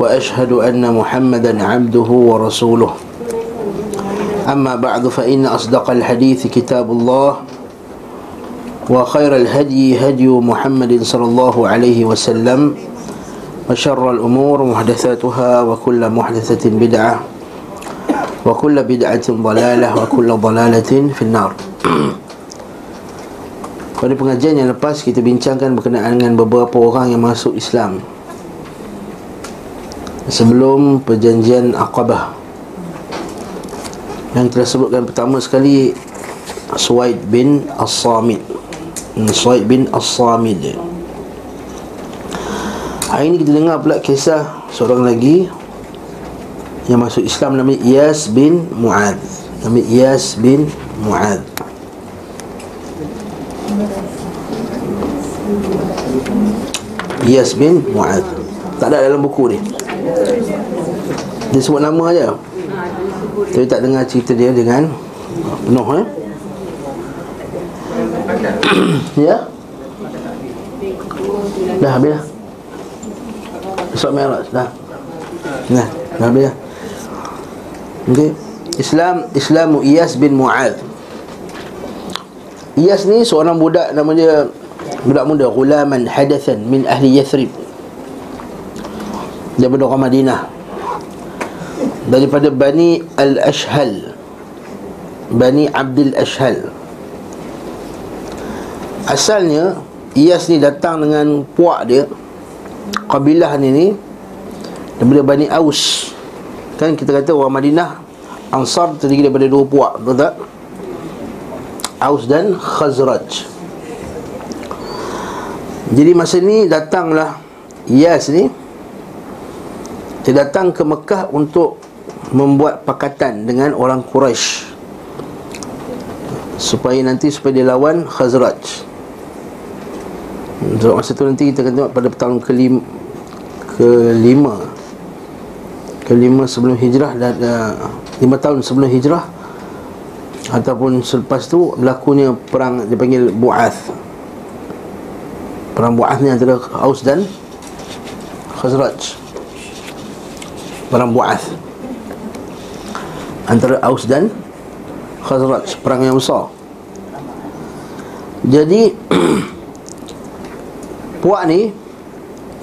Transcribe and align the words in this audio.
واشهد 0.00 0.52
ان 0.52 0.84
محمدا 0.94 1.64
عبده 1.64 2.10
ورسوله 2.30 2.90
اما 4.48 4.74
بعد 4.76 5.08
فان 5.08 5.46
اصدق 5.46 5.90
الحديث 5.90 6.46
كتاب 6.46 6.90
الله 6.90 7.36
وخير 8.90 9.36
الهدي 9.36 9.98
هدي 9.98 10.28
محمد 10.28 11.02
صلى 11.02 11.24
الله 11.24 11.68
عليه 11.68 12.04
وسلم 12.04 12.74
وشر 13.70 14.10
الامور 14.10 14.62
محدثاتها 14.62 15.62
وكل 15.62 16.02
محدثه 16.10 16.70
بدعه 16.70 17.20
وكل 18.46 18.76
بدعه 18.82 19.26
ضلاله 19.30 19.90
وكل 20.02 20.28
ضلاله 20.32 20.90
في 21.14 21.22
النار 21.22 21.52
Pada 23.96 24.12
pengajian 24.12 24.60
yang 24.60 24.68
lepas 24.76 25.00
kita 25.00 25.24
bincangkan 25.24 25.72
berkenaan 25.72 26.20
dengan 26.20 26.36
beberapa 26.36 26.76
orang 26.76 27.16
yang 27.16 27.24
masuk 27.24 27.56
Islam 27.56 28.04
sebelum 30.31 31.03
perjanjian 31.03 31.75
Aqabah. 31.75 32.31
Yang 34.31 34.55
kita 34.55 34.63
sebutkan 34.63 35.03
pertama 35.03 35.43
sekali 35.43 35.91
Suwaid 36.79 37.19
bin 37.27 37.67
As-Samid 37.75 38.39
hmm, 39.19 39.31
Suwaid 39.31 39.67
bin 39.67 39.91
As-Samid 39.91 40.79
hari 43.11 43.27
ini 43.27 43.43
kita 43.43 43.51
dengar 43.51 43.83
pula 43.83 43.99
kisah 43.99 44.47
seorang 44.71 45.03
lagi 45.03 45.51
yang 46.87 47.03
masuk 47.03 47.27
Islam 47.27 47.59
namanya 47.59 47.83
Iyas 47.83 48.31
bin 48.31 48.71
Mu'ad 48.71 49.19
namanya 49.67 49.85
Iyas 49.91 50.39
bin 50.39 50.71
Mu'ad 51.03 51.43
Iyas 57.27 57.51
bin 57.51 57.83
Mu'ad 57.91 58.23
tak 58.79 58.95
ada 58.95 59.11
dalam 59.11 59.19
buku 59.19 59.51
ni 59.51 59.59
dia 61.51 61.61
sebut 61.61 61.81
nama 61.83 62.03
aja. 62.11 62.35
Tapi 63.51 63.65
tak 63.67 63.83
dengar 63.83 64.07
cerita 64.07 64.31
dia 64.31 64.55
dengan 64.55 64.87
penuh 65.67 65.87
eh. 65.99 66.05
ya? 69.27 69.35
Dah 71.81 71.91
habis 71.97 72.11
dah. 72.15 72.23
Besok 73.91 74.11
Mi'raj 74.15 74.47
dah. 74.55 74.69
Nah, 75.69 75.87
dah 76.17 76.27
habis 76.31 76.43
dah. 76.47 76.55
Okey. 78.11 78.31
Islam 78.79 79.29
Islamu 79.35 79.83
Iyas 79.83 80.15
bin 80.15 80.33
Mu'ad. 80.33 80.79
Iyas 82.79 83.03
ni 83.05 83.27
seorang 83.27 83.59
budak 83.59 83.91
nama 83.91 84.09
dia 84.15 84.47
budak 85.05 85.25
muda 85.27 85.45
gulaman 85.51 86.07
hadathan 86.07 86.63
min 86.65 86.87
ahli 86.87 87.19
Yathrib. 87.19 87.51
Daripada 89.61 89.85
orang 89.85 90.09
Madinah. 90.09 90.41
Daripada 92.09 92.49
Bani 92.49 92.97
Al-Ashhal. 93.13 94.17
Bani 95.29 95.69
Abdul 95.69 96.17
Ashhal. 96.17 96.73
Asalnya 99.05 99.77
Iyas 100.17 100.49
ni 100.51 100.59
datang 100.59 100.99
dengan 100.99 101.47
puak 101.55 101.87
dia 101.87 102.03
Kabilah 103.07 103.55
ni 103.55 103.69
ni 103.71 103.87
Daripada 104.97 105.21
Bani 105.23 105.45
Aus. 105.47 106.11
Kan 106.81 106.97
kita 106.97 107.13
kata 107.21 107.31
orang 107.31 107.61
Madinah 107.61 108.01
Ansar 108.51 108.97
terdiri 108.97 109.29
daripada 109.29 109.45
dua 109.45 109.63
puak 109.63 110.01
Betul 110.01 110.25
tak? 110.25 110.33
Aus 112.01 112.25
dan 112.25 112.57
Khazraj. 112.57 113.45
Jadi 115.93 116.11
masa 116.17 116.41
ni 116.41 116.65
datanglah 116.65 117.37
Iyas 117.85 118.33
ni 118.33 118.49
Dia 120.21 120.45
datang 120.45 120.69
ke 120.69 120.85
Mekah 120.85 121.33
untuk 121.33 121.81
membuat 122.29 122.85
pakatan 122.85 123.49
dengan 123.49 123.73
orang 123.73 124.05
Quraisy 124.05 124.69
supaya 126.61 127.01
nanti 127.01 127.33
supaya 127.33 127.57
dia 127.57 127.65
lawan 127.65 128.05
Khazraj. 128.05 128.85
So, 130.77 130.93
masa 130.93 131.17
tu 131.17 131.25
nanti 131.25 131.49
kita 131.49 131.65
akan 131.65 131.73
tengok 131.73 131.91
pada 131.91 132.07
tahun 132.13 132.37
kelima 132.37 132.85
kelima. 133.73 134.61
Kelima 136.05 136.45
sebelum 136.45 136.77
hijrah 136.77 137.17
dan 137.17 137.33
uh, 137.41 137.89
lima 138.21 138.37
tahun 138.37 138.61
sebelum 138.61 138.93
hijrah. 138.93 139.25
Ataupun 140.53 141.01
selepas 141.01 141.49
tu 141.49 141.73
berlakunya 141.73 142.37
perang 142.53 142.85
dipanggil 142.85 143.33
Bu'ath. 143.33 143.89
Perang 145.73 145.97
Bu'ath 145.97 146.21
ni 146.21 146.29
antara 146.29 146.61
Aus 146.77 147.01
dan 147.01 147.25
Khazraj 148.61 149.20
perang 150.91 151.15
Bu'ath 151.15 151.55
antara 153.47 153.79
Aus 153.81 154.05
dan 154.05 154.29
Khazraj 155.21 155.77
perang 155.79 156.01
yang 156.03 156.17
besar. 156.17 156.49
Jadi 158.41 158.89
puak 161.21 161.45
ni 161.45 161.69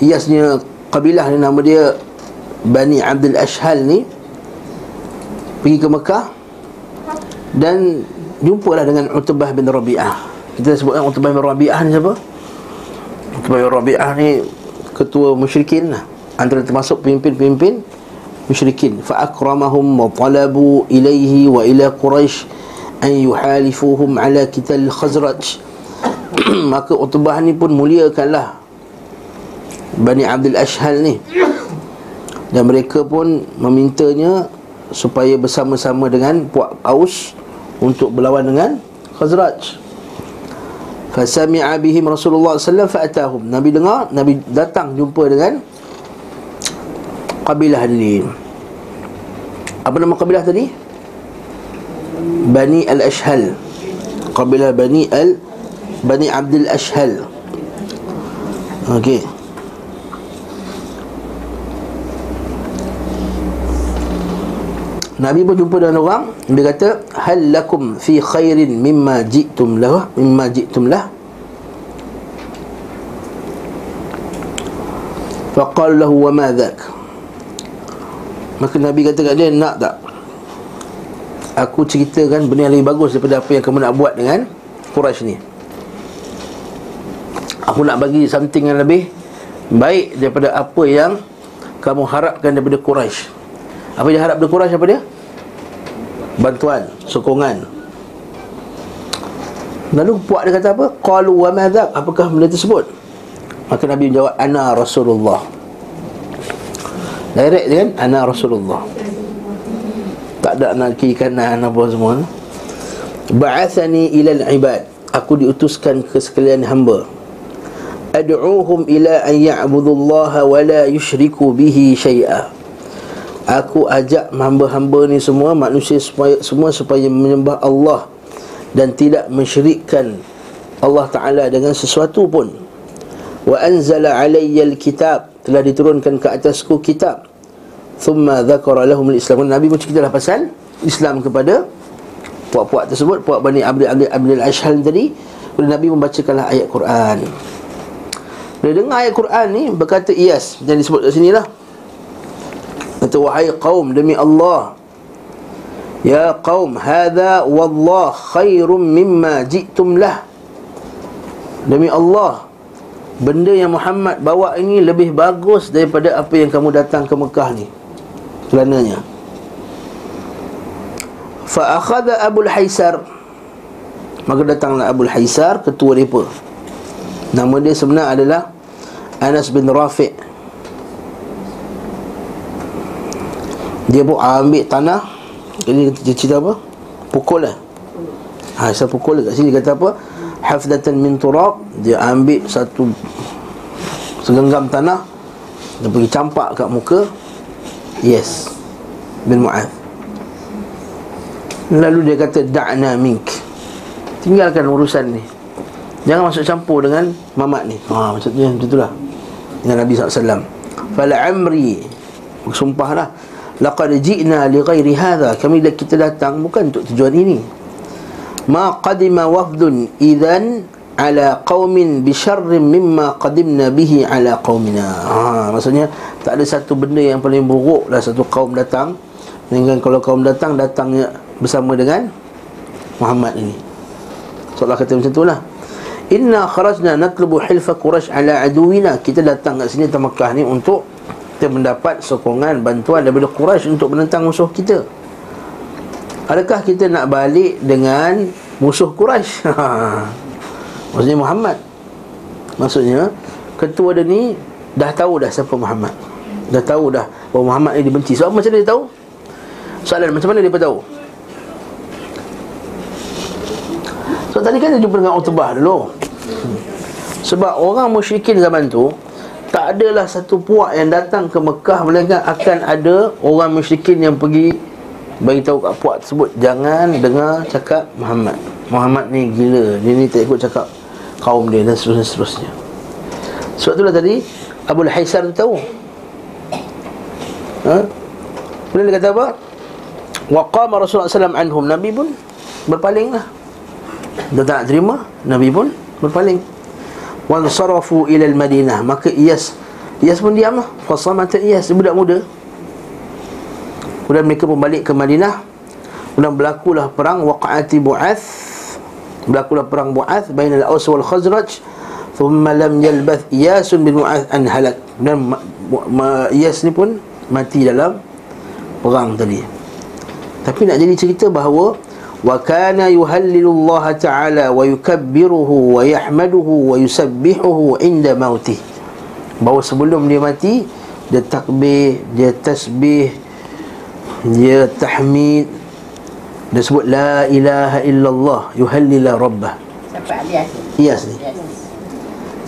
iasnya 0.03 0.59
kabilah 0.91 1.31
ni 1.31 1.39
nama 1.39 1.59
dia 1.63 1.95
Bani 2.67 2.99
Abdul 2.99 3.39
Ashhal 3.39 3.87
ni 3.87 4.03
pergi 5.63 5.79
ke 5.79 5.87
Mekah 5.87 6.25
dan 7.55 8.03
jumpalah 8.43 8.83
dengan 8.83 9.15
Utbah 9.15 9.55
bin 9.55 9.71
Rabi'ah. 9.71 10.27
Kita 10.59 10.75
sebutkan 10.75 11.07
Utbah 11.07 11.31
bin 11.31 11.43
Rabi'ah 11.43 11.81
ni 11.87 11.95
siapa? 11.95 12.19
Utbah 13.39 13.59
bin 13.63 13.71
Rabi'ah 13.71 14.11
ni 14.19 14.43
ketua 14.99 15.39
musyrikin 15.39 15.95
lah. 15.95 16.03
Antara 16.39 16.67
termasuk 16.67 17.07
pemimpin-pemimpin 17.07 17.83
musyrikin. 18.49 19.05
Fa 19.05 19.29
akramahum 19.29 19.85
wa 19.85 20.09
talabu 20.11 20.89
ilaihi 20.91 21.47
wa 21.47 21.63
ila 21.63 21.93
quraish 21.95 22.49
an 23.05 23.13
yuhalifuhum 23.13 24.19
ala 24.19 24.49
kital 24.49 24.89
khazraj. 24.89 25.61
Maka 26.73 26.97
utbah 26.97 27.39
ni 27.45 27.55
pun 27.55 27.71
muliakanlah 27.73 28.59
Bani 29.99 30.25
Abdul 30.25 30.57
Ashhal 30.57 31.05
ni. 31.05 31.21
Dan 32.49 32.65
mereka 32.65 33.05
pun 33.05 33.45
memintanya 33.61 34.49
supaya 34.89 35.37
bersama-sama 35.37 36.09
dengan 36.09 36.49
puak 36.49 36.81
Aus 36.81 37.37
untuk 37.83 38.15
berlawan 38.15 38.47
dengan 38.47 38.71
Khazraj. 39.21 39.77
Fasami'a 41.13 41.75
bihim 41.83 42.07
Rasulullah 42.07 42.57
sallallahu 42.57 42.57
alaihi 42.57 42.71
wasallam 42.71 42.89
fa'atahum. 42.89 43.43
Nabi 43.51 43.69
dengar 43.75 44.09
Nabi 44.15 44.33
datang 44.49 44.95
jumpa 44.95 45.27
dengan 45.27 45.61
kabilah 47.49 47.89
ini 47.89 48.21
Apa 49.89 49.97
nama 49.97 50.13
kabilah 50.21 50.45
tadi? 50.45 50.69
Bani 52.53 52.85
Al-Ashhal. 52.85 53.57
Kabilah 54.37 54.77
Bani 54.77 55.09
Al 55.09 55.41
Bani 56.05 56.29
Abdul 56.29 56.69
Ashhal. 56.69 57.25
Okey. 58.93 59.25
Nabi 65.19 65.41
pun 65.43 65.57
jumpa 65.57 65.81
dengan 65.81 66.05
orang. 66.05 66.23
Dia 66.53 66.69
kata 66.69 66.89
Hal 67.17 67.49
lakum 67.49 67.97
fi 67.97 68.21
khairin 68.21 68.77
mimma 68.79 69.25
ji'tum 69.25 69.81
lah 69.81 70.13
Mimma 70.21 70.53
ji'tum 70.53 70.85
lah. 70.93 71.09
Faqal 75.57 75.97
lahu 75.97 76.29
wa 76.29 76.31
ma 76.31 76.53
dhak 76.53 76.98
Maka 78.59 78.77
Nabi 78.79 79.07
kata 79.07 79.21
kat 79.23 79.35
dia 79.39 79.49
Nak 79.55 79.75
tak? 79.79 79.95
Aku 81.59 81.83
ceritakan 81.83 82.47
benda 82.47 82.71
yang 82.71 82.75
lebih 82.79 82.87
bagus 82.87 83.15
Daripada 83.15 83.43
apa 83.43 83.51
yang 83.55 83.63
kamu 83.63 83.79
nak 83.83 83.93
buat 83.99 84.13
dengan 84.15 84.47
Quraisy 84.95 85.23
ni. 85.27 85.37
Aku 87.67 87.85
nak 87.85 87.99
bagi 88.03 88.27
something 88.27 88.71
yang 88.71 88.79
lebih 88.79 89.11
Baik 89.69 90.19
daripada 90.19 90.55
apa 90.55 90.83
yang 90.87 91.19
Kamu 91.83 92.03
harapkan 92.07 92.55
daripada 92.55 92.79
Quraisy 92.79 93.31
Apa 93.99 94.09
yang 94.11 94.23
harap 94.23 94.37
daripada 94.39 94.53
Quraisy 94.55 94.75
apa 94.79 94.87
dia? 94.87 95.01
Bantuan, 96.39 96.87
sokongan. 97.03 97.67
Lalu 99.91 100.23
puak 100.23 100.47
dia 100.47 100.55
kata 100.55 100.71
apa? 100.71 100.87
Qalu 101.03 101.35
wa 101.35 101.51
Apakah 101.99 102.31
benda 102.31 102.47
tersebut? 102.47 102.87
Maka 103.67 103.85
Nabi 103.91 104.07
menjawab 104.07 104.39
Ana 104.39 104.71
Rasulullah 104.79 105.58
Direct 107.37 107.67
dia 107.69 107.79
kan 107.85 107.91
Ana 108.01 108.25
Rasulullah. 108.25 108.85
Tak 110.39 110.55
ada 110.63 110.73
nak 110.73 110.97
kiri 110.97 111.13
kanan 111.13 111.61
apa 111.61 111.83
semua. 111.91 112.23
Ba'athani 113.29 114.09
ilal 114.17 114.41
ibad 114.49 114.89
Aku 115.13 115.41
diutuskan 115.41 116.05
ke 116.05 116.21
sekalian 116.21 116.65
hamba. 116.65 117.05
Ad'uhum 118.17 118.89
ila 118.89 119.25
an 119.29 119.37
ya'budullaha 119.37 120.45
wa 120.45 120.61
la 120.65 120.89
yushriku 120.89 121.53
bihi 121.53 121.93
syai'a 121.93 122.49
Aku 123.49 123.89
ajak 123.89 124.33
hamba-hamba 124.33 125.09
ni 125.09 125.21
semua 125.21 125.57
manusia 125.57 125.97
supaya 125.97 126.37
semua 126.45 126.69
supaya 126.69 127.09
menyembah 127.09 127.61
Allah 127.65 128.05
dan 128.77 128.93
tidak 128.93 129.29
mensyirikkan 129.33 130.21
Allah 130.85 131.09
Taala 131.09 131.45
dengan 131.49 131.73
sesuatu 131.73 132.29
pun. 132.29 132.53
Wa 133.49 133.57
anzala 133.65 134.21
alayya 134.21 134.69
alkitab 134.69 135.38
telah 135.49 135.65
diturunkan 135.65 136.21
ke 136.21 136.29
atasku 136.29 136.85
kitab. 136.85 137.25
Thumma 137.99 138.45
dzakara 138.45 138.85
lahum 138.85 139.09
alislam. 139.09 139.49
Nabi 139.49 139.73
pun 139.73 139.81
ceritalah 139.81 140.13
pasal 140.13 140.53
Islam 140.85 141.25
kepada 141.25 141.65
puak-puak 142.53 142.93
tersebut, 142.93 143.25
puak 143.25 143.41
Bani 143.41 143.65
Abdul 143.65 143.89
Abdul 143.89 144.13
Abdul 144.13 144.43
Ashhal 144.45 144.85
tadi. 144.85 145.11
Kemudian 145.57 145.73
Nabi 145.75 145.87
membacakanlah 145.91 146.47
ayat 146.53 146.67
Quran. 146.71 147.19
Bila 148.59 148.73
dengar 148.75 148.97
ayat 149.07 149.15
Quran 149.15 149.47
ni 149.55 149.65
berkata 149.71 150.11
iyas 150.11 150.59
yang 150.67 150.83
disebut 150.83 151.07
kat 151.07 151.13
sini 151.15 151.31
lah 151.31 151.47
Kata 152.99 153.17
wahai 153.23 153.55
kaum 153.55 153.95
demi 153.95 154.19
Allah 154.19 154.75
Ya 156.03 156.35
kaum 156.43 156.75
Hada 156.75 157.47
wallah 157.47 158.11
khairum 158.11 158.83
mimma 158.83 159.47
jitum 159.47 159.95
lah 159.95 160.27
Demi 161.71 161.87
Allah 161.87 162.48
Benda 163.19 163.51
yang 163.51 163.75
Muhammad 163.75 164.23
bawa 164.23 164.55
ini 164.55 164.79
lebih 164.79 165.11
bagus 165.11 165.75
daripada 165.75 166.15
apa 166.15 166.39
yang 166.39 166.55
kamu 166.55 166.71
datang 166.71 167.03
ke 167.03 167.15
Mekah 167.19 167.51
ni. 167.51 167.67
Kelananya 168.49 169.03
Fa'akhada 171.45 172.23
Abu 172.25 172.47
Haisar. 172.47 173.03
Maka 174.25 174.45
datanglah 174.45 174.93
Abu 174.93 175.09
Haisar 175.09 175.65
Ketua 175.65 175.97
mereka 175.97 176.29
Nama 177.33 177.55
dia 177.65 177.73
sebenar 177.73 178.13
adalah 178.13 178.53
Anas 179.21 179.49
bin 179.49 179.65
Rafiq 179.65 180.13
Dia 183.89 184.05
pun 184.05 184.21
ambil 184.21 184.69
tanah. 184.69 185.01
Ini 185.65 185.97
cerita 186.13 186.39
apa? 186.39 186.61
Pukul 187.09 187.49
lah. 187.49 187.57
Ha, 188.61 188.69
Saya 188.77 188.85
pukul 188.85 189.25
kat 189.25 189.33
sini. 189.33 189.49
Kata 189.49 189.73
apa? 189.73 189.97
Hafdatan 190.43 190.99
min 190.99 191.19
turab 191.19 191.61
Dia 191.83 191.99
ambil 192.03 192.47
satu 192.47 192.91
Segenggam 194.23 194.71
tanah 194.71 195.03
Dia 195.83 195.89
pergi 195.91 196.09
campak 196.11 196.59
kat 196.59 196.69
muka 196.71 197.07
Yes 198.03 198.51
Bin 199.27 199.43
Mu'ad 199.43 199.79
Lalu 201.69 202.13
dia 202.13 202.17
kata 202.17 202.49
Da'na 202.49 202.97
mink. 202.97 203.29
Tinggalkan 204.25 204.65
urusan 204.65 205.05
ni. 205.13 205.23
Jangan 206.09 206.33
masuk 206.33 206.45
campur 206.49 206.81
dengan 206.81 207.13
Mamat 207.37 207.69
ni. 207.69 207.77
Ha, 207.93 208.17
Maksudnya 208.17 208.49
macam 208.49 208.65
itulah. 208.65 208.91
Dengan 209.61 209.85
Nabi 209.85 209.93
SAW 209.93 210.41
Fala 210.97 211.17
amri. 211.29 211.85
Sumpahlah 212.49 213.13
laqad 213.61 213.93
ji'na 214.01 214.49
li 214.49 214.65
ghairi 214.65 214.97
hadha. 214.97 215.37
Kami 215.37 215.61
dah 215.61 215.75
kita 215.77 216.01
datang 216.01 216.41
bukan 216.41 216.73
untuk 216.73 216.89
tujuan 216.89 217.13
ini 217.13 217.39
ma 218.49 218.81
qadima 218.81 219.29
wafdun 219.29 219.93
idan 220.01 220.65
ala 220.99 221.45
qaumin 221.47 222.03
bi 222.03 222.11
syarrin 222.11 222.65
mimma 222.65 223.21
qadimna 223.21 223.71
bihi 223.71 224.03
ala 224.03 224.41
qaumina. 224.43 224.89
Ha 225.07 225.55
maksudnya 225.55 225.87
tak 226.27 226.41
ada 226.41 226.45
satu 226.49 226.75
benda 226.75 226.99
yang 226.99 227.23
paling 227.23 227.47
buruk 227.47 227.87
lah 227.93 228.03
satu 228.03 228.27
kaum 228.27 228.57
datang. 228.57 228.99
Dengan 229.49 229.81
kalau 229.81 229.97
kaum 230.03 230.21
datang 230.21 230.61
datangnya 230.61 231.09
bersama 231.41 231.73
dengan 231.73 232.13
Muhammad 233.01 233.33
ini. 233.41 233.57
So 234.59 234.69
Allah 234.69 234.77
kata 234.77 235.01
macam 235.01 235.09
itulah 235.09 235.39
inna 236.13 236.45
kharajna 236.45 237.01
natlubu 237.01 237.41
hilfa 237.41 237.79
quraish 237.79 238.13
ala 238.13 238.45
aduwina. 238.45 239.01
Kita 239.01 239.25
datang 239.25 239.63
kat 239.63 239.73
sini 239.73 239.89
ke 239.89 239.97
Mekah 239.97 240.37
ni 240.37 240.45
untuk 240.45 240.85
kita 241.39 241.55
mendapat 241.55 242.03
sokongan 242.03 242.67
bantuan 242.67 243.07
daripada 243.07 243.31
Quraisy 243.31 243.71
untuk 243.71 243.95
menentang 243.95 244.27
musuh 244.27 244.51
kita. 244.51 244.83
Adakah 246.29 246.61
kita 246.61 246.93
nak 246.93 247.09
balik 247.09 247.57
dengan 247.65 248.29
musuh 248.61 248.93
Quraisy? 248.93 249.49
Maksudnya 250.93 251.17
Muhammad. 251.17 251.57
Maksudnya 252.61 253.09
ketua 253.57 253.97
dia 253.97 254.05
ni 254.05 254.37
dah 254.77 254.93
tahu 254.93 255.25
dah 255.25 255.33
siapa 255.33 255.57
Muhammad. 255.57 255.89
Dah 256.53 256.61
tahu 256.61 256.93
dah 256.93 257.09
bahawa 257.33 257.45
Muhammad 257.49 257.73
ni 257.81 257.89
dibenci. 257.89 258.13
Sebab 258.13 258.37
macam 258.37 258.45
mana 258.45 258.61
dia 258.61 258.69
tahu? 258.69 258.83
Soalan 259.89 260.13
macam 260.13 260.29
mana 260.29 260.45
dia 260.45 260.53
tahu? 260.53 260.77
So 264.29 264.45
tadi 264.45 264.61
kan 264.61 264.77
dia 264.77 264.85
jumpa 264.85 265.01
dengan 265.01 265.17
Utbah 265.17 265.57
dulu. 265.57 265.97
Sebab 267.25 267.57
orang 267.57 267.89
musyrikin 267.89 268.37
zaman 268.37 268.69
tu 268.69 268.93
tak 269.49 269.81
adalah 269.81 270.05
satu 270.05 270.37
puak 270.37 270.77
yang 270.77 270.93
datang 270.93 271.25
ke 271.33 271.41
Mekah 271.41 271.89
melainkan 271.89 272.21
akan 272.21 272.69
ada 272.69 273.17
orang 273.25 273.57
musyrikin 273.57 274.05
yang 274.05 274.21
pergi 274.21 274.53
bagi 275.19 275.43
tahu 275.43 275.59
kat 275.59 275.73
puak 275.83 275.97
tersebut 276.03 276.31
jangan 276.39 276.95
dengar 277.03 277.43
cakap 277.51 277.91
Muhammad. 277.99 278.39
Muhammad 278.71 279.11
ni 279.11 279.35
gila. 279.35 279.79
Dia 279.83 279.93
ni 279.99 280.07
tak 280.07 280.27
ikut 280.31 280.39
cakap 280.39 280.67
kaum 281.19 281.51
dia 281.51 281.67
dan 281.67 281.75
seterusnya 281.75 282.07
seterusnya. 282.07 282.51
Sebab 283.59 283.75
itulah 283.75 283.95
tadi 283.95 284.15
Abu 284.71 284.87
Haisar 284.87 285.27
tahu. 285.35 285.59
Ha? 287.67 287.77
Kemudian 288.71 288.87
dia 288.93 288.97
kata 289.03 289.09
apa? 289.11 289.27
Wa 290.29 290.45
qama 290.53 290.79
Rasulullah 290.79 291.09
SAW 291.09 291.35
anhum 291.35 291.65
Nabi 291.65 291.89
pun 291.89 292.13
berpaling 292.69 293.17
lah 293.17 293.25
Dia 294.29 294.45
tak 294.45 294.69
terima 294.69 295.09
Nabi 295.25 295.49
pun 295.49 295.73
berpaling 296.05 296.37
wansarafu 297.33 298.05
ila 298.13 298.25
al-Madinah 298.29 298.85
maka 298.85 299.09
Iyas 299.09 299.57
Iyas 300.05 300.21
pun 300.21 300.37
diam 300.37 300.61
lah 300.61 300.69
fasamata 300.85 301.41
Iyas 301.41 301.73
budak 301.73 301.97
muda 301.97 302.21
Kemudian 304.09 304.25
mereka 304.25 304.49
pun 304.49 304.57
balik 304.57 304.89
ke 304.89 304.97
Madinah. 304.97 305.45
Kemudian 306.17 306.33
berlakulah 306.33 306.89
perang 306.89 307.29
Waqa'ati 307.29 307.77
Bu'ath. 307.77 308.25
Berlakulah 309.29 309.69
perang 309.69 309.93
Bu'ath 309.93 310.33
Bainal 310.33 310.65
Aus 310.65 310.89
wal 310.89 311.05
Khazraj. 311.05 311.61
Thumma 312.17 312.57
lam 312.57 312.81
yalbath 312.81 313.29
Iyasun 313.29 313.85
bin 313.85 314.01
Mu'ath 314.01 314.33
an 314.33 314.49
halak. 314.49 314.81
Dan 314.97 315.37
Iyas 316.33 316.65
ni 316.65 316.73
pun 316.73 316.97
mati 317.29 317.69
dalam 317.69 318.01
perang 318.81 319.13
tadi. 319.13 319.45
Tapi 320.49 320.65
nak 320.65 320.81
jadi 320.81 320.95
cerita 320.97 321.29
bahawa 321.29 321.77
Wa 322.25 322.41
kana 322.41 322.89
yuhallilu 322.89 323.53
Allah 323.53 323.85
Ta'ala 323.95 324.45
Wa 324.51 324.65
yukabbiruhu 324.65 325.79
Wa 325.79 325.83
yahmaduhu 325.85 326.75
Wa 326.75 326.77
yusabbihuhu 326.81 327.79
Inda 327.85 328.17
mautih 328.19 328.59
Bahawa 329.39 329.63
sebelum 329.63 330.11
dia 330.11 330.19
mati 330.19 330.67
Dia 331.13 331.23
takbir 331.23 332.03
Dia 332.19 332.35
tasbih 332.35 333.28
dia 334.27 334.67
tahmid. 334.79 335.47
Dia 336.49 336.63
sebut 336.65 336.89
la 336.89 337.29
ilaha 337.29 337.85
illallah 337.85 338.43
yuhallila 338.57 339.21
rabbah. 339.21 339.55
Sampai 339.93 340.25
yes 340.81 341.05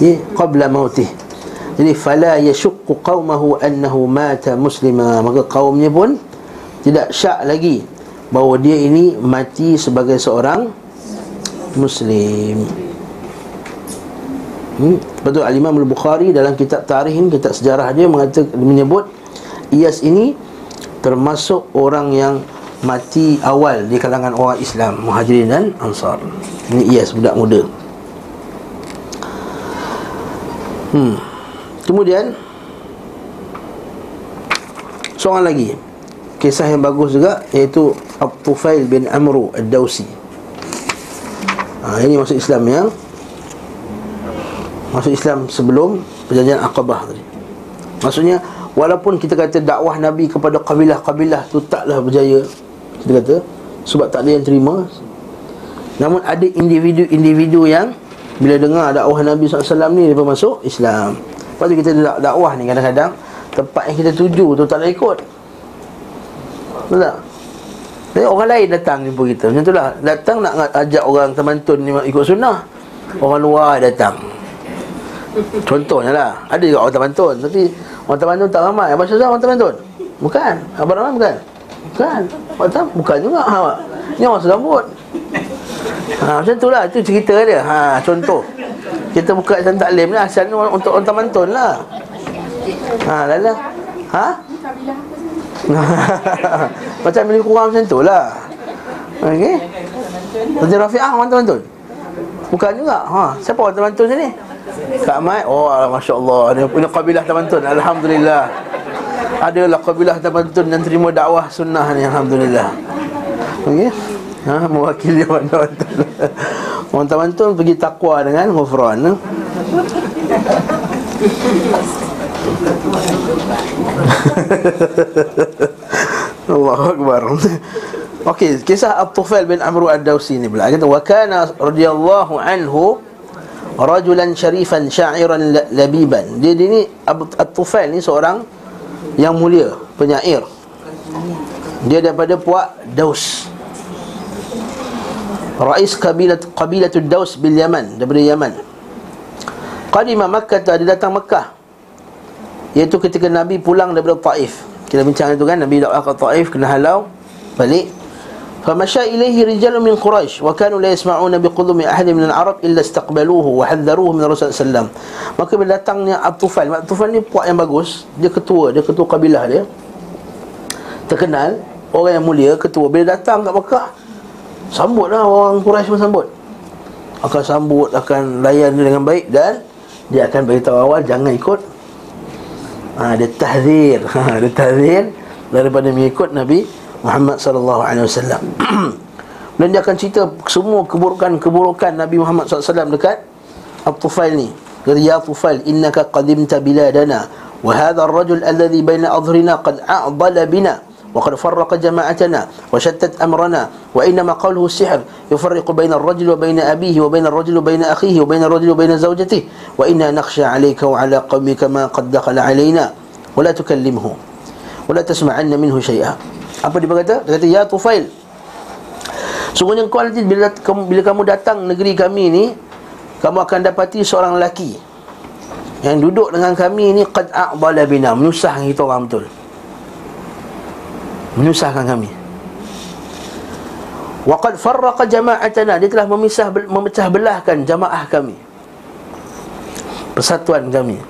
ya 0.00 0.17
qabla 0.33 0.67
mautih. 0.73 1.07
Jadi 1.77 1.93
fala 1.93 2.41
yashqu 2.41 2.89
qaumahu 3.05 3.61
annahu 3.61 4.09
mata 4.09 4.57
muslima. 4.57 5.21
Maka 5.21 5.45
kaumnya 5.47 5.93
pun 5.93 6.17
tidak 6.81 7.12
syak 7.12 7.45
lagi 7.45 7.85
bahawa 8.33 8.57
dia 8.57 8.77
ini 8.77 9.17
mati 9.21 9.77
sebagai 9.77 10.17
seorang 10.17 10.73
muslim. 11.77 12.65
Hmm? 14.81 14.97
Betul 15.21 15.45
Al-Imam 15.45 15.77
Al-Bukhari 15.77 16.33
dalam 16.33 16.57
kitab 16.57 16.89
tarikh 16.89 17.12
ini 17.12 17.29
kitab 17.29 17.53
sejarah 17.53 17.93
dia 17.93 18.09
mengatakan 18.09 18.49
menyebut 18.57 19.12
Iyas 19.69 20.00
ini 20.00 20.33
termasuk 21.00 21.69
orang 21.76 22.12
yang 22.12 22.35
mati 22.80 23.37
awal 23.45 23.85
di 23.85 24.00
kalangan 24.00 24.33
orang 24.33 24.57
Islam, 24.61 25.04
Muhajirin 25.04 25.49
dan 25.52 25.64
Ansar. 25.80 26.16
Ini 26.73 26.97
Iyas 26.97 27.12
budak 27.12 27.37
muda. 27.37 27.61
Hmm. 30.90 31.14
Kemudian 31.87 32.35
seorang 35.14 35.45
lagi 35.47 35.76
kisah 36.40 36.66
yang 36.66 36.83
bagus 36.83 37.14
juga 37.14 37.45
iaitu 37.52 37.92
Ab-Tufail 38.19 38.88
bin 38.88 39.07
Amru 39.07 39.52
Ad-Dawsi 39.52 40.09
ha, 41.85 42.00
Ini 42.00 42.16
masuk 42.16 42.37
Islam 42.37 42.62
ya 42.66 42.83
Masuk 44.90 45.12
Islam 45.14 45.47
sebelum 45.47 46.02
perjanjian 46.26 46.59
Aqabah 46.59 47.07
tadi 47.07 47.23
Maksudnya 48.00 48.40
Walaupun 48.79 49.19
kita 49.19 49.35
kata 49.35 49.59
dakwah 49.59 49.99
Nabi 49.99 50.31
kepada 50.31 50.62
kabilah-kabilah 50.62 51.50
tu 51.50 51.59
taklah 51.67 51.99
berjaya. 51.99 52.47
Kita 53.03 53.11
kata 53.19 53.37
Sebab 53.83 54.07
tak 54.12 54.23
ada 54.23 54.31
yang 54.39 54.45
terima. 54.47 54.87
Namun 55.99 56.23
ada 56.23 56.47
individu-individu 56.47 57.67
yang 57.67 57.91
Bila 58.39 58.55
dengar 58.61 58.95
dakwah 58.95 59.21
Nabi 59.27 59.50
SAW 59.50 59.91
ni 59.91 60.15
Dia 60.15 60.23
masuk 60.23 60.62
Islam. 60.62 61.19
Lepas 61.19 61.67
tu 61.67 61.77
kita 61.77 61.91
dakwah 62.23 62.55
ni 62.55 62.71
kadang-kadang 62.71 63.11
Tempat 63.50 63.83
yang 63.91 63.97
kita 64.07 64.11
tuju 64.15 64.47
tu 64.55 64.62
tak 64.62 64.79
nak 64.79 64.91
ikut. 64.95 65.19
Betul 66.87 66.99
tak? 67.03 67.17
Jadi 68.11 68.27
orang 68.27 68.49
lain 68.50 68.67
datang 68.71 68.99
jumpa 69.07 69.23
kita. 69.35 69.45
Macam 69.50 69.62
itulah 69.67 69.87
Datang 70.03 70.37
nak 70.43 70.53
ajak 70.79 71.03
orang 71.03 71.31
temantun 71.35 71.79
ni 71.83 71.91
ikut 72.07 72.23
sunnah 72.23 72.62
Orang 73.19 73.43
luar 73.43 73.83
datang 73.83 74.40
Contohnya 75.63 76.11
lah. 76.11 76.31
Ada 76.51 76.65
juga 76.67 76.79
orang 76.87 76.95
temantun 76.95 77.35
Tapi 77.39 77.63
orang 78.11 78.21
temantun 78.21 78.49
tak 78.51 78.63
ramai. 78.67 78.89
Abang 78.91 79.07
Syazah 79.07 79.29
orang 79.31 79.43
temantun 79.43 79.75
Bukan. 80.19 80.55
Abang 80.75 80.97
Rahman 80.99 81.15
bukan. 81.17 81.35
Bukan. 81.95 82.21
Orang 82.59 82.87
bukan 82.93 83.19
juga 83.23 83.41
ha, 83.47 83.57
Ni 84.19 84.25
orang 84.27 84.43
sambut 84.43 84.85
ha, 86.21 86.43
Macam 86.43 86.57
tu 86.59 86.69
lah. 86.69 86.83
Itu 86.91 86.99
cerita 87.01 87.35
dia. 87.47 87.63
Ha, 87.63 88.03
Contoh. 88.03 88.43
Kita 89.11 89.35
buka 89.35 89.59
Islam 89.59 89.79
Taklim 89.79 90.15
lah 90.15 90.27
Asal 90.27 90.47
ni 90.51 90.55
untuk 90.55 90.95
orang 90.99 91.07
temantun 91.07 91.49
lah. 91.55 91.79
Ha, 93.07 93.15
lala 93.31 93.55
Ha? 94.11 94.27
Macam 97.07 97.23
milik 97.31 97.47
kurang 97.47 97.71
macam 97.71 97.87
tu 97.87 98.03
lah. 98.03 98.35
Okey. 99.23 99.55
Nanti 100.59 100.75
Rafi'ah 100.75 101.15
orang 101.15 101.31
temantun 101.31 101.61
Bukan 102.51 102.73
juga. 102.75 103.07
Ha, 103.07 103.39
Siapa 103.39 103.61
orang 103.63 103.77
temantun 103.79 104.11
sini? 104.11 104.50
Kak 105.05 105.21
Mat 105.25 105.45
Oh 105.47 105.69
Masya 105.71 106.15
Allah 106.17 106.43
Ada 106.55 106.69
punya 106.69 106.89
kabilah 106.91 107.25
temantun 107.25 107.62
Alhamdulillah. 107.65 108.45
Adalah 109.41 109.81
kabilah 109.81 110.17
temantun 110.21 110.69
Yang 110.69 110.83
terima 110.91 111.09
dakwah 111.11 111.49
sunnah 111.49 111.87
ni 111.97 112.05
Alhamdulillah. 112.05 112.69
Okey. 113.67 113.91
Ha, 114.49 114.67
Mewakili 114.69 115.23
orang 115.29 115.49
temantun 115.49 115.97
Orang 116.91 117.09
temantun 117.09 117.57
pergi 117.57 117.75
takwa 117.77 118.23
dengan 118.25 118.53
Ghufran 118.53 119.05
ha? 119.05 119.12
Allahu 126.50 126.85
Akbar. 126.99 127.23
Okey, 128.27 128.61
kisah 128.67 129.00
At-Tufail 129.00 129.47
bin 129.49 129.65
Amru 129.65 129.89
Ad-Dawsi 129.89 130.37
ni 130.37 130.50
pula. 130.50 130.69
Kata 130.69 130.85
wa 130.85 131.00
kana 131.00 131.49
radhiyallahu 131.57 132.37
anhu 132.37 133.00
rajulan 133.79 134.35
syarifan 134.35 134.91
sya'iran 134.91 135.55
labiban. 135.71 136.41
Dia, 136.43 136.57
dia 136.57 136.69
ni 136.71 136.81
At-Tufail 137.07 137.93
ni 137.95 138.00
seorang 138.03 138.43
yang 139.15 139.37
mulia, 139.37 139.75
penyair. 139.95 140.43
Dia 141.87 142.00
daripada 142.05 142.35
puak 142.37 142.77
Daus. 142.93 143.49
Rais 145.61 145.93
kabilat 145.93 146.41
qabilatud 146.57 147.05
Daus 147.05 147.37
bil 147.37 147.53
Yaman, 147.53 148.00
daripada 148.00 148.21
Yaman. 148.21 148.53
Qadima 149.91 150.31
Makkah 150.31 150.62
dia 150.62 150.87
datang 150.97 151.12
Makkah. 151.12 151.53
Iaitu 152.73 153.03
ketika 153.03 153.27
Nabi 153.27 153.59
pulang 153.59 153.91
daripada 153.93 154.31
Taif. 154.31 154.62
Kita 154.87 155.03
bincang 155.03 155.35
itu 155.35 155.43
kan 155.43 155.59
Nabi 155.59 155.83
dakwah 155.83 156.03
ke 156.03 156.12
Taif 156.15 156.47
kena 156.55 156.71
halau 156.71 157.11
balik 157.59 157.91
فمشى 158.66 159.14
إليه 159.14 159.46
رجال 159.46 159.78
من 159.78 159.94
قريش 159.94 160.42
وكانوا 160.42 160.82
لا 160.82 160.90
يسمعون 160.98 161.38
بقدوم 161.38 161.86
أحد 161.86 162.10
من 162.10 162.25
العرب 162.25 162.66
إلا 162.66 162.82
استقبلوه 162.82 163.46
وحذروه 163.46 164.10
من 164.12 164.24
الرسول 164.25 164.50
صلى 164.50 164.50
الله 164.50 164.58
عليه 164.58 164.66
وسلم 164.66 164.88
maka 165.38 165.54
bila 165.54 165.70
datangnya 165.78 166.18
At-Tufal 166.25 166.74
At-Tufal 166.74 167.14
ni 167.14 167.22
puak 167.22 167.46
yang 167.46 167.62
bagus 167.62 168.10
dia 168.18 168.34
ketua 168.34 168.74
dia 168.74 168.82
ketua 168.82 169.06
kabilah 169.06 169.46
dia 169.46 169.62
terkenal 171.06 171.62
orang 171.94 172.18
yang 172.18 172.25
mulia 172.25 172.52
ketua 172.58 172.90
bila 172.90 173.14
datang 173.14 173.46
kat 173.46 173.54
Mekah 173.54 173.86
sambutlah 174.74 175.22
orang 175.22 175.62
Quraisy 175.62 175.90
pun 175.94 176.02
sambut 176.02 176.25
akan 177.22 177.42
sambut 177.46 177.90
akan 177.94 178.42
layan 178.42 178.74
dia 178.74 178.84
dengan 178.90 179.04
baik 179.06 179.30
dan 179.30 179.62
dia 180.10 180.25
akan 180.25 180.42
beritahu 180.42 180.78
awal 180.90 181.06
jangan 181.06 181.38
ikut 181.38 181.62
ha, 182.98 183.14
dia 183.14 183.30
tahzir 183.30 184.02
ha, 184.10 184.42
dia 184.42 184.50
tahzir 184.50 185.04
daripada 185.54 185.94
mengikut 185.94 186.34
Nabi 186.34 186.66
Muhammad 187.00 187.37
sallallahu 187.40 187.80
alaihi 187.80 188.04
wasallam. 188.04 188.42
Dan 189.61 189.76
dia 189.76 189.85
akan 189.85 189.97
cerita 189.97 190.25
semua 190.49 190.88
keburukan-keburukan 190.88 191.92
Nabi 191.92 192.16
Muhammad 192.16 192.49
SAW 192.49 192.88
dekat 192.97 193.21
At-Tufail 193.85 194.33
ni. 194.33 194.49
Ya 194.88 195.21
Tufail, 195.21 195.61
innaka 195.69 196.09
qadimta 196.09 196.57
biladana 196.64 197.28
wa 197.61 197.73
hadha 197.76 198.09
ar-rajul 198.09 198.40
alladhi 198.40 198.80
baina 198.80 199.12
adhrina 199.12 199.61
qad 199.61 199.85
a'dala 199.85 200.49
bina 200.49 200.80
wa 201.12 201.21
qad 201.21 201.37
farraqa 201.37 201.76
jama'atana 201.76 202.49
wa 202.73 202.80
shattat 202.80 203.21
amrana 203.21 203.69
wa 203.92 204.00
inna 204.00 204.25
ma 204.25 204.40
qawluhu 204.40 204.73
sihr 204.73 205.04
yufarriqu 205.28 205.69
baina 205.76 206.00
ar-rajul 206.00 206.33
wa 206.33 206.40
baina 206.40 206.73
abihi 206.73 206.97
wa 206.97 207.12
baina 207.12 207.28
ar-rajul 207.28 207.61
wa 207.61 207.64
baina 207.69 207.92
akhihi 207.92 208.16
wa 208.16 208.25
baina 208.25 208.49
ar-rajul 208.49 208.73
wa 208.73 208.78
baina 208.80 208.97
zawjatihi 208.97 209.76
wa 209.76 209.85
inna 209.85 210.09
nakhsha 210.09 210.57
'alayka 210.57 210.88
wa 210.88 211.04
'ala 211.04 211.21
apa 216.61 216.76
dia 216.76 216.88
berkata? 216.88 217.17
Dia 217.25 217.33
kata, 217.40 217.47
Ya 217.49 217.62
Tufail 217.64 218.12
Sungguhnya 219.57 219.88
kau 219.88 220.05
nanti 220.05 220.23
bila, 220.23 220.52
bila 220.87 221.02
kamu 221.02 221.23
datang 221.26 221.64
negeri 221.64 221.97
kami 221.97 222.25
ni 222.29 222.45
Kamu 223.25 223.40
akan 223.45 223.64
dapati 223.64 224.05
seorang 224.05 224.37
lelaki 224.37 224.76
Yang 225.81 225.97
duduk 226.09 226.29
dengan 226.37 226.52
kami 226.52 227.00
ni 227.00 227.02
Qad 227.09 227.33
a'bala 227.33 227.88
bina. 227.88 228.12
Menyusahkan 228.12 228.69
kita 228.69 228.85
orang 228.85 229.09
betul? 229.09 229.25
Menyusahkan 231.40 231.85
kami. 231.88 232.11
Waqad 234.29 234.61
farraqa 234.61 235.09
jama'atana. 235.09 235.81
Dia 235.81 235.88
telah 235.88 236.05
memisah, 236.05 236.52
memecah 236.52 237.07
belahkan 237.09 237.64
jamaah 237.64 238.05
kami. 238.12 238.37
Persatuan 240.12 240.69
kami. 240.69 241.00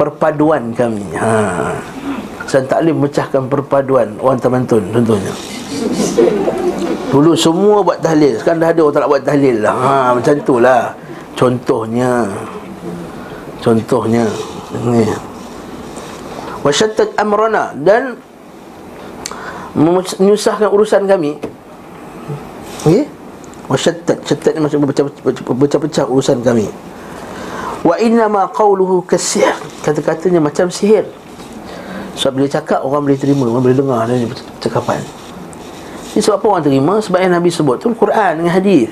Perpaduan 0.00 0.72
kami 0.72 1.04
Haa 2.46 2.62
dan 2.62 2.70
taklim 2.70 2.94
memecahkan 3.02 3.42
perpaduan 3.50 4.14
orang 4.22 4.38
temantun 4.38 4.86
contohnya. 4.94 5.34
Dulu 7.10 7.34
semua 7.34 7.82
buat 7.82 7.98
tahlil. 7.98 8.38
Sekarang 8.38 8.62
dah 8.62 8.70
ada 8.70 8.80
orang 8.86 8.94
tak 8.94 9.02
nak 9.02 9.10
buat 9.10 9.24
tahlil 9.26 9.56
lah 9.66 9.74
ha, 9.74 9.94
macam 10.14 10.34
tu 10.46 10.54
lah 10.62 10.94
contohnya. 11.34 12.30
Contohnya. 13.58 14.30
Ni. 14.86 15.10
Wasyattat 16.62 17.18
amrana. 17.18 17.74
Dan 17.74 18.14
menyusahkan 19.74 20.70
urusan 20.70 21.10
kami. 21.10 21.34
Okey? 22.86 23.10
Wasyattat 23.66 24.22
syattat 24.22 24.54
ni 24.54 24.62
macam 24.62 24.86
pecah-pecah 25.66 26.06
urusan 26.06 26.46
kami. 26.46 26.70
Wa 27.82 27.98
inna 27.98 28.30
ma 28.30 28.46
qawluhu 28.46 29.02
kasih. 29.02 29.50
Kata-katanya 29.82 30.38
macam 30.38 30.70
sihir 30.70 31.10
sebab 32.16 32.32
bila 32.32 32.46
cakap 32.48 32.80
orang 32.80 33.04
boleh 33.04 33.20
terima 33.20 33.44
Orang 33.44 33.62
boleh 33.62 33.76
dengar 33.76 34.08
dari 34.08 34.24
cakapan 34.58 35.04
Ini 36.16 36.20
sebab 36.24 36.40
apa 36.40 36.46
orang 36.48 36.64
terima? 36.64 36.92
Sebab 36.96 37.18
yang 37.20 37.32
Nabi 37.36 37.52
sebut 37.52 37.76
tu 37.76 37.92
Quran 37.92 38.40
dengan 38.40 38.52
hadis. 38.56 38.88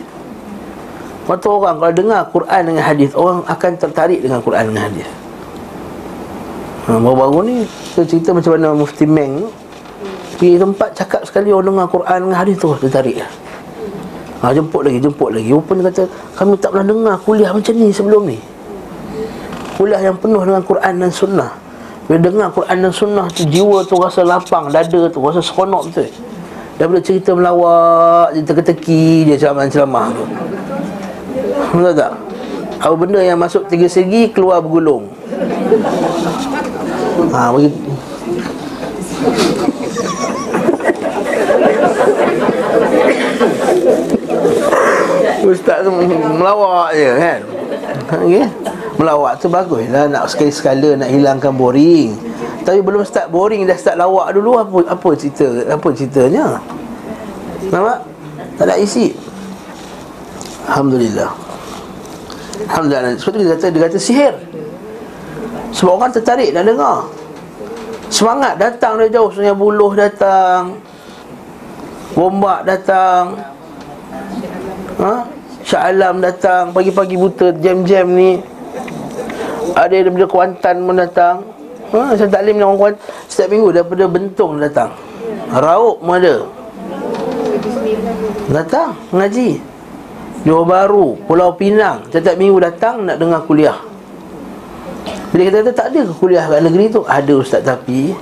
Waktu 1.25 1.47
orang 1.49 1.81
kalau 1.81 1.95
dengar 1.97 2.21
Quran 2.28 2.62
dengan 2.69 2.85
hadis 2.85 3.11
Orang 3.16 3.40
akan 3.49 3.71
tertarik 3.81 4.21
dengan 4.21 4.45
Quran 4.45 4.71
dengan 4.71 4.93
hadis. 4.93 5.09
Ha, 6.85 7.00
Baru-baru 7.00 7.38
ni 7.49 7.57
Kita 7.64 8.04
cerita 8.04 8.37
macam 8.37 8.61
mana 8.61 8.76
Mufti 8.76 9.09
Meng 9.09 9.49
Pergi 10.37 10.61
tempat 10.61 10.93
cakap 10.93 11.25
sekali 11.25 11.49
Orang 11.49 11.73
dengar 11.73 11.88
Quran 11.88 12.28
dengan 12.28 12.37
hadis 12.37 12.61
tu 12.61 12.76
Tertarik 12.76 13.25
lah. 13.25 13.31
Ha, 14.45 14.52
Jemput 14.52 14.85
lagi, 14.85 15.00
jemput 15.00 15.33
lagi. 15.33 15.49
Rupanya 15.49 15.88
kata 15.88 16.04
Kami 16.37 16.61
tak 16.61 16.76
pernah 16.76 16.93
dengar 16.93 17.16
kuliah 17.25 17.49
macam 17.57 17.73
ni 17.73 17.88
sebelum 17.88 18.28
ni. 18.28 18.37
Kuliah 19.81 20.12
yang 20.12 20.21
penuh 20.21 20.45
dengan 20.45 20.61
Quran 20.61 20.93
dan 21.00 21.09
Sunnah 21.09 21.63
bila 22.04 22.20
dengar 22.20 22.52
Quran 22.52 22.84
dan 22.84 22.92
Sunnah 22.92 23.32
tu 23.32 23.49
Jiwa 23.49 23.80
tu 23.88 23.96
rasa 23.96 24.20
lapang 24.20 24.68
Dada 24.68 25.08
tu 25.08 25.20
rasa 25.25 25.40
seronok 25.40 25.88
betul? 25.88 26.12
Daripada 26.76 27.00
cerita 27.00 27.32
melawak 27.32 28.37
Cerita 28.37 28.52
keteki 28.61 29.25
Dia 29.25 29.40
ceramah-ceramah 29.40 30.12
tu. 30.12 30.25
Betul 31.73 31.96
tak? 31.96 32.12
Apa 32.84 32.92
benda 33.00 33.25
yang 33.25 33.40
masuk 33.40 33.64
tiga 33.73 33.88
segi 33.88 34.28
Keluar 34.37 34.61
bergulung. 34.61 35.08
Ha, 37.32 37.49
begitu 37.56 37.73
Ustaz 45.44 45.84
tu 45.84 45.92
melawak 46.37 46.92
je 46.92 47.08
kan? 47.16 47.40
Okay 48.12 48.44
Melawak 48.94 49.42
tu 49.42 49.50
bagus 49.50 49.90
lah 49.90 50.06
Nak 50.06 50.30
sekali-sekala 50.30 50.94
nak 50.94 51.10
hilangkan 51.10 51.50
boring. 51.54 52.14
Tapi 52.62 52.78
belum 52.78 53.02
start 53.02 53.28
boring 53.30 53.66
Dah 53.66 53.74
start 53.74 53.98
lawak 53.98 54.30
dulu 54.34 54.62
Apa 54.62 54.94
apa 54.94 55.08
cerita 55.18 55.46
Apa 55.66 55.88
ceritanya? 55.90 56.62
Nampak? 57.74 57.98
Tak 58.54 58.70
ada 58.70 58.78
isi. 58.78 59.10
Alhamdulillah. 60.70 61.30
Alhamdulillah. 62.70 63.18
Sebab 63.18 63.30
tu 63.34 63.38
dia 63.42 63.50
kata 63.58 63.66
Dia 63.74 63.80
kata 63.82 63.98
sihir. 63.98 64.34
Sebab 65.74 65.98
orang 65.98 66.12
tertarik 66.14 66.54
nak 66.54 66.64
dengar. 66.70 66.98
Semangat 68.14 68.54
datang 68.62 68.94
dari 68.94 69.10
jauh 69.10 69.26
Sungai 69.34 69.56
Buluh 69.58 69.90
datang. 69.98 70.78
Gombak 72.14 72.62
datang. 72.62 73.42
Ha? 75.02 75.14
Syah 75.66 75.90
Alam 75.90 76.22
datang. 76.22 76.70
Pagi-pagi 76.70 77.18
buta 77.18 77.50
Jam-jam 77.58 78.06
ni 78.14 78.53
ada 79.73 79.97
daripada 79.97 80.26
Kuantan 80.28 80.76
pun 80.85 80.97
datang. 81.00 81.37
Ha, 81.94 82.12
Saya 82.18 82.28
taklim 82.28 82.59
dengan 82.59 82.75
orang 82.75 82.80
Kuantan 82.80 83.00
Setiap 83.30 83.49
minggu 83.49 83.68
daripada 83.73 84.04
Bentong 84.04 84.52
datang. 84.61 84.90
Rauk 85.54 86.04
pun 86.04 86.14
ada. 86.21 86.37
Datang 88.52 88.92
Ngaji. 89.14 89.50
Johor 90.44 90.66
Baru 90.68 91.16
Pulau 91.25 91.56
Pinang. 91.56 92.04
Setiap 92.12 92.37
minggu 92.37 92.61
datang 92.61 93.09
Nak 93.09 93.16
dengar 93.16 93.40
kuliah. 93.49 93.78
Bila 95.33 95.50
kita 95.50 95.56
kata 95.66 95.73
tak 95.75 95.87
ada 95.90 96.02
kuliah 96.14 96.44
kat 96.47 96.62
negeri 96.62 96.87
tu 96.92 97.00
Ada 97.09 97.33
ustaz 97.35 97.62
tapi 97.64 98.12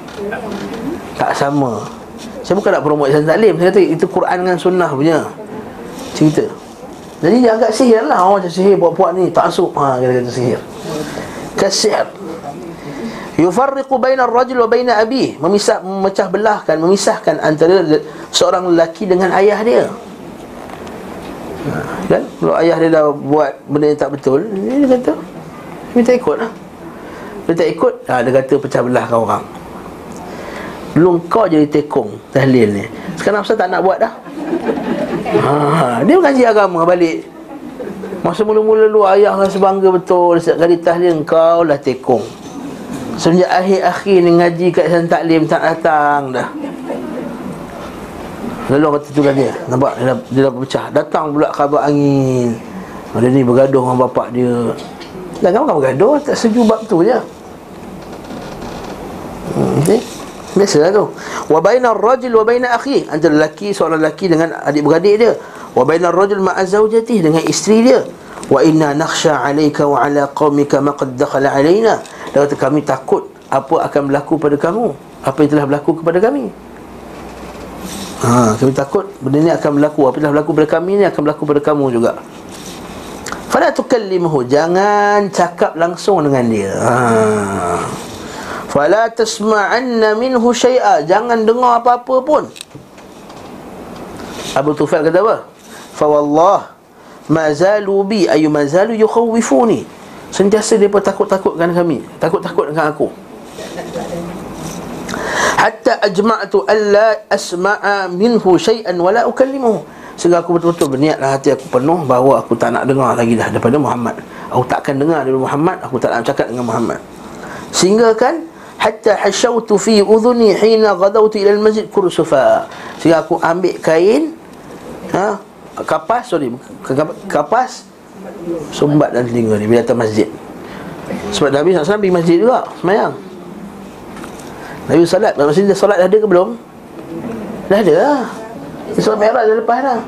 Tak 1.18 1.34
sama. 1.34 1.82
Saya 2.42 2.58
bukan 2.58 2.70
nak 2.74 2.82
promote 2.82 3.08
Islam 3.10 3.26
Taklim. 3.26 3.54
Saya 3.58 3.68
kata 3.70 3.80
itu 3.82 4.04
Quran 4.06 4.36
dengan 4.46 4.56
sunnah 4.58 4.90
punya 4.90 5.18
Cerita. 6.12 6.44
Jadi 7.22 7.36
dia 7.38 7.54
agak 7.54 7.70
sihir 7.70 8.02
lah. 8.04 8.18
Orang 8.26 8.42
macam 8.42 8.52
sihir 8.52 8.74
buat-buat 8.76 9.10
ni 9.14 9.30
Tak 9.30 9.48
masuk. 9.48 9.70
Ha, 9.78 9.96
Kata-kata 10.02 10.30
sihir 10.30 10.60
Kasihir 11.58 12.08
Yufarriqu 13.40 13.96
baina 13.96 14.28
ar-rajul 14.28 14.60
wa 14.60 14.68
baina 14.68 15.00
abi 15.00 15.40
memisah 15.40 15.80
memecah 15.80 16.28
belahkan 16.28 16.76
memisahkan 16.76 17.40
antara 17.40 17.80
seorang 18.28 18.68
lelaki 18.70 19.08
dengan 19.08 19.32
ayah 19.32 19.58
dia. 19.64 19.84
Ha, 21.62 21.72
kan 22.12 22.22
kalau 22.28 22.54
ayah 22.60 22.76
dia 22.76 22.90
dah 22.92 23.04
buat 23.08 23.52
benda 23.70 23.86
yang 23.88 24.00
tak 24.00 24.10
betul, 24.12 24.44
dia 24.52 24.84
kata 24.84 25.12
minta 25.96 26.12
ikut 26.12 26.36
lah. 26.44 26.52
Dia 27.48 27.52
tak 27.58 27.68
ikut, 27.74 27.94
ha, 28.06 28.22
dia 28.22 28.32
kata 28.36 28.54
pecah 28.60 28.82
belahkan 28.84 29.18
orang. 29.18 29.44
Belum 30.92 31.16
kau 31.26 31.48
jadi 31.48 31.64
tekong 31.66 32.20
tahlil 32.36 32.68
ni. 32.68 32.84
Sekarang 33.16 33.40
apa 33.40 33.52
tak 33.56 33.68
nak 33.72 33.80
buat 33.80 33.96
dah? 33.96 34.12
Ha, 35.40 36.04
dia 36.04 36.14
mengaji 36.20 36.42
agama 36.44 36.84
balik. 36.84 37.31
Masa 38.22 38.46
mula-mula 38.46 38.86
lu 38.86 39.02
ayah 39.02 39.34
rasa 39.34 39.58
bangga 39.58 39.90
betul 39.90 40.38
Setiap 40.38 40.62
kali 40.62 40.78
tahlil 40.78 41.26
kau 41.26 41.66
lah 41.66 41.74
tekong. 41.74 42.22
Semenjak 43.18 43.50
akhir-akhir 43.50 44.18
ni 44.22 44.30
ngaji 44.38 44.66
kat 44.70 44.84
Islam 44.86 45.06
Taklim 45.10 45.42
tak 45.50 45.60
datang 45.62 46.30
dah. 46.30 46.48
Lalu 48.70 48.86
kata 48.94 49.08
tu 49.10 49.20
kan 49.26 49.34
dia 49.34 49.52
Nampak 49.66 49.98
dia 49.98 50.04
dah, 50.06 50.16
dia 50.30 50.40
dah 50.46 50.52
berpecah 50.54 50.86
Datang 50.94 51.24
pula 51.34 51.50
khabar 51.50 51.80
angin. 51.90 52.54
Dia 53.12 53.28
ni 53.28 53.42
bergaduh 53.42 53.82
dengan 53.84 53.98
bapak 54.06 54.26
dia. 54.30 54.70
Dan 55.42 55.50
kamu 55.52 55.64
kan 55.66 55.74
bergaduh 55.82 56.14
Tak 56.22 56.34
sejuk 56.38 56.64
bab 56.70 56.80
tu 56.86 57.02
je. 57.02 57.18
Hmm? 59.52 60.02
Biasalah 60.52 60.90
tu. 60.92 61.04
Wa 61.48 61.58
baina 61.64 61.96
rajul 61.96 62.32
wa 62.38 62.44
baina 62.46 62.76
akhi. 62.76 63.08
Antara 63.08 63.34
lelaki 63.34 63.72
seorang 63.72 63.98
lelaki 63.98 64.30
dengan 64.30 64.52
adik-beradik 64.62 65.14
dia 65.18 65.32
Wa 65.72 65.82
baina 65.88 66.12
rajul 66.12 66.44
ma'a 66.44 66.68
zawjatih 66.68 67.24
Dengan 67.24 67.42
isteri 67.48 67.88
dia. 67.88 68.04
Wa 68.52 68.60
inna 68.60 68.92
nakhsha 68.92 69.40
alaika 69.40 69.88
wa 69.88 70.02
ala 70.02 70.28
qawmika 70.28 70.82
maqad 70.84 71.16
dakhala 71.16 71.52
alaina 71.56 72.02
kata 72.32 72.56
kami 72.56 72.80
takut 72.80 73.28
apa 73.52 73.84
akan 73.84 74.08
berlaku 74.08 74.40
pada 74.40 74.56
kamu. 74.56 74.96
Apa 75.22 75.44
yang 75.44 75.50
telah 75.52 75.64
berlaku 75.68 75.90
kepada 76.00 76.18
kami. 76.18 76.48
Ha, 78.22 78.54
Kami 78.56 78.72
takut 78.72 79.04
benda 79.20 79.38
ni 79.44 79.50
akan 79.52 79.70
berlaku. 79.76 80.00
Apa 80.08 80.16
yang 80.16 80.24
telah 80.24 80.34
berlaku 80.40 80.50
pada 80.56 80.68
kami 80.80 80.90
ni 80.96 81.04
akan 81.04 81.20
berlaku 81.20 81.42
pada 81.44 81.60
kamu 81.60 81.84
juga. 81.92 82.10
Fala 83.52 83.68
tukallimuhu 83.68 84.48
Jangan 84.48 85.28
cakap 85.28 85.76
langsung 85.76 86.24
dengan 86.24 86.44
dia. 86.48 86.72
Ha. 86.80 86.96
Fala 88.72 89.12
tasma'anna 89.12 90.16
minhu 90.16 90.48
syai'a 90.56 91.04
Jangan 91.04 91.44
dengar 91.44 91.84
apa-apa 91.84 92.14
pun. 92.24 92.48
Abu 94.56 94.72
Tufail 94.72 95.04
kata 95.04 95.20
apa? 95.20 95.51
Fawallah 96.02 96.74
Ma 97.30 97.54
zalu 97.54 98.02
bi 98.02 98.20
ayu 98.26 98.50
ma 98.50 98.66
zalu 98.66 98.98
yukhawifuni 98.98 99.86
Sentiasa 100.34 100.74
pun 100.90 100.98
takut-takutkan 100.98 101.70
kami 101.70 102.02
Takut-takut 102.18 102.74
dengan 102.74 102.90
aku. 102.90 103.06
Hatta 105.60 106.02
ajma'tu 106.02 106.66
alla 106.66 107.22
asma'a 107.30 108.10
minhu 108.10 108.58
syai'an 108.58 108.98
wala 108.98 109.28
ukallimuhu. 109.30 109.86
Sehingga 110.18 110.42
aku 110.42 110.58
betul-betul 110.58 110.98
berniatlah 110.98 111.38
hati 111.38 111.54
aku 111.54 111.70
penuh 111.70 112.02
Bahawa 112.02 112.42
aku 112.42 112.58
tak 112.58 112.74
nak 112.74 112.90
dengar 112.90 113.14
lagi 113.14 113.38
dah 113.38 113.52
daripada 113.52 113.78
Muhammad. 113.78 114.18
Aku 114.50 114.64
takkan 114.66 114.98
dengar 114.98 115.22
daripada 115.22 115.46
Muhammad 115.46 115.76
Aku 115.86 115.96
tak 116.02 116.10
nak 116.10 116.26
cakap 116.26 116.50
dengan 116.50 116.66
Muhammad. 116.66 116.98
Sehingga 117.70 118.10
kan 118.18 118.42
Hatta 118.82 119.14
hasyautu 119.14 119.78
fi 119.78 120.02
udhuni 120.02 120.58
hina 120.58 120.98
gadautu 120.98 121.38
ilal 121.38 121.62
masjid 121.62 121.86
kursufa. 121.86 122.66
Sehingga 122.98 123.22
aku 123.22 123.38
ambil 123.38 123.78
kain 123.78 124.34
ha, 125.14 125.38
Kapas, 125.72 126.28
sorry 126.28 126.52
Kapas 127.32 127.88
Sumbat 128.70 129.16
dan 129.16 129.24
telinga 129.24 129.56
ni 129.56 129.64
Bila 129.64 129.80
datang 129.80 129.98
masjid. 129.98 130.28
Sebab 131.32 131.50
Nabi 131.50 131.74
SAW 131.74 131.98
pergi 131.98 132.14
masjid 132.14 132.36
juga 132.38 132.64
Semayang. 132.78 133.12
Nabi 134.86 135.02
salat 135.06 135.32
Masjid 135.38 135.64
dia 135.64 135.76
salat 135.76 135.96
dah 136.02 136.06
ada 136.10 136.16
ke 136.18 136.26
belum? 136.26 136.58
Dah 137.70 137.78
ada 137.80 137.94
lah. 137.96 138.22
Salat 138.98 139.18
merah 139.18 139.42
dah 139.46 139.56
lepas 139.56 139.78
dah. 139.80 140.00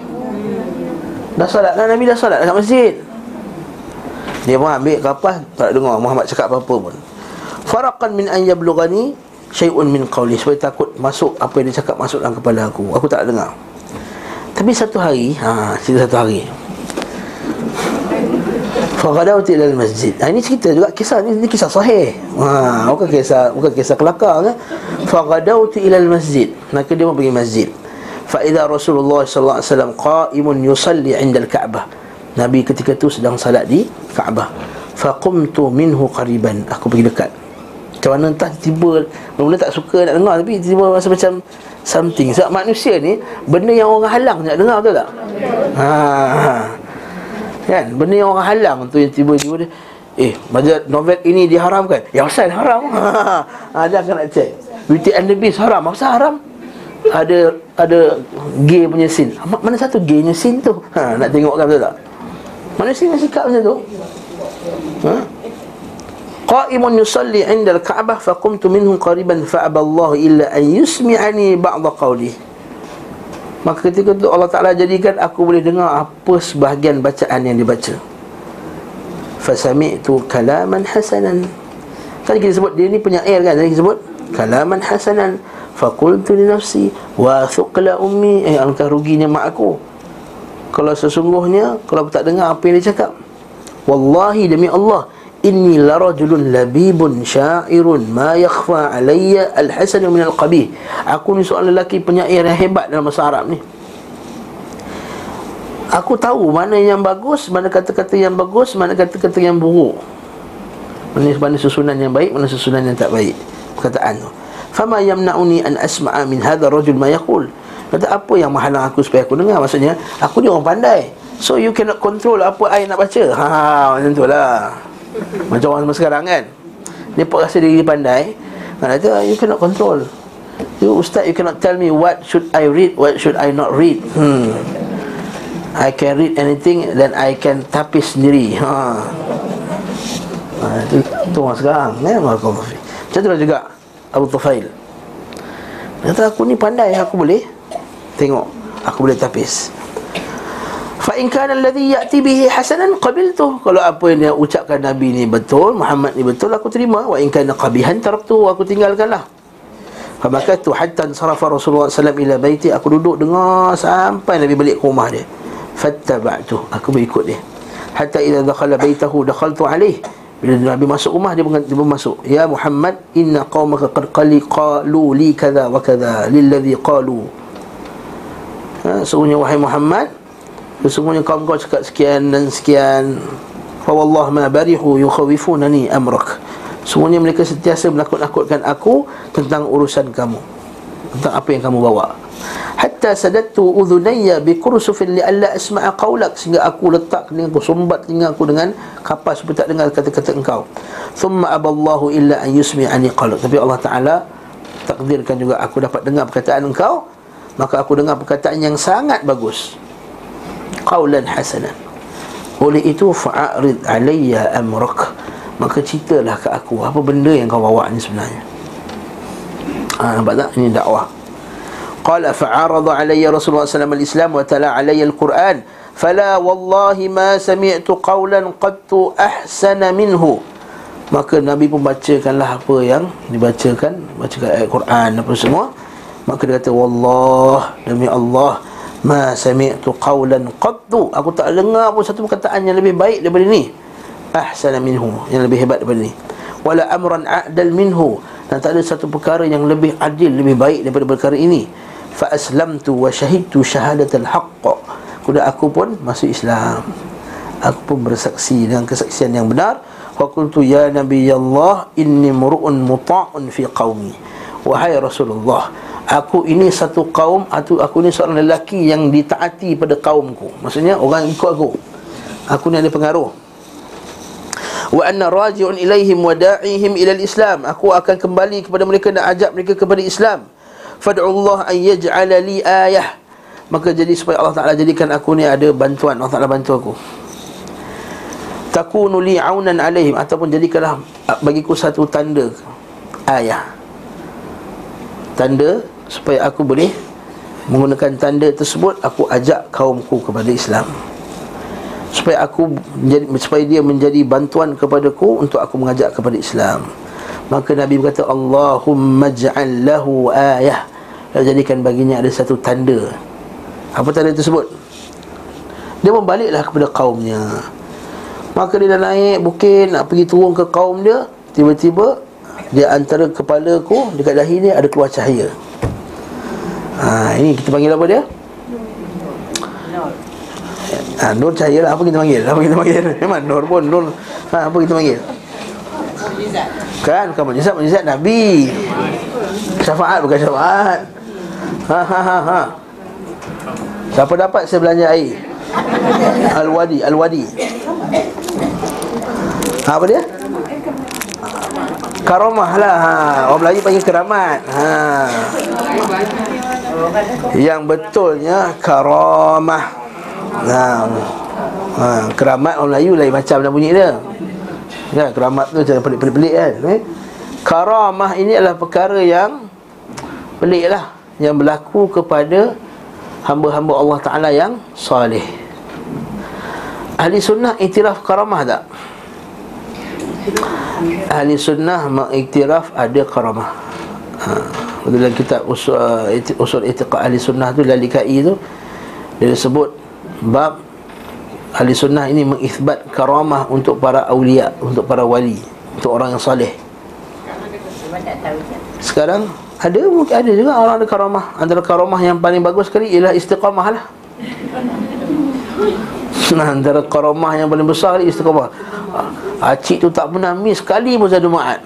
Dah 1.35 1.49
salat 1.49 1.73
kan 1.75 1.87
Nabi 1.91 2.05
dah 2.07 2.19
salat 2.19 2.39
dekat 2.45 2.57
masjid. 2.57 2.93
Dia 4.45 4.61
pun 4.61 4.69
ambil 4.69 5.01
kapas 5.01 5.41
Tak 5.57 5.73
dengar 5.73 5.97
Muhammad 5.97 6.29
cakap 6.29 6.53
apa-apa 6.53 6.75
pun. 6.91 6.95
Faraqan 7.65 8.13
min 8.13 8.29
an 8.29 8.45
yablugani 8.45 9.17
Syai'un 9.49 9.89
min 9.89 10.05
qawli 10.05 10.37
Supaya 10.37 10.69
takut 10.69 10.93
masuk 11.01 11.33
Apa 11.41 11.65
yang 11.65 11.73
dia 11.73 11.81
cakap 11.81 11.97
masuk 11.97 12.21
dalam 12.21 12.37
kepala 12.37 12.69
aku. 12.69 12.93
Aku 12.93 13.09
tak 13.09 13.25
dengar 13.25 13.57
Tapi 14.65 14.73
satu 14.73 14.97
hari 14.97 15.37
ha, 15.45 15.77
Cerita 15.77 16.09
satu 16.09 16.25
hari 16.25 16.41
Faghadawtu 18.97 19.53
ila 19.53 19.85
masjid. 19.85 20.17
Ha, 20.17 20.33
ini 20.33 20.41
cerita 20.41 20.73
juga 20.73 20.89
kisah 20.89 21.21
ni, 21.21 21.37
ini 21.37 21.45
kisah 21.45 21.69
sahih. 21.69 22.17
Ha, 22.41 22.89
bukan 22.89 23.05
kisah 23.13 23.53
bukan 23.53 23.77
kisah 23.77 24.01
kelakar 24.01 24.41
kan. 24.41 24.57
Faghadawtu 25.05 25.85
ila 25.85 26.01
masjid. 26.09 26.49
Maka 26.73 26.97
dia 26.97 27.05
pergi 27.05 27.29
masjid. 27.29 27.69
Fa 28.25 28.41
idza 28.41 28.65
Rasulullah 28.65 29.29
sallallahu 29.29 29.61
alaihi 29.61 29.69
wasallam 29.69 29.93
qa'imun 30.01 30.57
yusalli 30.65 31.13
'inda 31.13 31.45
al-Ka'bah. 31.45 31.85
Nabi 32.41 32.65
ketika 32.65 32.97
itu 32.97 33.13
sedang 33.13 33.37
salat 33.37 33.69
di 33.69 33.85
Kaabah. 34.17 34.49
Fa 34.97 35.21
qumtu 35.21 35.69
minhu 35.69 36.09
qariban. 36.09 36.65
Aku 36.73 36.89
pergi 36.89 37.05
dekat. 37.05 37.29
Macam 37.93 38.21
mana 38.21 38.33
entah 38.33 38.53
tiba 38.57 39.05
Mula 39.41 39.57
tak 39.57 39.73
suka 39.73 40.05
nak 40.05 40.21
dengar 40.21 40.35
Tapi 40.45 40.61
tiba 40.61 40.93
rasa 40.93 41.09
macam 41.09 41.41
Something 41.85 42.33
Sebab 42.33 42.51
manusia 42.51 42.97
ni 42.97 43.21
Benda 43.45 43.71
yang 43.71 43.93
orang 43.93 44.11
halang 44.11 44.39
nak 44.41 44.57
dengar 44.57 44.77
betul 44.81 44.95
tak? 44.99 45.09
Ha, 45.77 45.89
Kan? 47.69 47.85
Benda 47.95 48.15
yang 48.17 48.29
orang 48.33 48.47
halang 48.49 48.79
tu 48.89 48.97
yang 48.99 49.13
tiba-tiba 49.13 49.65
dia 49.65 49.69
Eh, 50.15 50.31
baca 50.47 50.79
novel 50.87 51.19
ini 51.27 51.51
diharamkan 51.51 52.07
Ya 52.15 52.25
asal 52.25 52.47
haram 52.49 52.87
ha, 53.75 53.85
Dia 53.91 54.01
akan 54.01 54.25
nak 54.25 54.29
cek 54.33 54.49
Beauty 54.89 55.11
and 55.13 55.27
the 55.29 55.37
Beast 55.37 55.59
haram 55.61 55.85
Apa 55.85 56.07
haram? 56.07 56.35
Ada 57.05 57.53
ada 57.77 58.17
gay 58.65 58.89
punya 58.89 59.11
scene 59.11 59.37
Mana 59.45 59.77
satu 59.77 60.01
gay 60.01 60.25
punya 60.25 60.33
scene 60.33 60.63
tu? 60.63 60.81
Ha, 60.97 61.21
nak 61.21 61.29
tengok 61.35 61.61
kan 61.61 61.67
betul 61.69 61.83
tak? 61.85 61.95
Scene 62.95 63.11
yang 63.13 63.23
sikap 63.23 63.45
macam 63.51 63.63
tu? 63.63 63.77
Ha? 65.05 65.15
Qa'imun 66.45 67.01
yusalli 67.01 67.41
inda 67.41 67.81
al-Ka'bah 67.81 68.21
Faqumtu 68.21 68.69
minhum 68.69 69.01
qariban 69.01 69.43
Fa'aballahu 69.49 70.15
illa 70.17 70.53
an 70.53 70.65
yusmi'ani 70.65 71.57
ba'da 71.57 71.89
qawlih 71.97 72.33
Maka 73.65 73.89
ketika 73.89 74.13
itu 74.13 74.29
Allah 74.29 74.53
Ta'ala 74.53 74.77
jadikan 74.77 75.17
aku 75.17 75.41
boleh 75.49 75.65
dengar 75.65 76.05
apa 76.05 76.37
sebahagian 76.37 77.01
bacaan 77.01 77.49
yang 77.49 77.57
dibaca. 77.57 77.97
Fasami'tu 79.41 80.21
kalaman 80.29 80.85
hasanan. 80.85 81.49
Tadi 82.29 82.45
kita 82.45 82.61
sebut 82.61 82.77
dia 82.77 82.93
ni 82.93 83.01
penyair 83.01 83.41
kan 83.41 83.57
Tadi 83.57 83.73
kita 83.73 83.81
sebut? 83.81 83.99
Kalaman 84.37 84.85
hasanan. 84.85 85.41
Fakultu 85.81 86.37
li 86.37 86.45
nafsi 86.45 86.93
Wa 87.17 87.49
thuqla 87.49 87.97
ummi. 87.97 88.45
Eh 88.45 88.61
alangkah 88.61 88.85
ruginya 88.85 89.25
mak 89.33 89.57
aku. 89.57 89.81
Kalau 90.69 90.93
sesungguhnya 90.93 91.81
Kalau 91.89 92.05
aku 92.05 92.13
tak 92.13 92.29
dengar 92.29 92.53
apa 92.53 92.61
yang 92.69 92.77
dia 92.81 92.93
cakap 92.93 93.17
Wallahi 93.89 94.45
demi 94.45 94.69
Allah 94.69 95.09
Inni 95.45 95.77
larajulun 95.77 96.49
labibun 96.49 97.21
syairun 97.21 98.09
ma 98.09 98.33
yakhfa 98.33 98.97
alayya 98.97 99.53
al-hasan 99.53 100.09
min 100.09 100.25
al-qabih. 100.25 100.73
Aku 101.05 101.37
ni 101.37 101.45
seorang 101.45 101.69
lelaki 101.69 102.01
penyair 102.01 102.49
yang 102.49 102.57
hebat 102.57 102.89
dalam 102.89 103.05
bahasa 103.05 103.29
Arab 103.29 103.53
ni. 103.53 103.61
Aku 105.93 106.17
tahu 106.17 106.49
mana 106.49 106.81
yang 106.81 107.05
bagus, 107.05 107.53
mana 107.53 107.69
kata-kata 107.69 108.17
yang 108.17 108.33
bagus, 108.33 108.73
mana 108.73 108.97
kata-kata 108.97 109.37
yang 109.37 109.61
buruk. 109.61 110.01
Mana, 111.13 111.31
mana 111.37 111.57
susunan 111.61 111.95
yang 111.95 112.11
baik, 112.11 112.33
mana 112.33 112.49
susunan 112.49 112.81
yang 112.81 112.97
tak 112.97 113.13
baik. 113.13 113.37
Perkataan 113.77 114.25
tu. 114.25 114.29
Fama 114.75 114.99
yamna'uni 115.05 115.63
an 115.63 115.79
asma'a 115.79 116.27
min 116.27 116.43
hadha 116.43 116.67
rajul 116.67 116.99
ma 116.99 117.07
yaqul. 117.13 117.47
Kata 117.93 118.11
apa 118.11 118.33
yang 118.35 118.51
menghalang 118.51 118.91
aku 118.91 119.07
supaya 119.07 119.23
aku 119.23 119.39
dengar? 119.39 119.63
Maksudnya, 119.63 119.95
aku 120.19 120.43
ni 120.43 120.51
orang 120.51 120.67
pandai. 120.67 121.13
So 121.39 121.61
you 121.61 121.71
cannot 121.71 122.03
control 122.03 122.43
apa 122.43 122.65
I 122.73 122.89
nak 122.91 122.99
baca. 122.99 123.25
Ha, 123.31 123.47
macam 123.95 124.11
tu 124.17 124.25
lah. 124.27 124.75
Macam 125.49 125.69
orang 125.75 125.83
zaman 125.87 125.97
sekarang 125.97 126.25
kan? 126.27 126.45
Dia 127.15 127.25
pun 127.27 127.39
rasa 127.43 127.63
diri 127.63 127.83
pandai. 127.87 128.35
Kata 128.83 129.23
you 129.23 129.39
cannot 129.39 129.63
control. 129.63 130.03
You 130.83 130.99
ustaz 130.99 131.27
you 131.27 131.35
cannot 131.35 131.63
tell 131.63 131.79
me 131.79 131.91
what 131.91 132.23
should 132.23 132.47
I 132.55 132.71
read 132.71 132.95
What 132.95 133.19
should 133.19 133.39
I 133.39 133.55
not 133.55 133.75
read. 133.75 134.03
Hmm. 134.15 134.55
I 135.75 135.91
can 135.91 136.15
read 136.15 136.39
anything 136.39 136.95
Then 136.95 137.11
I 137.19 137.35
can 137.35 137.67
tapis 137.71 138.15
sendiri. 138.15 138.55
Ha. 138.59 139.03
itu, 140.89 140.97
itu 141.03 141.39
orang 141.39 141.59
sekarang. 141.59 141.91
Macam 142.01 143.21
tu 143.21 143.29
lah 143.31 143.39
juga 143.39 143.59
Abu 144.15 144.27
Tufail. 144.31 144.67
Kata 146.05 146.29
aku 146.31 146.45
ni 146.45 146.55
pandai 146.59 146.95
Aku 146.99 147.19
boleh 147.21 147.43
Tengok. 148.15 148.47
Aku 148.85 149.09
boleh 149.09 149.17
tapis 149.17 149.73
Fa 151.05 151.13
in 151.21 151.29
kana 151.29 151.53
alladhi 151.53 151.93
ya'ti 151.93 152.25
bihi 152.25 152.49
hasanan 152.49 152.97
qabiltu. 152.97 153.61
Kalau 153.61 153.77
apa 153.77 154.09
yang 154.09 154.19
dia 154.25 154.33
ucapkan 154.33 154.81
Nabi 154.81 155.13
ni 155.13 155.29
betul, 155.29 155.77
Muhammad 155.77 156.17
ni 156.17 156.25
betul, 156.25 156.49
aku 156.49 156.73
terima. 156.73 157.05
Wa 157.05 157.21
in 157.21 157.29
kana 157.29 157.53
qabihan 157.53 158.01
taraktu, 158.01 158.49
aku 158.49 158.65
tinggalkanlah. 158.65 159.21
Fa 160.25 160.33
makatu 160.33 160.73
hatta 160.73 161.05
sarafa 161.13 161.53
Rasulullah 161.53 161.93
sallallahu 161.93 162.25
ila 162.25 162.37
baiti, 162.41 162.73
aku 162.73 162.97
duduk 162.97 163.21
dengar 163.21 163.77
sampai 163.77 164.41
Nabi 164.41 164.57
balik 164.57 164.81
ke 164.81 164.85
rumah 164.89 165.13
dia. 165.13 165.29
Fattaba'tu, 165.77 166.73
aku 166.73 166.89
berikut 166.89 167.29
dia. 167.29 167.37
Hatta 167.93 168.25
idza 168.25 168.41
dakhala 168.41 168.81
baitahu 168.81 169.29
dakhaltu 169.29 169.69
alayhi. 169.69 170.01
Bila 170.41 170.73
Nabi 170.73 170.89
masuk 170.89 171.21
rumah 171.21 171.37
dia, 171.37 171.45
dia 171.45 171.77
pun 171.77 171.85
masuk. 171.85 172.17
Ya 172.25 172.49
Muhammad, 172.49 172.97
inna 173.13 173.45
qaumaka 173.45 173.93
qad 173.93 174.09
qalu 174.49 175.05
li 175.13 175.37
kadha 175.37 175.69
wa 175.69 175.85
kadha 175.85 176.33
lilladhi 176.33 176.73
qalu. 176.81 177.29
Ha, 178.89 179.05
sungguhnya 179.05 179.37
wahai 179.37 179.61
Muhammad, 179.61 180.09
Sesungguhnya 180.85 181.25
kaum 181.25 181.49
kau 181.49 181.57
cakap 181.57 181.81
sekian 181.81 182.29
dan 182.29 182.53
sekian. 182.53 183.17
Fa 183.89 183.97
wallah 183.97 184.29
ma 184.29 184.53
barihu 184.53 185.01
yukhawifunani 185.01 185.89
amrak. 185.89 186.37
Semuanya 186.85 187.25
mereka 187.25 187.41
sentiasa 187.41 187.89
menakut-nakutkan 187.89 188.61
aku 188.61 189.09
Tentang 189.33 189.65
urusan 189.65 190.13
kamu. 190.13 190.37
Tentang 191.17 191.33
apa 191.33 191.49
yang 191.57 191.65
kamu 191.65 191.79
bawa. 191.89 192.13
Hatta 192.77 193.17
sadattu 193.17 193.65
udhunayya 193.65 194.45
bi 194.45 194.61
kursufin 194.61 195.17
li 195.17 195.25
alla 195.25 195.57
asma'a 195.57 195.97
qawlak. 195.97 196.37
Sehingga 196.37 196.61
aku 196.69 196.93
letak 196.93 197.33
dengan 197.33 197.49
aku 197.49 197.65
Sumbat 197.65 198.05
telinga 198.05 198.37
aku 198.37 198.45
dengan 198.45 198.69
kapas 199.01 199.41
Supaya 199.41 199.65
tak 199.65 199.73
dengar 199.73 199.89
kata-kata 199.89 200.37
engkau. 200.37 200.69
Thumma 201.17 201.49
aballahu 201.49 202.13
illa 202.13 202.45
an 202.45 202.53
yusmi'ani 202.53 203.09
qawlak. 203.17 203.41
Tapi 203.41 203.57
Allah 203.57 203.81
Ta'ala 203.81 204.15
takdirkan 204.85 205.41
juga 205.41 205.57
aku 205.65 205.81
dapat 205.81 206.05
dengar 206.05 206.29
perkataan 206.29 206.69
engkau. 206.69 207.09
Maka 207.57 207.81
aku 207.81 207.97
dengar 207.97 208.21
perkataan 208.21 208.61
yang 208.61 208.77
sangat 208.77 209.25
bagus 209.25 209.81
qawlan 210.85 211.25
hasanan 211.25 211.75
oleh 212.63 212.83
itu 212.87 213.11
fa'arid 213.11 213.83
alayya 213.87 214.55
amrak. 214.55 215.11
Maka 215.59 215.79
ceritalah 215.83 216.35
ke 216.39 216.51
aku 216.51 216.83
apa 216.83 216.99
benda 216.99 217.31
yang 217.31 217.47
kau 217.47 217.63
bawa 217.63 217.87
ni 217.91 218.03
sebenarnya? 218.03 218.43
Ha, 220.03 220.19
nampak 220.19 220.35
tak? 220.35 220.49
Ini 220.59 220.75
dakwah. 220.75 221.07
Qala 222.05 222.35
fa'arada 222.35 223.01
alayya 223.01 223.31
rasulullah 223.31 223.65
sallallahu 223.65 223.97
alaihi 223.97 224.11
wasallam 224.11 224.33
wa 224.35 224.45
tala 224.45 224.69
alayya 224.77 225.05
al-quran 225.09 225.57
fala 225.95 226.37
wallahi 226.43 227.07
ma 227.09 227.39
sami'tu 227.39 227.97
qawlan 228.03 228.51
qattu 228.59 229.15
ahsana 229.15 229.95
minhu. 229.95 230.43
Maka 231.15 231.39
nabi 231.39 231.71
pun 231.71 231.87
bacakanlah 231.87 232.59
apa 232.59 232.77
yang 232.83 233.07
dibacakan 233.31 234.03
bacakan 234.19 234.51
ayat 234.51 234.69
Quran 234.69 235.11
apa 235.23 235.33
semua. 235.39 235.65
Maka 236.27 236.49
dia 236.49 236.59
kata 236.59 236.73
wallah 236.75 237.79
demi 237.87 238.11
Allah 238.11 238.59
Ma 239.05 239.37
sami'tu 239.37 239.93
qawlan 240.01 240.49
qattu 240.57 241.13
Aku 241.13 241.29
tak 241.37 241.53
dengar 241.53 241.93
pun 241.93 242.01
satu 242.01 242.25
perkataan 242.25 242.65
yang 242.65 242.81
lebih 242.81 242.97
baik 242.97 243.21
daripada 243.21 243.45
ni. 243.45 243.69
Ahsana 244.33 244.81
minhu 244.81 245.29
Yang 245.29 245.43
lebih 245.47 245.59
hebat 245.61 245.79
daripada 245.85 246.01
ni. 246.09 246.13
Wala 246.65 246.89
amran 246.89 247.29
a'dal 247.29 247.71
minhu. 247.71 248.19
Dan 248.49 248.65
tak 248.65 248.73
ada 248.73 248.81
satu 248.81 249.05
perkara 249.13 249.45
yang 249.45 249.69
lebih 249.69 249.93
adil 250.01 250.33
Lebih 250.33 250.57
baik 250.57 250.79
daripada 250.89 251.05
perkara 251.05 251.37
ini. 251.37 251.69
Fa 252.17 252.33
aslamtu 252.33 252.97
wa 252.97 253.13
syahidtu 253.13 253.61
syahadatal 253.61 254.25
haqq. 254.25 254.65
Kuda 255.29 255.45
aku 255.53 255.69
pun 255.69 256.01
masuk 256.01 256.33
Islam. 256.33 256.81
Aku 257.61 257.81
pun 257.85 258.09
bersaksi 258.09 258.65
dengan 258.65 258.89
kesaksian 258.89 259.37
yang 259.37 259.53
benar. 259.53 259.85
Wa 260.17 260.33
qultu 260.33 260.65
ya 260.65 260.89
Nabi 260.95 261.27
Allah 261.29 261.91
Inni 261.99 262.31
muru'un 262.31 262.73
muta'un 262.73 263.51
fi 263.51 263.67
qawmi 263.67 264.34
Wahai 264.65 264.97
Rasulullah 264.97 265.69
Aku 266.05 266.45
ini 266.45 266.69
satu 266.69 267.09
kaum 267.09 267.49
atau 267.49 267.81
aku 267.81 268.05
ini 268.05 268.13
seorang 268.13 268.45
lelaki 268.45 268.93
yang 268.93 269.09
ditaati 269.09 269.73
pada 269.73 269.97
kaumku. 269.97 270.53
Maksudnya 270.61 271.01
orang 271.01 271.33
ikut 271.33 271.49
aku. 271.49 271.73
Aku 272.45 272.69
ni 272.69 272.77
ada 272.77 272.93
pengaruh. 272.93 273.33
Wa 274.93 275.03
anna 275.09 275.33
raji'un 275.33 275.81
ilaihim 275.81 276.21
wa 276.21 276.37
da'ihim 276.37 276.93
ila 276.93 277.17
islam 277.17 277.65
Aku 277.65 277.97
akan 277.97 278.21
kembali 278.21 278.69
kepada 278.69 278.85
mereka 278.85 279.09
dan 279.09 279.25
ajak 279.33 279.57
mereka 279.57 279.73
kepada 279.73 280.05
Islam. 280.05 280.45
Fad'u 281.01 281.25
Allah 281.25 281.73
an 281.73 281.77
yaj'ala 281.81 282.37
li 282.45 282.61
ayah. 282.61 283.17
Maka 283.73 283.97
jadi 283.97 284.13
supaya 284.13 284.45
Allah 284.45 284.53
Taala 284.53 284.77
jadikan 284.77 285.09
aku 285.09 285.33
ni 285.33 285.49
ada 285.49 285.73
bantuan. 285.73 286.21
Allah 286.21 286.29
Taala 286.29 286.45
bantu 286.45 286.71
aku. 286.77 286.93
Takunu 288.77 289.25
li 289.25 289.41
'aunan 289.41 289.81
alaihim 289.81 290.21
ataupun 290.21 290.53
jadikanlah 290.53 291.01
bagiku 291.41 291.73
satu 291.73 292.05
tanda 292.05 292.53
ayah. 293.25 293.84
Tanda 295.35 295.83
supaya 296.07 296.47
aku 296.47 296.63
boleh 296.63 296.91
menggunakan 297.67 298.15
tanda 298.21 298.49
tersebut 298.53 299.01
aku 299.01 299.27
ajak 299.33 299.73
kaumku 299.75 300.21
kepada 300.21 300.51
Islam. 300.51 300.87
Supaya 302.15 302.47
aku 302.47 302.71
menjadi, 302.95 303.25
supaya 303.43 303.63
dia 303.67 303.81
menjadi 303.83 304.21
bantuan 304.23 304.79
kepadaku 304.79 305.43
untuk 305.43 305.59
aku 305.59 305.75
mengajak 305.81 306.15
kepada 306.15 306.39
Islam. 306.39 306.87
Maka 307.51 307.75
Nabi 307.75 307.99
berkata 307.99 308.25
Allahumma 308.25 309.29
ja'al 309.35 309.83
lahu 309.83 310.31
ayah. 310.31 310.87
Jadikan 311.35 311.83
baginya 311.83 312.23
ada 312.23 312.31
satu 312.31 312.55
tanda. 312.63 313.11
Apa 313.91 314.15
tanda 314.15 314.31
tersebut? 314.31 314.71
Dia 316.07 316.15
membaliklah 316.15 316.63
kepada 316.63 316.87
kaumnya. 316.95 317.43
Maka 318.55 318.79
dia 318.79 318.95
dah 318.95 319.01
naik 319.03 319.43
bukit 319.43 319.91
nak 319.91 320.07
pergi 320.07 320.25
turun 320.31 320.55
ke 320.55 320.63
kaum 320.71 321.03
dia 321.03 321.27
tiba-tiba 321.59 322.23
dia 322.75 322.91
antara 322.91 323.31
kepalaku 323.31 324.15
dekat 324.19 324.35
dahi 324.39 324.57
dia 324.63 324.73
ada 324.79 324.89
keluar 324.91 325.11
cahaya 325.11 325.51
Ha, 326.95 327.35
ini 327.43 327.59
kita 327.59 327.75
panggil 327.75 327.91
apa 327.91 328.05
dia? 328.07 328.23
Ha, 331.19 331.35
Nur 331.35 331.51
cahaya 331.51 331.81
lah. 331.83 331.91
Apa 331.99 332.03
kita 332.07 332.17
panggil? 332.23 332.43
Apa 332.47 332.61
kita 332.63 332.75
panggil? 332.79 333.03
Memang 333.23 333.43
Nur 333.51 333.65
pun 333.67 333.83
Nur. 333.83 334.05
Ha, 334.55 334.71
apa 334.71 334.77
kita 334.79 334.95
panggil? 334.95 335.19
Kan, 337.05 337.35
bukan 337.35 337.45
mujizat, 337.51 337.75
mujizat 337.75 338.03
Nabi. 338.07 338.71
Syafaat 339.83 340.23
bukan 340.23 340.39
syafaat. 340.39 341.01
Ha 341.85 342.01
ha 342.01 342.21
ha 342.25 342.39
ha. 342.41 342.61
Siapa 344.15 344.33
dapat 344.39 344.63
saya 344.65 344.81
belanja 344.81 345.05
air? 345.11 345.37
Al-Wadi, 346.55 347.03
Al-Wadi. 347.03 347.45
Ha, 349.85 349.91
apa 349.99 350.05
dia? 350.07 350.23
Karamah 352.25 352.71
lah 352.81 352.97
ha. 352.97 353.15
Orang 353.53 353.61
Melayu 353.69 353.81
panggil 353.85 354.01
keramat 354.01 354.59
ha. 354.73 355.29
Yang 357.53 357.81
betulnya 357.85 358.73
Karamah 358.81 359.85
ha. 360.65 360.89
ha. 362.01 362.09
Keramat 362.33 362.75
orang 362.81 362.91
Melayu 362.97 363.13
lain 363.15 363.33
macam 363.33 363.57
dah 363.61 363.73
bunyi 363.73 363.93
dia 363.93 364.17
ya, 365.13 365.29
Keramat 365.37 365.69
tu 365.71 365.85
macam 365.85 366.01
pelik-pelik 366.01 366.55
kan 366.57 366.73
eh? 366.89 367.01
Karamah 367.61 368.33
ini 368.41 368.57
adalah 368.57 368.77
perkara 368.81 369.21
yang 369.21 369.69
Pelik 370.61 370.89
lah 370.89 371.13
Yang 371.37 371.55
berlaku 371.61 372.09
kepada 372.09 372.73
Hamba-hamba 373.45 373.93
Allah 374.01 374.19
Ta'ala 374.25 374.49
yang 374.49 374.81
Salih 374.97 375.45
Ahli 377.15 377.39
sunnah 377.39 377.79
itiraf 377.79 378.27
karamah 378.27 378.67
tak? 378.67 378.83
Ahli 381.33 381.57
sunnah 381.57 382.05
mengiktiraf 382.09 382.93
ada 382.93 383.23
karamah. 383.25 383.71
Ha. 384.45 384.51
Dalam 385.05 385.33
kitab 385.37 385.65
usul, 385.69 385.97
uh, 385.97 386.33
usul 386.61 386.85
itiqah 386.89 387.29
ahli 387.29 387.37
sunnah 387.37 387.77
tu 387.77 387.85
Lalikai 387.85 388.41
tu 388.41 388.57
Dia 389.37 389.53
sebut 389.53 389.93
Bab 390.41 390.81
Ahli 391.77 391.93
sunnah 391.93 392.25
ini 392.25 392.41
mengisbat 392.41 393.13
karamah 393.13 393.69
untuk 393.69 394.01
para 394.01 394.25
awliya 394.33 394.73
Untuk 394.81 395.05
para 395.05 395.21
wali 395.29 395.61
Untuk 396.01 396.09
orang 396.09 396.33
yang 396.33 396.41
salih. 396.41 396.73
Sekarang 399.05 399.45
ada 399.77 400.01
mungkin 400.09 400.33
ada 400.33 400.51
juga 400.57 400.73
orang 400.81 400.97
ada 400.97 401.05
karamah. 401.05 401.45
Antara 401.61 401.85
karamah 401.85 402.21
yang 402.25 402.41
paling 402.41 402.65
bagus 402.65 402.89
sekali 402.89 403.13
Ialah 403.13 403.37
istiqamah 403.37 403.87
lah. 403.93 404.05
Nah, 406.55 406.77
antara 406.77 407.01
karamah 407.01 407.57
yang 407.57 407.73
paling 407.73 407.89
besar 407.89 408.21
istiqamah 408.21 408.69
Acik 409.63 410.03
tu 410.03 410.09
tak 410.11 410.31
pernah 410.31 410.53
miss 410.53 410.83
sekali 410.83 411.15
pun 411.15 411.31
satu 411.31 411.47
Jumaat. 411.47 411.81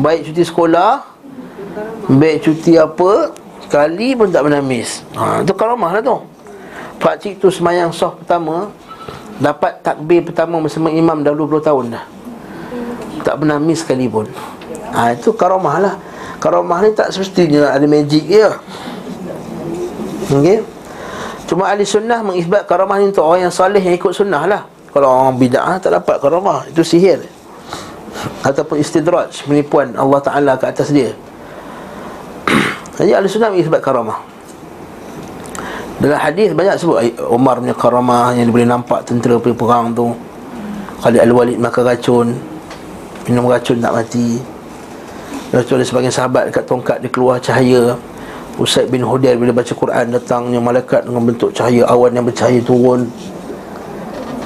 Baik 0.00 0.30
cuti 0.30 0.42
sekolah 0.46 1.02
Baik 2.06 2.46
cuti 2.46 2.78
apa 2.78 3.34
Sekali 3.66 4.14
pun 4.14 4.30
tak 4.30 4.46
pernah 4.46 4.62
miss. 4.62 5.02
Ha, 5.14 5.42
Itu 5.42 5.54
karamah 5.54 5.98
lah 5.98 6.02
tu. 6.02 6.16
Pak 7.00 7.16
cik 7.22 7.40
tu 7.40 7.48
semayang 7.48 7.90
soh 7.90 8.14
pertama 8.18 8.70
Dapat 9.40 9.80
takbir 9.80 10.20
pertama 10.20 10.60
bersama 10.60 10.92
imam 10.92 11.24
dah 11.24 11.32
20 11.32 11.64
tahun 11.64 11.84
dah. 11.96 12.04
Tak 13.24 13.34
pernah 13.40 13.56
miss 13.60 13.80
sekali 13.82 14.06
pun. 14.10 14.28
Ha, 14.94 15.16
Itu 15.16 15.32
karamah 15.32 15.76
lah. 15.80 15.94
Karamah 16.40 16.84
ni 16.84 16.92
tak 16.96 17.12
semestinya 17.12 17.72
ada 17.72 17.84
magic 17.84 18.24
dia. 18.24 18.56
Okay 20.30 20.62
Cuma 21.50 21.66
ahli 21.66 21.82
sunnah 21.82 22.22
mengisbat 22.22 22.70
karamah 22.70 23.02
ni 23.02 23.10
untuk 23.10 23.26
orang 23.26 23.50
yang 23.50 23.54
salih 23.54 23.82
yang 23.82 23.98
ikut 23.98 24.14
sunnah 24.14 24.46
lah 24.46 24.62
kalau 24.90 25.06
orang 25.06 25.38
bid'ah 25.38 25.78
tak 25.78 25.94
dapat 25.94 26.18
karamah 26.18 26.66
Itu 26.66 26.82
sihir 26.82 27.22
Ataupun 28.42 28.82
istidraj 28.82 29.46
Penipuan 29.46 29.94
Allah 29.94 30.18
Ta'ala 30.18 30.52
ke 30.58 30.66
atas 30.66 30.90
dia 30.90 31.14
Jadi 32.98 33.14
ahli 33.14 33.30
sunnah 33.30 33.54
mengisbat 33.54 33.78
karamah 33.78 34.18
Dalam 36.00 36.16
hadis 36.16 36.56
banyak 36.56 36.74
sebut 36.80 36.96
Umar 37.28 37.60
punya 37.60 37.76
karamah 37.76 38.32
yang 38.32 38.48
boleh 38.48 38.64
nampak 38.64 39.04
tentera 39.04 39.36
pergi 39.36 39.52
perang 39.52 39.92
tu. 39.92 40.16
Khalid 41.04 41.20
Al-Walid 41.28 41.60
makan 41.60 41.82
racun. 41.84 42.28
Minum 43.28 43.44
racun 43.44 43.84
tak 43.84 43.92
mati. 43.92 44.40
Lepas 45.52 45.68
tu 45.68 45.76
ada 45.76 45.84
sebagian 45.84 46.08
sahabat 46.08 46.48
dekat 46.48 46.64
tongkat 46.64 47.04
dia 47.04 47.12
keluar 47.12 47.36
cahaya. 47.36 48.00
Usaid 48.56 48.88
bin 48.88 49.04
Hudair 49.04 49.36
bila 49.36 49.52
baca 49.52 49.72
Quran 49.76 50.16
datangnya 50.16 50.56
malaikat 50.56 51.04
dengan 51.04 51.20
bentuk 51.20 51.52
cahaya 51.52 51.84
awan 51.84 52.16
yang 52.16 52.24
bercahaya 52.24 52.64
turun. 52.64 53.04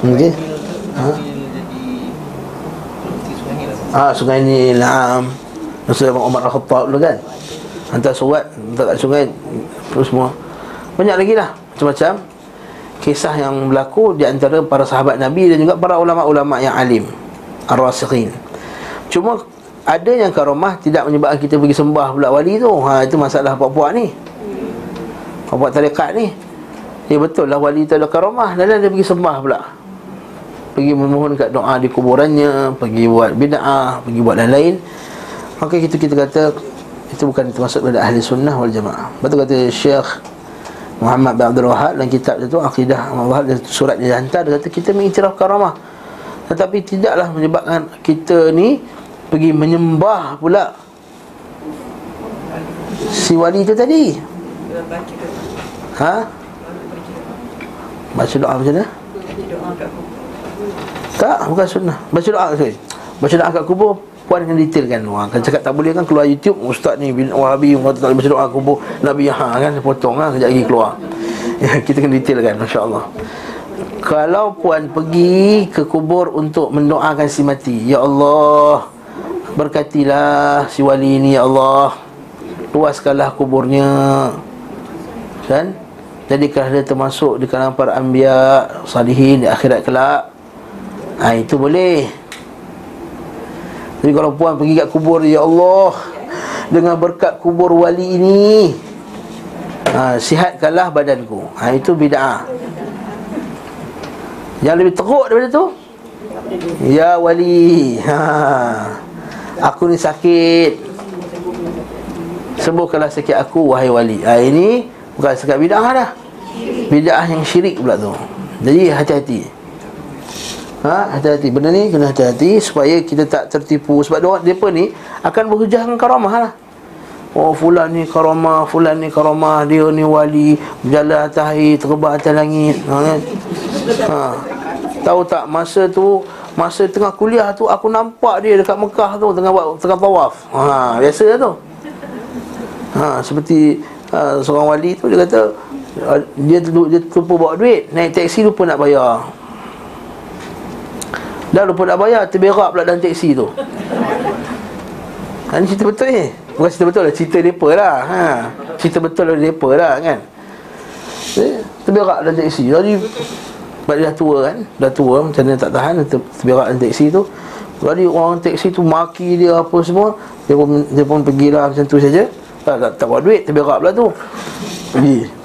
Okey. 0.03 0.31
Ha? 0.99 1.11
Ah, 3.95 4.11
sungai 4.11 4.43
ni 4.43 4.75
Naam. 4.75 5.31
Masa 5.87 6.11
Umar 6.11 6.43
Al-Khattab 6.49 6.91
dulu 6.91 6.99
kan. 6.99 7.17
Hantar 7.93 8.11
surat, 8.17 8.43
hantar 8.51 8.91
kat 8.91 8.97
sungai 8.99 9.23
terus 9.93 10.11
semua. 10.11 10.33
Banyak 10.95 11.17
lagi 11.19 11.35
lah 11.35 11.51
Macam-macam 11.75 12.13
Kisah 13.03 13.35
yang 13.35 13.55
berlaku 13.71 14.15
Di 14.15 14.25
antara 14.27 14.63
para 14.63 14.87
sahabat 14.87 15.19
Nabi 15.19 15.51
Dan 15.51 15.67
juga 15.67 15.75
para 15.75 15.99
ulama-ulama 15.99 16.63
yang 16.63 16.75
alim 16.75 17.05
Ar-Rasikhin 17.67 18.31
Cuma 19.11 19.43
ada 19.85 20.13
yang 20.15 20.31
karomah 20.31 20.79
Tidak 20.81 21.03
menyebabkan 21.11 21.39
kita 21.43 21.59
pergi 21.59 21.77
sembah 21.77 22.09
pula 22.15 22.29
wali 22.31 22.57
tu 22.63 22.71
ha, 22.87 23.03
Itu 23.03 23.19
masalah 23.19 23.59
puak-puak 23.59 23.91
ni 23.99 24.07
Puak-puak 25.51 25.71
tarikat 25.75 26.15
ni 26.15 26.31
Ya 27.11 27.21
betul 27.21 27.51
lah 27.51 27.59
wali 27.61 27.85
tu 27.85 27.99
ada 27.99 28.07
karomah 28.07 28.55
Dan 28.55 28.81
dia 28.81 28.89
pergi 28.89 29.05
sembah 29.05 29.37
pula 29.43 29.61
Pergi 30.75 30.93
memohon 30.93 31.39
kat 31.39 31.55
doa 31.55 31.79
di 31.79 31.87
kuburannya 31.87 32.75
Pergi 32.75 33.07
buat 33.07 33.31
bida'ah 33.39 34.03
Pergi 34.03 34.21
buat 34.21 34.37
lain-lain. 34.43 34.75
Maka 35.63 35.75
kita 35.79 35.97
kita 35.97 36.15
kata 36.19 36.43
Itu 37.15 37.31
bukan 37.31 37.55
termasuk 37.55 37.87
pada 37.87 38.03
ahli 38.03 38.19
sunnah 38.19 38.59
wal 38.59 38.75
jamaah. 38.75 39.07
Betul 39.23 39.47
kata 39.47 39.71
Syekh 39.71 40.35
Muhammad 41.03 41.35
bin 41.39 41.45
Abdul 41.51 41.69
Wahab 41.71 41.99
dalam 41.99 42.11
kitab 42.11 42.39
itu 42.39 42.59
akidah 42.63 43.11
Allah 43.11 43.43
dan 43.43 43.59
surat 43.67 43.99
dia 43.99 44.15
hantar 44.15 44.47
dia 44.47 44.57
kata 44.57 44.69
kita 44.71 44.95
mengiktiraf 44.95 45.35
karamah 45.35 45.75
tetapi 46.47 46.87
tidaklah 46.87 47.35
menyebabkan 47.35 47.89
kita 48.05 48.55
ni 48.55 48.79
pergi 49.33 49.51
menyembah 49.51 50.39
pula 50.39 50.77
si 53.11 53.35
wali 53.35 53.67
itu 53.67 53.75
tadi. 53.75 54.15
Ha? 55.99 56.15
Baca 58.15 58.37
doa 58.39 58.55
macam 58.55 58.75
mana 58.75 58.85
tak 61.25 61.49
bukan 61.49 61.67
sunnah. 61.67 61.97
Baca 62.13 62.29
doa 62.29 62.47
sorry. 62.53 62.77
baca 63.23 63.35
doa 63.41 63.51
kat 63.51 63.65
kubur 63.65 63.95
Puan 64.25 64.41
akan 64.41 64.57
detailkan. 64.57 65.05
Wah, 65.05 65.29
Kan 65.29 65.45
cakap 65.45 65.61
tak 65.61 65.77
boleh 65.77 65.93
kan 65.93 66.05
keluar 66.09 66.25
YouTube 66.25 66.57
Ustaz 66.65 66.97
ni 66.97 67.13
bin 67.13 67.29
Wahabi 67.29 67.77
Mengata 67.77 68.09
tak 68.09 68.17
baca 68.17 68.29
doa 68.29 68.47
kubur. 68.49 68.81
Nabi 69.05 69.29
ha, 69.29 69.61
kan 69.61 69.77
Potong 69.85 70.17
lah 70.17 70.33
Kejap 70.33 70.49
lagi 70.49 70.65
keluar. 70.65 70.97
Ya, 71.61 71.71
Kita 71.87 72.01
kena 72.01 72.17
detailkan 72.17 72.57
Masya 72.57 72.81
Allah 72.85 73.05
kalau 74.05 74.53
puan 74.61 74.93
pergi 74.93 75.65
ke 75.73 75.89
kubur 75.89 76.29
untuk 76.37 76.69
mendoakan 76.77 77.25
si 77.25 77.41
mati 77.41 77.89
Ya 77.89 78.05
Allah 78.05 78.85
Berkatilah 79.57 80.69
si 80.69 80.85
wali 80.85 81.17
ini 81.17 81.41
Ya 81.41 81.49
Allah. 81.49 81.97
Luaskanlah 82.75 83.33
kuburnya. 83.33 83.89
Kan? 85.49 85.73
Jadikanlah 86.29 86.71
dia 86.75 86.85
termasuk 86.85 87.41
di 87.41 87.49
kalangan 87.49 87.73
para 87.73 87.97
anbiya 87.97 88.69
Salihin 88.85 89.41
di 89.41 89.49
akhirat 89.49 89.87
kelak 89.89 90.34
ha, 91.21 91.35
Itu 91.39 91.61
boleh. 91.61 92.09
Jadi 94.03 94.13
kalau 94.13 94.37
puan 94.37 94.61
pergi 94.61 94.85
kat 94.85 94.89
kubur 94.93 95.25
Ya 95.25 95.41
Allah 95.41 95.97
Dengan 96.69 97.01
berkat 97.01 97.41
kubur 97.41 97.73
wali 97.73 98.21
ini 98.21 98.75
ha, 99.95 100.19
Sihatkanlah 100.19 100.91
badanku. 100.91 101.49
Ha, 101.57 101.75
Itu 101.77 101.95
bid'ah. 101.95 102.45
Yang 104.65 104.77
lebih 104.81 104.95
teruk 104.97 105.25
daripada 105.29 105.49
tu? 105.53 105.65
Ya 106.85 107.21
wali. 107.21 108.01
Ha, 108.03 108.19
Aku 109.73 109.87
ni 109.87 109.97
sakit. 109.97 110.83
Sembuhkanlah 112.59 113.13
sakit 113.13 113.37
aku 113.39 113.71
Wahai 113.71 113.93
wali. 113.93 114.19
Ha, 114.27 114.41
Ini 114.43 114.89
bukan 115.15 115.33
sekat 115.39 115.63
bid'ah 115.63 115.87
dah. 115.95 116.11
Bid'ah 116.91 117.27
yang 117.31 117.43
syirik 117.47 117.79
pula 117.79 117.95
tu. 117.95 118.13
Jadi 118.65 118.89
hati-hati 118.89 119.64
Ha, 120.85 121.17
hati-hati 121.17 121.49
benda 121.49 121.73
ni 121.73 121.89
kena 121.89 122.13
hati-hati 122.13 122.61
supaya 122.61 123.01
kita 123.01 123.25
tak 123.25 123.49
tertipu 123.49 124.05
sebab 124.05 124.21
dia 124.21 124.53
depa 124.53 124.69
ni 124.69 124.93
akan 125.25 125.49
berhujah 125.49 125.89
dengan 125.89 125.97
karamah 125.97 126.35
lah. 126.37 126.53
Oh 127.33 127.57
fulan 127.57 127.89
ni 127.89 128.05
karamah, 128.05 128.69
fulan 128.69 129.01
ni 129.01 129.09
karamah, 129.09 129.65
dia 129.65 129.89
ni 129.89 130.05
wali, 130.05 130.61
berjalan 130.85 131.25
atas 131.25 131.57
air, 131.57 131.81
terbang 131.81 132.21
atas 132.21 132.33
langit. 132.37 132.77
Ha, 132.85 132.95
kan? 133.01 133.21
ha. 134.13 134.21
Tahu 135.01 135.21
tak 135.25 135.49
masa 135.49 135.89
tu 135.89 136.21
masa 136.53 136.85
tengah 136.85 137.17
kuliah 137.17 137.49
tu 137.57 137.65
aku 137.65 137.89
nampak 137.89 138.45
dia 138.45 138.61
dekat 138.61 138.77
Mekah 138.77 139.17
tu 139.17 139.33
tengah 139.33 139.51
buat 139.57 139.81
tengah 139.81 139.97
tawaf. 139.97 140.37
Ha, 140.53 141.01
biasa 141.01 141.25
tu. 141.41 141.51
Ha, 142.93 143.25
seperti 143.25 143.81
uh, 144.13 144.45
seorang 144.45 144.69
wali 144.69 144.93
tu 145.01 145.09
dia 145.09 145.25
kata 145.25 145.49
uh, 146.13 146.21
dia 146.45 146.61
dia 146.61 147.01
terlupa 147.09 147.41
bawa 147.41 147.53
duit, 147.57 147.89
naik 147.89 148.13
teksi 148.13 148.45
lupa 148.45 148.69
nak 148.69 148.77
bayar. 148.85 149.44
Dah 151.55 151.63
lupa 151.63 151.87
nak 151.87 151.99
bayar 152.03 152.27
Terberak 152.27 152.75
pula 152.75 152.83
dalam 152.83 152.99
teksi 152.99 153.31
tu. 153.31 153.47
Ha, 155.47 155.63
Ini 155.63 155.71
cerita 155.71 155.87
betul 155.87 156.11
ni. 156.11 156.27
Bukan 156.59 156.67
cerita 156.67 156.85
betul 156.91 157.03
lah 157.07 157.15
Cerita 157.15 157.37
mereka 157.39 157.69
lah 157.79 157.97
ha. 158.03 158.25
Cerita 158.75 158.99
betul 158.99 159.25
dari 159.31 159.39
mereka 159.39 159.69
lah 159.79 159.93
kan. 160.03 160.19
Eh, 161.39 161.57
Terberak 161.87 162.19
dalam 162.27 162.35
teksi. 162.35 162.63
Jadi 162.67 162.93
Sebab 162.99 163.95
dia 163.95 164.11
dah 164.11 164.15
tua 164.19 164.37
kan 164.51 164.57
Dah 164.83 164.91
tua 164.91 165.17
Macam 165.23 165.43
mana 165.47 165.55
tak 165.55 165.71
tahan 165.71 165.95
Terberak 166.11 166.67
dalam 166.75 166.81
teksi 166.83 167.05
tu. 167.15 167.23
Jadi 167.79 168.03
orang 168.03 168.43
teksi 168.43 168.67
tu 168.75 168.83
Maki 168.83 169.39
dia 169.39 169.63
apa 169.63 169.79
semua 169.87 170.19
Dia 170.51 170.59
pun, 170.59 170.83
dia 170.91 171.05
pun 171.07 171.23
pergilah 171.23 171.71
macam 171.71 171.87
tu 171.87 172.03
saja. 172.03 172.27
Tak, 172.67 172.77
tak, 172.83 172.91
tak 172.99 173.07
bawa 173.07 173.23
duit 173.23 173.47
Terberak 173.47 173.79
pula 173.79 173.95
tu. 173.95 174.11
Pergi 174.91 175.44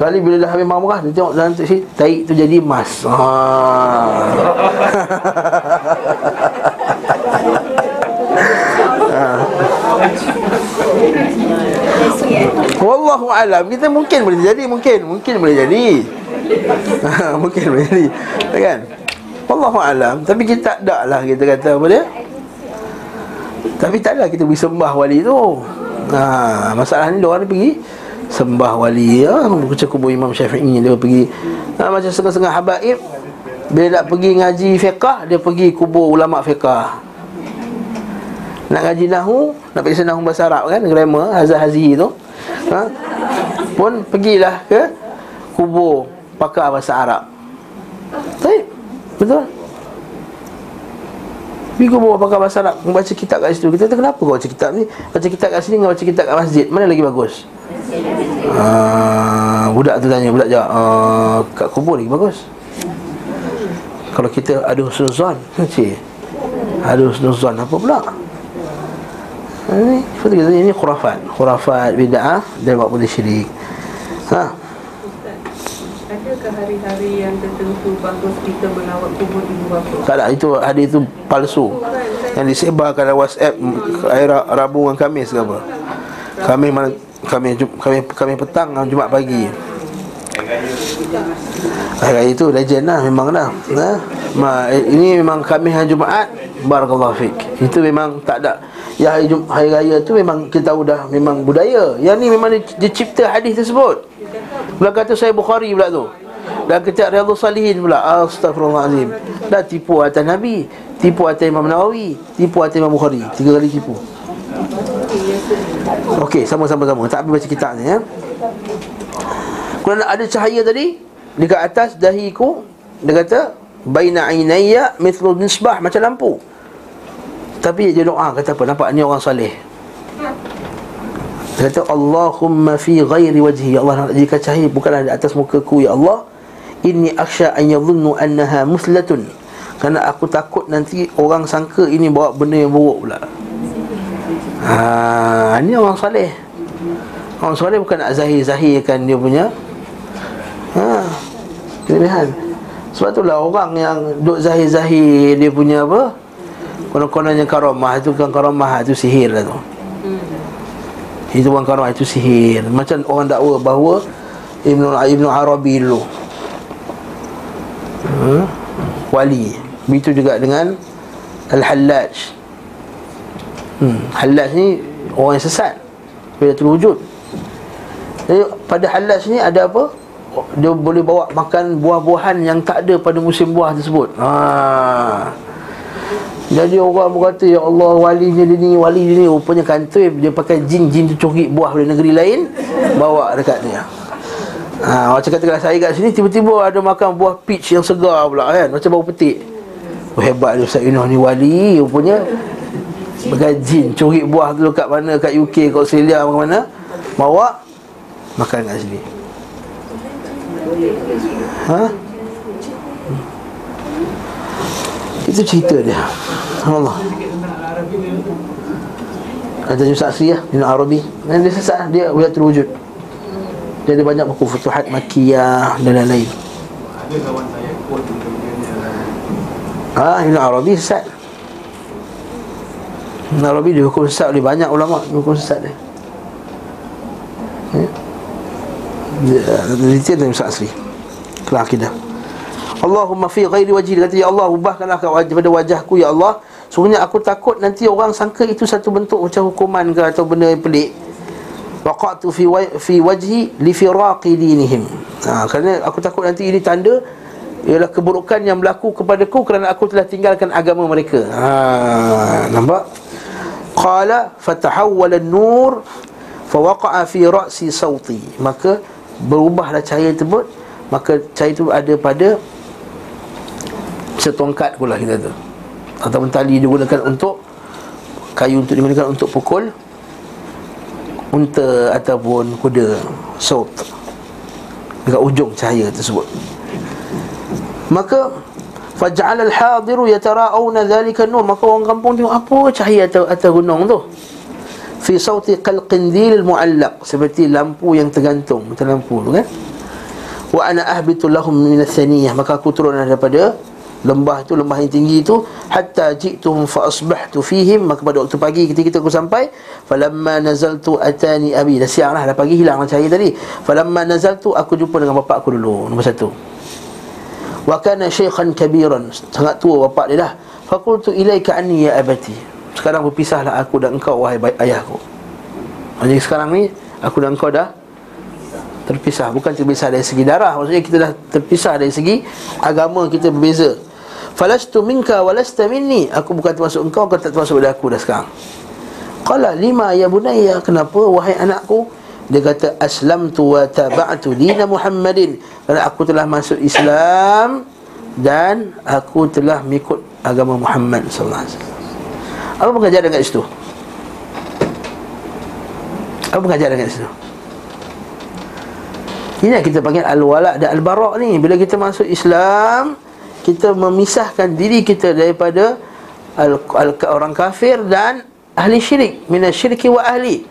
Sekali 0.00 0.16
bila 0.24 0.40
dah 0.40 0.48
habis 0.48 0.64
marah 0.64 1.04
Dia 1.04 1.12
tengok 1.12 1.36
dalam 1.36 1.52
teksi 1.52 1.84
Taik 1.92 2.24
tu 2.24 2.32
jadi 2.32 2.56
emas. 2.56 3.04
Ha. 3.04 3.20
Wallahu 12.80 13.28
alam. 13.28 13.68
Kita 13.68 13.92
mungkin 13.92 14.24
boleh 14.24 14.40
jadi 14.40 14.64
mungkin 14.64 15.04
mungkin 15.04 15.34
boleh 15.36 15.68
jadi. 15.68 16.00
Mungkin 17.44 17.64
boleh 17.68 17.84
jadi. 17.84 18.08
Kan? 18.56 18.88
Wallahu 19.52 19.84
alam. 19.84 20.24
Tapi 20.24 20.48
kita 20.48 20.64
tak 20.64 20.88
ada 20.88 21.04
lah 21.04 21.20
kita 21.28 21.44
kata 21.44 21.76
apa 21.76 21.86
dia? 21.92 22.08
Tapi 23.76 24.00
tak 24.00 24.16
ada 24.16 24.32
kita 24.32 24.48
pergi 24.48 24.64
sembah 24.64 24.96
wali 24.96 25.20
tu. 25.20 25.60
Ha, 26.16 26.72
masalah 26.72 27.12
ni 27.12 27.20
orang 27.20 27.44
pergi 27.44 27.99
sembah 28.30 28.78
wali. 28.78 29.26
Ya 29.26 29.34
baca 29.50 29.86
kubur 29.90 30.14
Imam 30.14 30.30
Syafi'i 30.30 30.78
dia 30.78 30.94
pergi 30.94 31.26
ha, 31.76 31.90
macam 31.90 32.08
setengah-setengah 32.08 32.54
habaib 32.54 32.98
bila 33.70 33.86
nak 34.00 34.04
pergi 34.06 34.30
ngaji 34.38 34.70
fiqah 34.78 35.26
dia 35.26 35.38
pergi 35.42 35.74
kubur 35.74 36.14
ulama 36.14 36.40
fiqah. 36.40 37.02
Nak 38.70 38.80
ngaji 38.86 39.10
nahu 39.10 39.50
nak 39.74 39.82
pergi 39.82 40.06
nahu 40.06 40.22
bahasa 40.22 40.46
Arab 40.46 40.70
kan 40.70 40.82
grammar 40.86 41.34
hazal 41.34 41.58
hazi 41.58 41.98
tu 41.98 42.08
ha? 42.70 42.86
pun 43.74 44.06
pergilah 44.06 44.62
ke 44.70 44.80
kubur 45.58 46.06
pakar 46.38 46.70
bahasa 46.70 46.94
Arab. 46.94 47.22
Baik, 48.42 48.64
betul? 49.18 49.42
Pergi 51.78 51.88
kubur 51.94 52.18
pakar 52.18 52.42
bahasa 52.42 52.58
Arab 52.58 52.76
Membaca 52.82 53.12
kitab 53.14 53.38
kat 53.38 53.54
situ. 53.54 53.70
Kita 53.70 53.86
kata 53.86 53.94
kenapa 54.02 54.18
kau 54.18 54.34
baca 54.34 54.48
kitab 54.50 54.74
ni? 54.74 54.82
Baca 54.84 55.26
kitab 55.30 55.48
kat 55.54 55.60
sini 55.62 55.78
Dengan 55.78 55.94
baca 55.94 56.02
kitab 56.02 56.24
kat 56.26 56.36
masjid 56.42 56.66
Mana 56.66 56.90
lagi 56.90 57.06
bagus 57.06 57.46
uh, 58.54 59.64
Budak 59.72 60.02
tu 60.02 60.06
tanya 60.10 60.28
Budak 60.30 60.48
jawab 60.48 60.68
uh, 60.68 61.38
Kat 61.56 61.68
kubur 61.72 61.96
lagi 61.96 62.10
bagus 62.10 62.44
Kalau 64.16 64.28
kita 64.28 64.64
ada 64.66 64.80
husnuzan 64.82 65.36
Cik 65.56 65.96
Ada 66.90 67.02
husnuzan 67.08 67.56
apa 67.60 67.76
pula 67.76 68.00
ini 69.70 70.02
seperti 70.18 70.34
kita 70.42 70.50
ini 70.50 70.72
khurafat 70.74 71.18
khurafat 71.30 71.94
bid'ah 71.94 72.42
dan 72.66 72.74
buat 72.74 72.90
benda 72.90 73.06
syirik 73.06 73.46
ha 74.34 74.50
Adakah 76.10 76.52
hari-hari 76.58 77.22
yang 77.22 77.38
tertentu 77.38 77.94
bagus 78.02 78.34
kita 78.42 78.66
melawat 78.74 79.14
kubur 79.14 79.46
ibu 79.46 79.66
bapa? 79.70 79.94
Tak 80.10 80.14
ada, 80.18 80.26
itu 80.34 80.58
hadis 80.58 80.90
itu 80.90 80.98
palsu. 81.30 81.70
Yang 82.34 82.46
disebarkan 82.50 83.02
dalam 83.06 83.18
WhatsApp 83.18 83.54
hari 84.10 84.26
Rabu 84.30 84.90
dan 84.90 84.96
Khamis 84.98 85.30
ke 85.30 85.38
apa? 85.38 85.58
Kami 86.50 86.68
mana 86.74 86.90
kami 87.30 87.54
kami 87.78 87.98
kami 88.10 88.34
petang 88.34 88.74
dan 88.74 88.90
Jumaat 88.90 89.14
pagi. 89.14 89.46
Hari 92.02 92.34
itu 92.34 92.50
legend 92.50 92.90
lah 92.90 93.00
memang 93.06 93.30
dah. 93.30 93.48
Ha? 93.78 93.90
Ma, 94.34 94.50
ini 94.74 95.22
memang 95.22 95.46
kami 95.46 95.70
hari 95.70 95.86
Jumaat 95.86 96.26
barakallahu 96.66 97.14
fik. 97.14 97.34
Itu 97.62 97.78
memang 97.78 98.18
tak 98.26 98.42
ada. 98.42 98.58
Ya 98.98 99.14
hari, 99.16 99.30
hari 99.46 99.68
raya 99.70 99.96
tu 100.02 100.18
memang 100.18 100.50
kita 100.50 100.74
tahu 100.74 100.82
dah 100.82 101.06
memang 101.06 101.46
budaya. 101.46 101.94
Yang 102.02 102.16
ni 102.18 102.26
memang 102.34 102.48
dia, 102.50 102.60
dia 102.82 102.90
cipta 102.90 103.30
hadis 103.30 103.56
tersebut. 103.56 104.10
Pula 104.80 104.96
kata 104.96 105.12
saya 105.12 105.36
Bukhari 105.36 105.76
pula 105.76 105.92
tu 105.92 106.08
Dan 106.64 106.80
kata 106.80 107.12
Riyadhus 107.12 107.44
Salihin 107.44 107.84
pula 107.84 108.00
Astaghfirullahaladzim 108.24 109.08
Dah 109.52 109.60
tipu 109.60 110.00
atas 110.00 110.24
Nabi 110.24 110.64
Tipu 110.96 111.28
atas 111.28 111.44
Imam 111.44 111.68
Nawawi 111.68 112.16
Tipu 112.36 112.64
atas 112.64 112.80
Imam 112.80 112.88
Bukhari 112.88 113.20
Tiga 113.36 113.60
kali 113.60 113.68
tipu 113.68 113.92
Okey, 116.20 116.44
sama-sama 116.46 116.86
sama. 116.86 117.06
Tak 117.10 117.24
habis 117.24 117.40
baca 117.40 117.48
kitab 117.48 117.72
ni 117.78 117.88
ya. 117.88 117.98
Kerana 119.80 120.04
ada 120.06 120.24
cahaya 120.28 120.60
tadi 120.62 121.00
dekat 121.40 121.60
atas 121.60 121.88
dahiku, 121.96 122.62
dia 123.00 123.24
kata 123.24 123.56
baina 123.86 124.28
ainayya 124.28 124.94
mithlu 125.00 125.34
nisbah 125.34 125.80
macam 125.80 126.00
lampu. 126.04 126.30
Tapi 127.60 127.92
dia 127.92 128.04
doa 128.04 128.32
kata 128.32 128.56
apa? 128.56 128.62
Nampak 128.68 128.88
ni 128.92 129.00
orang 129.04 129.20
soleh. 129.20 129.52
Dia 131.60 131.68
kata 131.68 131.92
Allahumma 131.92 132.80
fi 132.80 133.04
ghairi 133.04 133.36
wajhi 133.36 133.76
ya 133.76 133.84
Allah 133.84 134.08
jadikan 134.16 134.40
cahaya 134.40 134.66
bukanlah 134.68 135.04
di 135.04 135.12
atas 135.12 135.36
muka 135.36 135.60
ku 135.60 135.84
ya 135.84 135.92
Allah. 135.92 136.24
Inni 136.80 137.12
akhsha 137.12 137.52
an 137.52 137.68
yadhunnu 137.68 138.16
annaha 138.16 138.64
muslatun. 138.64 139.28
Kerana 139.76 140.08
aku 140.08 140.28
takut 140.28 140.68
nanti 140.68 141.08
orang 141.20 141.44
sangka 141.44 141.84
ini 141.88 142.08
bawa 142.08 142.32
benda 142.32 142.56
yang 142.56 142.72
buruk 142.72 143.04
pula. 143.04 143.20
Ha, 144.60 145.56
ini 145.64 145.72
orang 145.72 145.96
soleh. 145.96 146.30
Orang 147.40 147.56
soleh 147.56 147.80
bukan 147.80 147.96
nak 147.96 148.12
zahir-zahirkan 148.12 149.08
dia 149.08 149.16
punya 149.16 149.44
ha, 150.76 151.04
kelebihan. 151.88 152.28
Sebab 152.92 153.10
itulah 153.16 153.36
orang 153.40 153.70
yang 153.78 153.98
duk 154.20 154.42
zahir-zahir 154.42 155.40
dia 155.40 155.50
punya 155.50 155.86
apa? 155.88 156.12
Konon-kononnya 156.90 157.46
karamah 157.46 158.02
itu 158.02 158.10
kan 158.12 158.34
karamah 158.34 158.82
itu 158.82 158.92
sihir 158.98 159.30
lah 159.30 159.46
tu. 159.46 159.56
Itu 161.30 161.54
bukan 161.54 161.62
karamah 161.62 161.94
itu 161.94 162.02
sihir. 162.02 162.66
Macam 162.66 163.06
orang 163.06 163.30
dakwa 163.30 163.54
bahawa 163.62 163.94
Ibnu 164.66 164.90
Ibnu 164.92 165.28
Arabi 165.30 165.78
dulu. 165.78 166.02
Ha? 168.04 168.42
Wali. 169.14 169.54
Begitu 169.86 170.20
juga 170.20 170.36
dengan 170.36 170.74
Al-Hallaj 171.50 172.39
hmm. 173.80 174.00
Halas 174.14 174.48
ni 174.54 174.84
orang 175.16 175.36
yang 175.36 175.44
sesat 175.44 175.74
Bila 176.38 176.52
terwujud 176.54 176.96
Jadi 178.28 178.42
pada 178.70 178.86
halas 178.92 179.26
ni 179.26 179.40
ada 179.40 179.66
apa? 179.66 179.90
Dia 180.62 180.70
boleh 180.70 181.02
bawa 181.02 181.26
makan 181.34 181.82
buah-buahan 181.82 182.46
yang 182.46 182.62
tak 182.62 182.86
ada 182.86 182.94
pada 183.02 183.18
musim 183.18 183.50
buah 183.50 183.74
tersebut 183.74 184.14
ha. 184.14 184.30
Jadi 186.50 186.82
orang 186.82 187.10
berkata 187.14 187.46
Ya 187.46 187.62
Allah 187.62 187.94
walinya 187.98 188.42
dia 188.42 188.58
ni 188.58 188.74
Wali 188.74 189.06
dia 189.06 189.22
ni 189.22 189.26
rupanya 189.26 189.62
kantoi 189.62 190.10
Dia 190.18 190.30
pakai 190.34 190.62
jin-jin 190.66 191.14
tu 191.14 191.26
curi 191.26 191.46
buah 191.46 191.74
dari 191.74 191.86
negeri 191.86 192.10
lain 192.10 192.38
Bawa 192.98 193.34
dekat 193.38 193.62
dia 193.64 193.82
Ha, 194.80 195.12
macam 195.12 195.28
kalau 195.28 195.60
saya 195.60 195.76
kat 195.76 195.92
sini 195.92 196.08
Tiba-tiba 196.08 196.64
ada 196.64 196.80
makan 196.80 197.12
buah 197.12 197.36
peach 197.44 197.76
yang 197.76 197.84
segar 197.84 198.24
pula 198.32 198.48
kan 198.48 198.72
Macam 198.72 198.88
bau 198.96 199.04
petik 199.04 199.44
oh, 200.16 200.24
Hebat 200.24 200.56
dia 200.56 200.64
Ustaz 200.64 200.80
Yunuh 200.80 201.04
ni 201.04 201.20
wali 201.20 201.76
Rupanya 201.84 202.24
Bergajin 203.28 203.92
Curi 203.92 204.24
buah 204.24 204.56
tu 204.56 204.72
kat 204.72 204.88
mana? 204.88 205.20
Kat 205.20 205.36
UK 205.36 205.68
Kat 205.68 205.84
Australia 205.84 206.24
Mana? 206.24 206.64
Bawa 207.20 207.60
Makan 208.38 208.64
kat 208.64 208.80
sini. 208.80 209.00
Ha? 211.68 211.82
Itu 215.28 215.42
cerita 215.44 215.76
dia. 215.84 215.98
Allah 216.64 216.96
Ada 219.68 219.82
Yusuf 219.84 220.08
Asri 220.08 220.32
ya? 220.32 220.40
Ibn 220.40 220.64
Arabi. 220.64 221.04
Dan 221.28 221.44
dia 221.44 221.52
sesat 221.52 221.92
Dia 221.92 222.08
boleh 222.14 222.32
terwujud. 222.32 222.64
Dia 223.84 223.92
ada 223.92 224.04
banyak 224.06 224.24
buku 224.32 224.44
Futuhat 224.56 224.88
Makiyah 224.88 225.76
Dan 225.84 226.00
lain-lain. 226.00 226.30
Ada 226.96 227.16
kawan 227.28 227.44
saya 227.52 227.68
dia 227.68 228.08
Ha, 229.90 230.22
Ibn 230.24 230.36
Arabi 230.38 230.72
sesat 230.78 231.19
Narabi 233.38 233.70
dia 233.78 233.86
hukum 233.86 234.10
sesat 234.10 234.34
oleh 234.34 234.42
banyak 234.42 234.66
ulama 234.66 234.98
hukum 235.14 235.38
sesat 235.38 235.62
dia. 235.62 235.70
Ya. 237.70 237.86
Dia 240.02 240.26
Musa 240.26 240.50
Asri. 240.50 240.66
Kelah 241.46 241.62
akidah. 241.62 241.92
Allahumma 242.80 243.28
fi 243.28 243.44
ghairi 243.44 243.70
wajhi 243.70 244.00
kata 244.00 244.16
ya 244.16 244.32
Allah 244.32 244.48
ubahkanlah 244.48 244.98
pada 244.98 245.50
wajahku 245.52 246.00
ya 246.00 246.10
Allah. 246.10 246.40
Sungguhnya 246.72 247.02
aku 247.04 247.20
takut 247.20 247.58
nanti 247.60 247.84
orang 247.84 248.14
sangka 248.14 248.46
itu 248.46 248.64
satu 248.64 248.94
bentuk 248.94 249.20
macam 249.20 249.52
hukuman 249.52 249.84
ke 249.92 250.00
atau 250.00 250.24
benda 250.24 250.50
yang 250.50 250.62
pelik. 250.62 250.94
Waqatu 251.84 252.32
fi 252.32 252.48
fi 252.80 252.94
wajhi 252.98 253.52
li 253.60 253.72
firaqi 253.74 254.32
dinihim. 254.38 254.86
Ha, 255.28 255.44
kerana 255.50 255.84
aku 255.84 256.00
takut 256.00 256.24
nanti 256.24 256.48
ini 256.48 256.62
tanda 256.62 257.04
ialah 257.68 257.92
keburukan 257.92 258.40
yang 258.40 258.56
berlaku 258.56 258.96
kepadaku 258.96 259.44
kerana 259.44 259.68
aku 259.68 259.84
telah 259.90 260.08
tinggalkan 260.08 260.48
agama 260.48 260.88
mereka. 260.88 261.20
Ha, 261.28 262.48
nampak? 262.48 262.88
Qala 263.80 264.36
fatahawwala 264.36 265.16
an-nur 265.16 265.80
fawaqa'a 266.52 267.08
fi 267.08 267.24
ra'si 267.24 267.72
sauti. 267.72 268.20
Maka 268.36 268.76
berubahlah 269.24 269.80
cahaya 269.80 270.12
tersebut, 270.12 270.44
maka 270.92 271.16
cahaya 271.32 271.52
itu 271.56 271.64
ada 271.72 271.94
pada 271.96 272.28
setongkat 274.20 274.76
pula 274.76 275.00
kita 275.00 275.16
tu. 275.16 275.32
Atau 276.04 276.28
tali 276.28 276.60
digunakan 276.60 277.00
untuk 277.08 277.40
kayu 278.36 278.60
untuk 278.60 278.76
digunakan 278.76 279.08
untuk 279.08 279.28
pukul 279.32 279.72
unta 281.30 281.94
ataupun 281.94 282.58
kuda 282.58 282.98
saut 283.38 283.68
dekat 285.06 285.20
ujung 285.20 285.50
cahaya 285.56 285.88
tersebut. 285.88 286.26
Maka 287.88 288.28
Faj'al 289.00 289.48
al-hadiru 289.48 290.04
yatara'awna 290.12 290.84
dhalika 290.84 291.24
nur 291.24 291.40
Maka 291.40 291.64
orang 291.64 291.88
kampung 291.88 292.20
tengok 292.20 292.34
apa 292.36 292.58
cahaya 292.68 293.08
atas, 293.08 293.24
atas 293.32 293.48
gunung 293.48 293.88
tu? 293.88 293.98
Fi 295.00 295.16
sawti 295.16 295.56
qalqindil 295.64 296.44
mu'allaq. 296.44 297.00
Seperti 297.08 297.48
lampu 297.48 297.96
yang 297.96 298.12
tergantung. 298.12 298.68
Macam 298.68 298.84
lampu 298.92 299.24
tu 299.24 299.30
kan? 299.32 299.46
Wa 300.52 300.62
ana 300.68 300.84
ahbitu 300.84 301.32
lahum 301.32 301.56
min 301.56 301.80
thaniyah 301.80 302.36
Maka 302.36 302.60
aku 302.60 302.76
turun 302.76 302.92
daripada 302.92 303.56
lembah 304.00 304.44
tu 304.48 304.56
lembah 304.56 304.80
yang 304.80 304.88
tinggi 304.88 305.20
tu 305.20 305.44
hatta 305.68 306.16
ji'tuhum 306.20 306.68
fa 306.68 306.84
asbahtu 306.92 307.40
fihim. 307.40 307.88
Maka 307.88 308.04
pada 308.04 308.20
waktu 308.20 308.36
pagi 308.36 308.68
ketika 308.68 309.00
aku 309.00 309.08
sampai 309.08 309.48
falamma 309.88 310.44
nazaltu 310.44 311.00
atani 311.00 311.56
abi. 311.56 311.80
Dah 311.80 311.88
siang 311.88 312.12
lah 312.12 312.28
dah 312.28 312.36
pagi 312.36 312.60
hilang 312.60 312.84
cahaya 312.84 313.08
tadi. 313.08 313.32
Falamma 313.64 314.04
nazaltu 314.04 314.52
aku 314.52 314.76
jumpa 314.76 315.00
dengan 315.00 315.16
bapak 315.24 315.40
aku 315.40 315.56
dulu 315.56 315.88
nombor 315.88 316.04
satu 316.04 316.59
Wa 317.70 317.78
kana 317.78 318.10
syaikhan 318.10 318.50
kabiran. 318.50 319.14
Sangat 319.14 319.62
tua 319.62 319.86
bapak 319.86 320.10
dia 320.10 320.26
dah. 320.26 320.32
Fakultu 320.66 321.14
ilaika 321.14 321.54
anni 321.54 321.86
ya 321.86 322.02
abati. 322.02 322.34
Sekarang 322.74 323.06
berpisahlah 323.06 323.62
aku 323.62 323.78
dan 323.78 323.94
engkau 323.94 324.18
wahai 324.18 324.42
ayahku. 324.58 324.98
Jadi 326.00 326.16
sekarang 326.18 326.48
ni 326.50 326.72
Aku 327.04 327.20
dan 327.20 327.36
engkau 327.36 327.52
dah 327.52 327.70
Terpisah. 328.88 329.30
Bukan 329.30 329.52
terpisah 329.52 329.92
dari 329.92 330.00
segi 330.00 330.24
darah 330.24 330.56
Maksudnya 330.56 330.82
kita 330.82 330.96
dah 330.96 331.12
terpisah 331.28 331.76
dari 331.76 331.92
segi 331.92 332.24
Agama 332.58 333.06
kita 333.06 333.30
berbeza. 333.30 333.76
Falastu 334.34 334.80
minka 334.82 335.20
walasta 335.22 335.68
minni. 335.70 336.08
Aku 336.10 336.34
bukan 336.34 336.56
termasuk 336.56 336.82
engkau 336.88 337.06
Kau 337.06 337.20
tak 337.20 337.30
termasuk 337.30 337.62
pada 337.62 337.70
aku 337.76 337.86
dah 337.92 338.00
sekarang. 338.00 338.28
Qala 339.22 339.54
lima 339.54 339.92
ya 339.94 340.08
bunaya 340.08 340.58
Kenapa 340.64 340.98
wahai 341.06 341.36
anakku 341.36 341.86
dia 342.30 342.40
kata 342.40 342.78
aslamtu 342.78 343.58
wa 343.58 343.66
taba'tu 343.66 344.38
dina 344.38 344.62
Muhammadin 344.64 345.42
kerana 345.66 345.82
aku 345.90 346.06
telah 346.06 346.24
masuk 346.30 346.62
Islam 346.62 347.66
dan 348.22 348.70
aku 348.86 349.26
telah 349.26 349.62
mengikut 349.66 349.98
agama 350.22 350.54
Muhammad 350.54 351.10
sallallahu 351.10 351.42
alaihi 351.42 351.54
wasallam. 351.58 351.78
Apa 352.60 352.70
pengajaran 352.70 353.08
kat 353.10 353.22
situ? 353.26 353.42
Apa 356.30 356.40
pengajaran 356.44 356.76
kat 356.78 356.88
situ? 356.92 357.10
Ini 359.40 359.56
yang 359.56 359.64
kita 359.64 359.80
panggil 359.80 360.04
al-wala' 360.04 360.60
dan 360.60 360.76
al-bara' 360.76 361.16
ni 361.16 361.40
Bila 361.40 361.56
kita 361.56 361.80
masuk 361.80 362.04
Islam 362.04 362.92
Kita 363.40 363.72
memisahkan 363.72 364.52
diri 364.52 364.84
kita 364.84 365.16
daripada 365.16 365.80
al- 366.36 366.60
al- 366.76 367.08
Orang 367.08 367.32
kafir 367.32 367.80
dan 367.88 368.28
ahli 368.52 368.76
syirik 368.76 369.24
Minasyirki 369.32 369.88
wa 369.88 370.04
ahli 370.04 370.44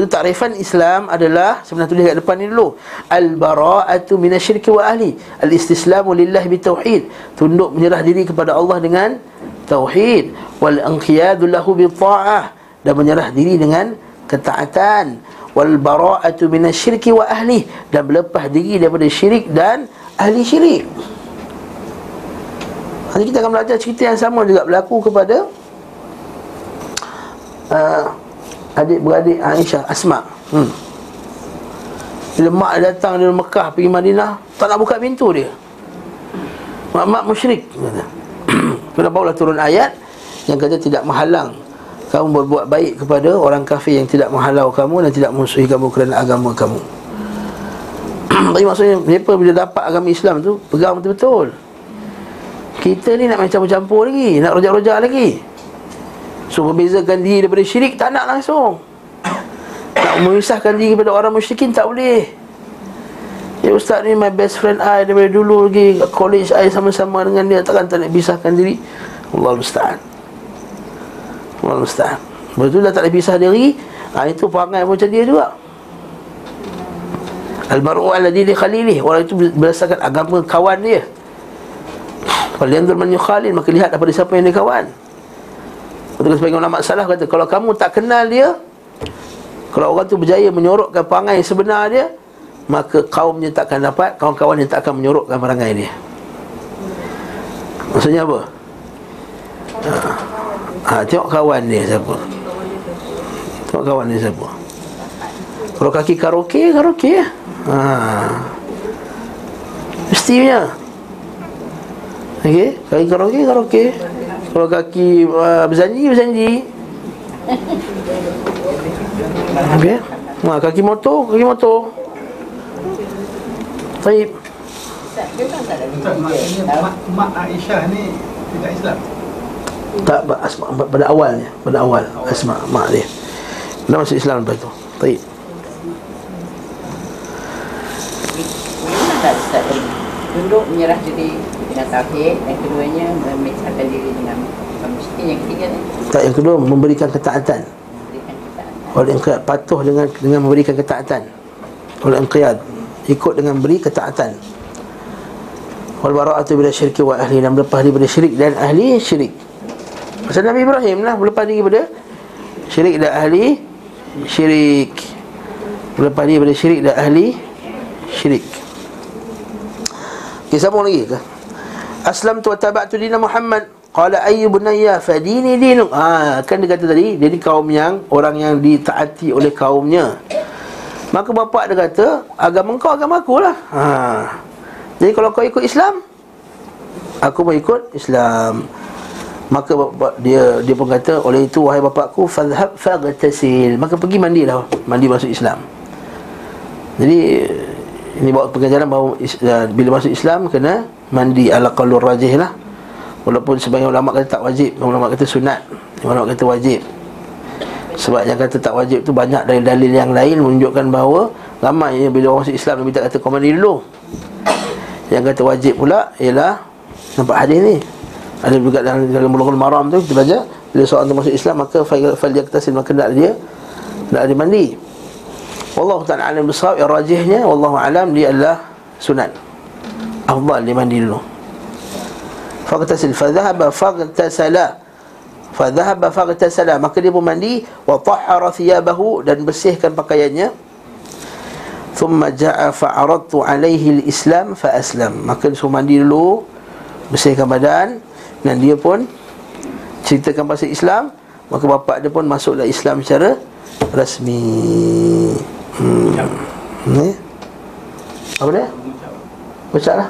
itu 0.00 0.08
takrifan 0.08 0.56
Islam 0.56 1.12
adalah 1.12 1.60
sebenarnya 1.60 1.92
tulis 1.92 2.04
kat 2.08 2.16
depan 2.24 2.36
ni 2.40 2.48
dulu. 2.48 2.72
Al-bara'atu 3.12 4.16
minasyirki 4.16 4.72
wa 4.72 4.80
ahli. 4.88 5.12
Al-istislamu 5.44 6.16
lillahi 6.16 6.48
bitauhid. 6.48 7.02
Tunduk 7.36 7.76
menyerah 7.76 8.00
diri 8.00 8.24
kepada 8.24 8.56
Allah 8.56 8.80
dengan 8.80 9.20
tauhid 9.68 10.32
wal 10.56 10.80
anqiyadu 10.80 11.44
lahu 11.44 11.76
bi 11.76 11.84
ta'ah 11.84 12.48
dan 12.80 12.94
menyerah 12.96 13.28
diri 13.28 13.60
dengan 13.60 13.92
ketaatan 14.24 15.20
wal 15.52 15.76
bara'atu 15.76 16.48
minasyirki 16.48 17.12
wa 17.12 17.28
ahli 17.28 17.68
dan 17.92 18.08
berlepas 18.08 18.48
diri 18.48 18.80
daripada 18.80 19.04
syirik 19.04 19.52
dan 19.52 19.84
ahli 20.16 20.40
syirik. 20.40 20.88
Nanti 23.12 23.24
kita 23.28 23.44
akan 23.44 23.52
belajar 23.52 23.76
cerita 23.76 24.08
yang 24.08 24.16
sama 24.16 24.48
juga 24.48 24.64
berlaku 24.64 25.12
kepada 25.12 25.44
uh, 27.68 28.29
adik-beradik 28.80 29.38
Aisyah 29.38 29.84
Asma. 29.86 30.24
Hmm. 30.50 30.70
Bila 32.40 32.48
mak 32.56 32.80
datang 32.80 33.20
dari 33.20 33.28
Mekah 33.36 33.68
pergi 33.74 33.90
Madinah 33.92 34.30
Tak 34.56 34.72
nak 34.72 34.78
buka 34.80 34.96
pintu 34.96 35.28
dia 35.34 35.50
Mak-mak 36.96 37.22
musyrik 37.28 37.68
kata. 37.68 38.04
Kenapa 38.96 39.16
Allah 39.20 39.36
turun 39.36 39.58
ayat 39.60 39.92
Yang 40.48 40.58
kata 40.64 40.76
tidak 40.80 41.02
menghalang 41.04 41.52
Kamu 42.08 42.26
berbuat 42.40 42.64
baik 42.70 43.04
kepada 43.04 43.36
orang 43.36 43.60
kafir 43.68 44.00
Yang 44.00 44.16
tidak 44.16 44.32
menghalau 44.32 44.72
kamu 44.72 45.04
Dan 45.04 45.12
tidak 45.12 45.30
musuhi 45.36 45.68
kamu 45.68 45.92
kerana 45.92 46.22
agama 46.22 46.56
kamu 46.56 46.80
Tapi 48.56 48.64
maksudnya 48.64 48.96
Mereka 49.04 49.36
bila 49.36 49.52
dapat 49.52 49.82
agama 49.84 50.08
Islam 50.08 50.40
tu 50.40 50.56
Pegang 50.72 50.96
betul-betul 50.96 51.52
Kita 52.80 53.20
ni 53.20 53.28
nak 53.28 53.36
main 53.42 53.52
campur-campur 53.52 54.08
lagi 54.08 54.40
Nak 54.40 54.52
rojak-rojak 54.56 54.96
lagi 55.02 55.49
So 56.50 56.66
membezakan 56.66 57.22
diri 57.22 57.46
daripada 57.46 57.62
syirik 57.62 57.94
Tak 57.94 58.10
nak 58.10 58.26
langsung. 58.26 58.82
Nak 59.94 60.14
memisahkan 60.26 60.74
diri 60.74 60.98
kepada 60.98 61.14
orang 61.14 61.30
musyrikin 61.30 61.70
Tak 61.70 61.86
boleh. 61.86 62.26
Ya 63.62 63.70
ustaz 63.76 64.02
ni 64.02 64.18
my 64.18 64.34
best 64.34 64.58
friend 64.58 64.82
I 64.82 65.06
Daripada 65.06 65.30
dulu 65.30 65.70
lagi. 65.70 66.02
College 66.10 66.50
I 66.50 66.66
sama-sama 66.68 67.22
dengan 67.22 67.46
dia. 67.46 67.60
Takkan 67.62 67.86
tak 67.86 68.02
nak 68.02 68.10
pisahkan 68.10 68.52
diri? 68.58 68.82
Allah 69.30 69.54
musta'an. 69.54 69.98
Allah 71.62 71.78
musta'an. 71.78 72.18
Betul 72.58 72.82
dah 72.82 72.90
tak 72.90 73.06
boleh 73.06 73.14
pisah 73.14 73.36
diri? 73.38 73.78
Ha, 74.18 74.26
Itu 74.26 74.50
perangai 74.50 74.82
macam 74.82 75.06
dia 75.06 75.22
juga. 75.22 75.54
Al-Baru 77.70 78.10
al-Adi 78.10 78.42
li 78.42 78.54
khalilih. 78.58 78.98
Orang 79.06 79.22
itu 79.22 79.38
berdasarkan 79.38 80.02
agama 80.02 80.42
kawan 80.42 80.82
dia. 80.82 81.06
Kalau 82.58 82.72
yang 82.74 82.90
man 82.98 83.14
yukhalil. 83.14 83.54
Maka 83.54 83.70
lihat 83.70 83.94
daripada 83.94 84.10
siapa 84.10 84.34
yang 84.34 84.50
dia 84.50 84.56
kawan 84.58 84.99
Betul 86.20 86.36
sebagai 86.36 86.60
ulama 86.60 86.84
salah 86.84 87.08
kata 87.08 87.24
Kalau 87.24 87.48
kamu 87.48 87.72
tak 87.80 87.96
kenal 87.96 88.28
dia 88.28 88.60
Kalau 89.72 89.96
orang 89.96 90.04
tu 90.04 90.20
berjaya 90.20 90.52
menyorokkan 90.52 91.00
perangai 91.08 91.40
sebenar 91.40 91.88
dia 91.88 92.12
Maka 92.68 93.00
kaumnya 93.08 93.48
takkan 93.48 93.80
dapat 93.80 94.20
Kawan-kawannya 94.20 94.68
tak 94.68 94.84
akan 94.84 95.00
menyorokkan 95.00 95.40
perangai 95.40 95.72
dia. 95.72 95.90
Maksudnya 97.90 98.22
apa? 98.22 98.38
Ha, 99.80 99.94
ha 100.86 100.94
tengok 101.02 101.26
kawan 101.26 101.62
dia 101.66 101.82
siapa. 101.82 102.16
Tengok 103.70 103.84
kawan 103.84 104.06
dia 104.14 104.20
siapa. 104.22 104.48
Kalau 105.74 105.90
kaki 105.90 106.14
karaoke, 106.14 106.70
karaoke. 106.70 107.24
Ha. 107.66 107.76
Mestinya 110.12 110.79
Okey, 112.40 112.80
kaki 112.88 113.04
karaoke, 113.04 113.40
karaoke 113.44 113.84
kalau 114.50 114.66
kaki 114.66 115.28
uh, 115.28 115.68
berjanji, 115.68 116.02
berjanji. 116.08 116.50
Okey? 119.76 119.96
Ha, 120.48 120.52
kaki 120.56 120.80
motor, 120.80 121.28
kaki 121.28 121.44
motor. 121.44 121.92
Baik 124.00 124.32
Ustaz, 126.00 126.16
maksudnya 126.16 126.80
mak, 126.80 126.94
mak 127.12 127.30
Aisyah 127.44 127.92
ni 127.92 128.16
tidak 128.56 128.72
Islam? 128.72 128.96
Tak, 130.08 130.20
asma, 130.40 130.70
pada 130.72 131.10
awalnya 131.12 131.50
Pada 131.60 131.84
awal, 131.84 132.08
asma, 132.24 132.56
mak 132.72 132.88
dia. 132.88 133.04
Dia 133.84 134.00
masuk 134.00 134.16
Islam 134.16 134.40
lepas 134.40 134.56
tu. 134.56 134.70
Baik 134.96 135.20
tak 139.20 139.64
Duduk 140.30 140.62
menyerah 140.70 140.96
diri 141.02 141.36
dengan 141.80 142.04
tauhid 142.04 142.36
Yang 142.44 142.58
keduanya 142.60 143.06
memisahkan 143.16 143.86
diri 143.88 144.10
dengan 144.12 144.36
miskin 144.96 145.24
Yang 145.24 145.40
ketiga 145.48 145.64
ni. 145.72 145.78
Tak, 146.12 146.22
yang 146.26 146.34
kedua 146.36 146.54
memberikan 146.60 147.08
ketaatan. 147.08 147.60
Memberikan 147.64 148.36
ketaatan. 148.36 148.96
Oleh 148.98 149.10
inqiyad 149.16 149.40
patuh 149.48 149.80
dengan 149.80 150.06
dengan 150.20 150.40
memberikan 150.44 150.74
ketaatan. 150.76 151.22
Oleh 152.04 152.16
inqiyad 152.20 152.56
Ikut 153.08 153.32
dengan 153.40 153.56
beri 153.58 153.80
ketaatan. 153.80 154.30
Wal 156.00 156.14
bara'atu 156.16 156.56
bila 156.56 156.72
syirki 156.72 157.04
wa 157.04 157.16
ahli 157.16 157.40
Dan 157.40 157.56
berlepas 157.56 157.80
daripada 157.84 158.06
syirik 158.08 158.32
dan 158.36 158.52
ahli 158.60 159.00
syirik. 159.00 159.32
Pasal 160.28 160.46
Nabi 160.46 160.64
Ibrahim 160.64 160.98
lah 161.04 161.16
Berlepas 161.16 161.44
daripada 161.48 161.80
syirik 162.68 163.00
dan 163.00 163.12
ahli 163.16 163.44
syirik. 164.28 164.92
Berlepas 165.96 166.24
daripada 166.28 166.52
syirik 166.52 166.80
dan 166.84 166.94
ahli 166.96 167.36
syirik. 168.12 168.44
Okay, 170.50 170.58
sambung 170.58 170.82
lagi 170.82 171.06
ke? 171.06 171.29
Aslam 172.04 172.40
tu 172.40 172.48
taba'tu 172.56 172.96
dina 172.96 173.20
Muhammad. 173.20 173.68
Qala 173.90 174.22
ayyu 174.22 174.46
bunayya 174.46 175.02
fadini 175.02 175.58
dinu 175.58 175.90
ha, 175.90 176.38
Kan 176.46 176.62
dia 176.62 176.78
kata 176.78 176.94
tadi 176.94 177.18
Dia 177.18 177.26
ni 177.26 177.42
kaum 177.42 177.66
yang 177.74 178.06
Orang 178.06 178.38
yang 178.38 178.62
ditaati 178.62 179.34
oleh 179.34 179.50
kaumnya. 179.50 180.14
Maka 181.10 181.34
bapak 181.34 181.74
dia 181.74 181.76
kata 181.90 182.06
Agama 182.38 182.78
kau 182.78 182.94
agama 182.94 183.18
aku 183.18 183.42
lah 183.42 183.56
ha. 183.74 183.84
Jadi 185.02 185.10
kalau 185.10 185.34
kau 185.34 185.42
ikut 185.42 185.66
Islam 185.66 186.06
Aku 187.18 187.42
mau 187.42 187.50
ikut 187.50 187.90
Islam. 187.90 188.62
Maka 189.50 189.74
bapak 189.74 190.22
dia 190.22 190.62
dia 190.62 190.74
pun 190.78 190.86
kata 190.86 191.26
Oleh 191.26 191.50
itu 191.50 191.66
wahai 191.66 191.82
bapakku 191.82 192.30
Fadhab 192.30 192.78
faghtasil 192.78 193.74
Maka 193.74 193.98
pergi 193.98 194.22
mandi 194.22 194.46
lah 194.46 194.62
Mandi 194.86 195.10
masuk 195.10 195.34
Islam. 195.34 195.58
Jadi 196.94 197.42
ini 198.18 198.34
bawa 198.34 198.50
pengajaran 198.50 198.90
bahawa 198.90 199.14
uh, 199.22 199.64
bila 199.70 199.88
masuk 200.00 200.10
Islam 200.10 200.50
kena 200.50 200.82
mandi 201.14 201.54
ala 201.54 201.70
qaulur 201.70 202.02
rajih 202.02 202.34
lah. 202.34 202.50
Walaupun 203.22 203.60
sebagian 203.60 203.92
ulama 203.92 204.16
kata 204.16 204.40
tak 204.40 204.42
wajib, 204.42 204.80
ulama 204.80 205.12
kata 205.12 205.28
sunat, 205.28 205.60
ulama 206.02 206.24
kata 206.26 206.42
wajib. 206.48 206.80
Sebab 208.00 208.24
yang 208.24 208.40
kata 208.40 208.56
tak 208.56 208.72
wajib 208.72 209.04
tu 209.04 209.12
banyak 209.12 209.44
dari 209.44 209.60
dalil 209.60 209.92
yang 209.92 210.16
lain 210.16 210.40
menunjukkan 210.40 210.88
bahawa 210.88 211.28
ramai 211.60 212.00
yang 212.00 212.16
bila 212.16 212.32
orang 212.32 212.48
masuk 212.48 212.56
Islam 212.56 212.74
Nabi 212.80 212.90
tak 212.96 213.12
kata 213.12 213.16
kau 213.20 213.28
mandi 213.28 213.52
dulu. 213.52 213.84
Yang 215.12 215.22
kata 215.30 215.40
wajib 215.44 215.72
pula 215.76 216.08
ialah 216.16 216.64
nampak 217.20 217.36
hadis 217.44 217.58
ni. 217.60 217.76
Ada 218.40 218.56
juga 218.56 218.80
dalam 218.80 219.04
dalam 219.12 219.30
Bulughul 219.36 219.60
Maram 219.60 219.92
tu 219.92 220.00
kita 220.00 220.16
baca 220.16 220.38
bila 220.72 220.82
seorang 220.88 221.06
tu 221.12 221.14
masuk 221.20 221.34
Islam 221.36 221.54
maka 221.60 221.78
fal 221.84 222.32
yaktasil 222.32 222.72
maka 222.72 222.90
dia 223.12 223.36
nak 224.08 224.22
dia 224.24 224.34
mandi. 224.34 224.64
Wallahu 225.78 226.02
ta'ala 226.02 226.34
alam 226.34 226.46
bisawab. 226.50 226.82
Yang 226.82 226.90
rajihnya 226.90 227.40
Wallahu 227.46 227.76
alam 227.78 228.10
Dia 228.10 228.34
adalah 228.34 228.56
sunat. 228.98 229.30
Afdal 230.26 230.66
dia 230.66 230.74
mandi 230.74 230.98
dulu. 230.98 231.20
Faqtasil 232.66 233.14
Fadhahaba 233.14 233.70
faqtasala 233.70 234.78
Fadhahaba 235.54 236.10
faqtasala 236.10 236.78
Maka 236.82 236.98
dia 236.98 237.14
pun 237.14 237.22
mandi. 237.22 237.62
Wa 237.86 238.02
tahara 238.02 238.50
thiyabahu 238.50 239.22
Dan 239.22 239.46
bersihkan 239.46 239.94
pakaiannya. 239.94 240.50
Thumma 241.94 242.32
ja'a 242.32 242.70
fa'aradtu 242.72 243.42
alaihi 243.44 244.00
al-islam 244.02 244.54
fa'aslam. 244.58 245.26
Maka 245.26 245.50
dia 245.50 245.58
suruh 245.58 245.74
mandi 245.74 245.98
dulu 245.98 246.42
Bersihkan 247.10 247.46
badan 247.46 248.02
Dan 248.42 248.58
dia 248.58 248.74
pun 248.74 249.06
Ceritakan 250.10 250.48
pasal 250.50 250.74
Islam. 250.74 251.14
Maka 251.50 251.64
bapak 251.66 252.02
dia 252.02 252.10
pun 252.10 252.26
masuklah 252.26 252.66
Islam 252.66 253.02
secara 253.02 253.38
rasmi 253.90 254.42
Hmm. 255.78 256.10
Ni. 256.90 257.08
Apa 258.40 258.50
dia? 258.50 258.66
Baca 259.70 259.92
lah. 259.94 260.08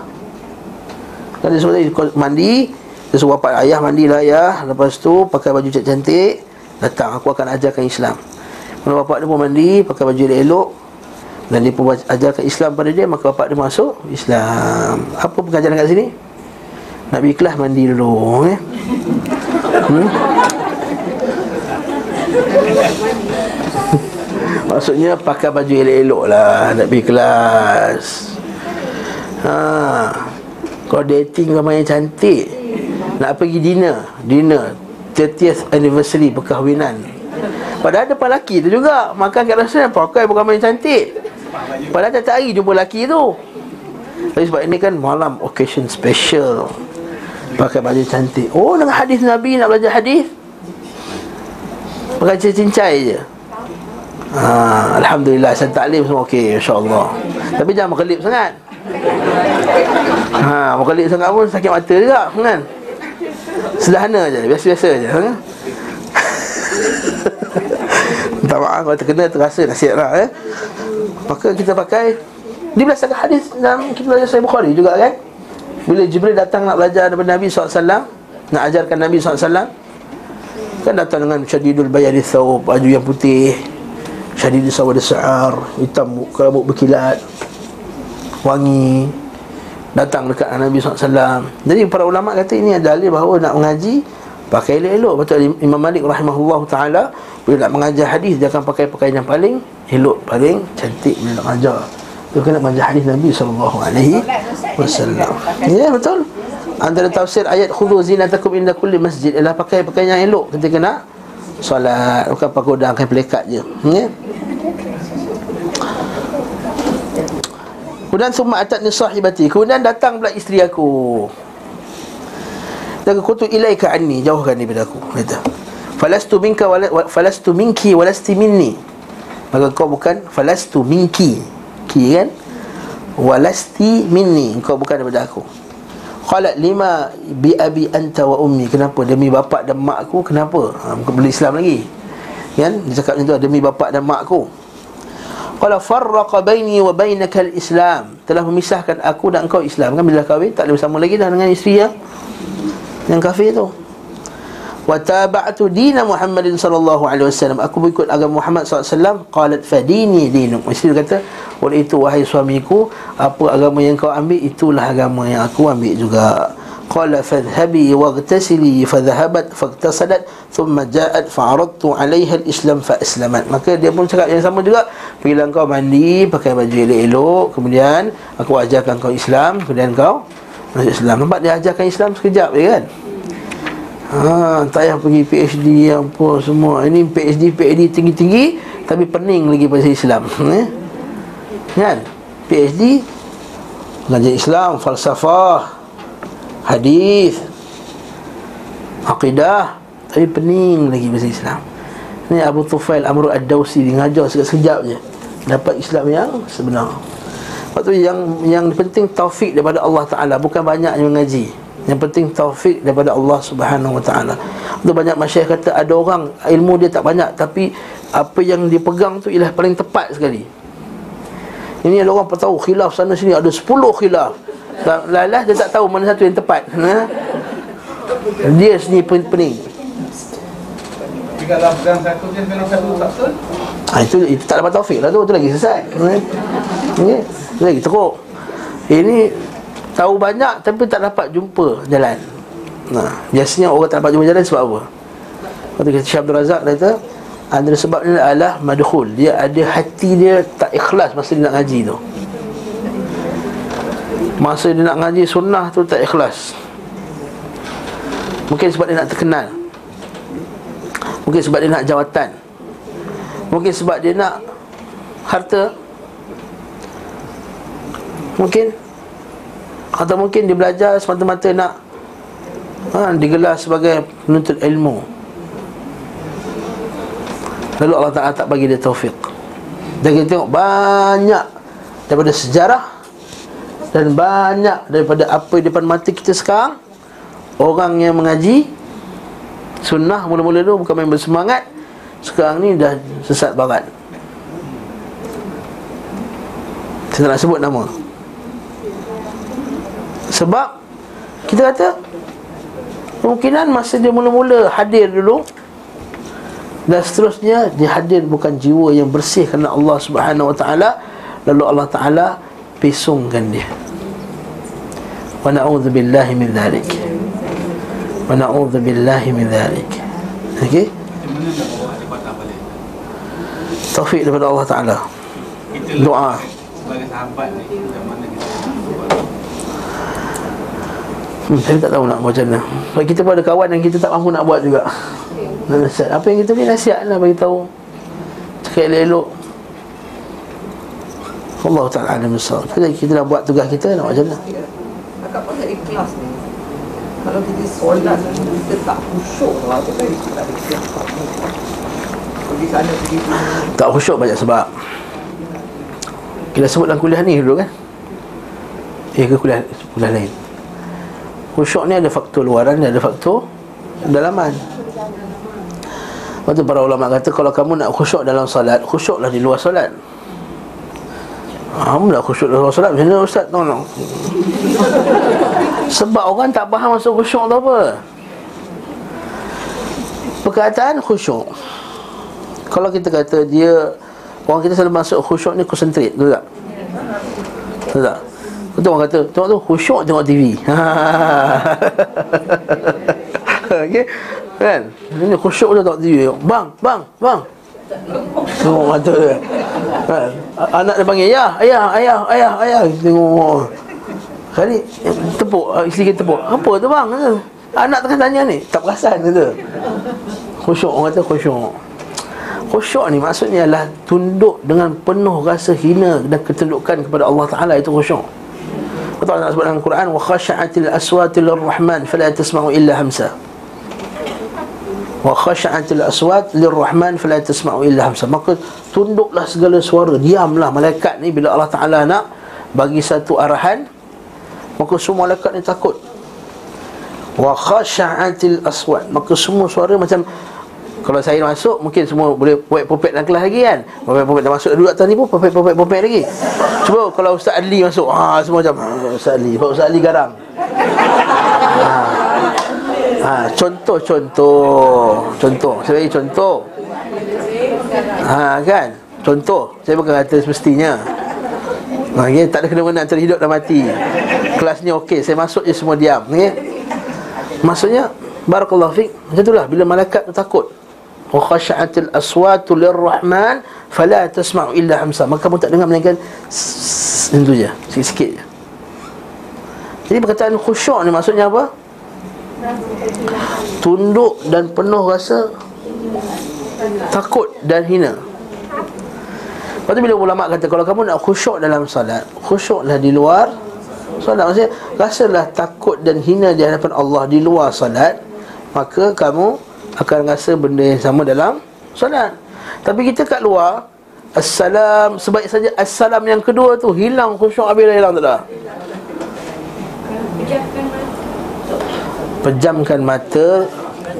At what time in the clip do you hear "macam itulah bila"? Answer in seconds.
469.32-469.88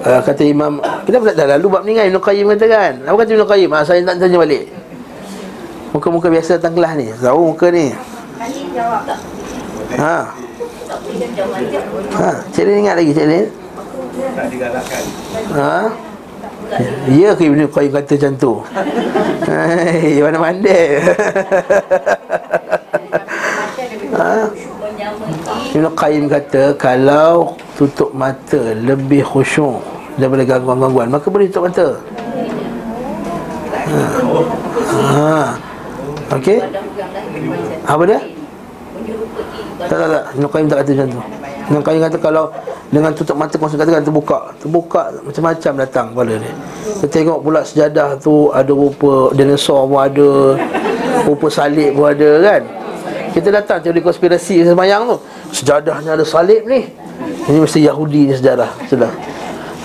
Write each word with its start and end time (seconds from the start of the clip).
uh, 0.04 0.20
kata 0.20 0.42
imam 0.44 0.76
kita 1.08 1.16
pun 1.16 1.32
dah 1.32 1.46
lalu 1.56 1.66
bab 1.72 1.82
ni 1.88 1.96
kan 1.96 2.04
Ibn 2.12 2.20
Qayyim 2.20 2.46
kata 2.52 2.66
kan? 2.68 2.92
Apa 3.08 3.16
kata 3.24 3.30
Ibn 3.32 3.44
Qayyim? 3.48 3.70
Ah, 3.72 3.80
saya 3.80 4.04
tak 4.04 4.20
tanya 4.20 4.36
balik. 4.36 4.68
Muka-muka 5.96 6.28
biasa 6.28 6.60
datang 6.60 6.76
kelas 6.76 6.92
ni 7.00 7.06
tahu 7.16 7.56
muka 7.56 7.72
ni. 7.72 7.96
Ha. 9.96 10.16
Ha 12.12 12.30
cik 12.52 12.64
Lin 12.68 12.76
ingat 12.84 12.94
lagi 13.00 13.10
cik 13.16 13.24
Lin 13.24 13.46
Tak 14.10 14.46
digalakkan 14.50 15.04
ha 15.54 15.76
Ya 17.10 17.34
ke 17.34 17.50
Ibn 17.50 17.66
Qayyim 17.66 17.92
kata 17.94 18.14
macam 18.14 18.32
tu 18.38 18.52
Hei, 19.46 20.22
mana 20.22 20.38
mandai 20.38 21.02
ha? 24.14 24.34
Ibn 25.74 25.86
Qayyim 25.94 26.24
kata 26.30 26.62
Kalau 26.78 27.54
tutup 27.74 28.10
mata 28.14 28.74
lebih 28.76 29.22
khusyuk 29.26 29.82
daripada 30.18 30.42
gangguan-gangguan 30.46 31.08
maka 31.10 31.26
boleh 31.30 31.46
tutup 31.50 31.70
mata 31.70 31.88
ha. 33.90 34.02
ha. 35.10 35.38
Okey 36.38 36.58
Apa 37.86 38.02
dia? 38.06 38.20
Tak 39.86 39.96
tak 39.96 40.08
tak 40.12 40.22
Ibn 40.38 40.44
Qayyim 40.50 40.66
tak 40.70 40.78
kata 40.82 40.90
macam 40.94 41.08
tu 41.10 41.20
Ibn 41.70 41.86
Qayyim 41.86 42.02
kata 42.02 42.18
kalau 42.18 42.50
dengan 42.90 43.14
tutup 43.14 43.38
mata 43.38 43.54
kau 43.54 43.70
katakan 43.70 44.02
terbuka 44.02 44.50
terbuka 44.58 45.14
macam-macam 45.22 45.72
datang 45.86 46.06
kepala 46.10 46.34
dia. 46.42 46.52
Kita 46.98 47.06
tengok 47.06 47.38
pula 47.46 47.62
sejadah 47.62 48.18
tu 48.18 48.50
ada 48.50 48.74
rupa 48.74 49.30
dinosaur 49.38 49.86
pun 49.86 50.02
ada 50.02 50.58
rupa 51.30 51.46
salib 51.46 51.94
pun 51.94 52.10
ada 52.10 52.30
kan. 52.42 52.62
Kita 53.30 53.54
datang 53.54 53.78
teori 53.78 54.02
konspirasi 54.02 54.66
semayang 54.66 55.06
tu 55.06 55.16
sejadahnya 55.54 56.18
ada 56.18 56.26
salib 56.26 56.66
ni. 56.66 56.90
Ini 57.46 57.62
mesti 57.62 57.86
Yahudi 57.86 58.30
ni 58.30 58.34
sejarah 58.34 58.74
Sudah. 58.90 59.14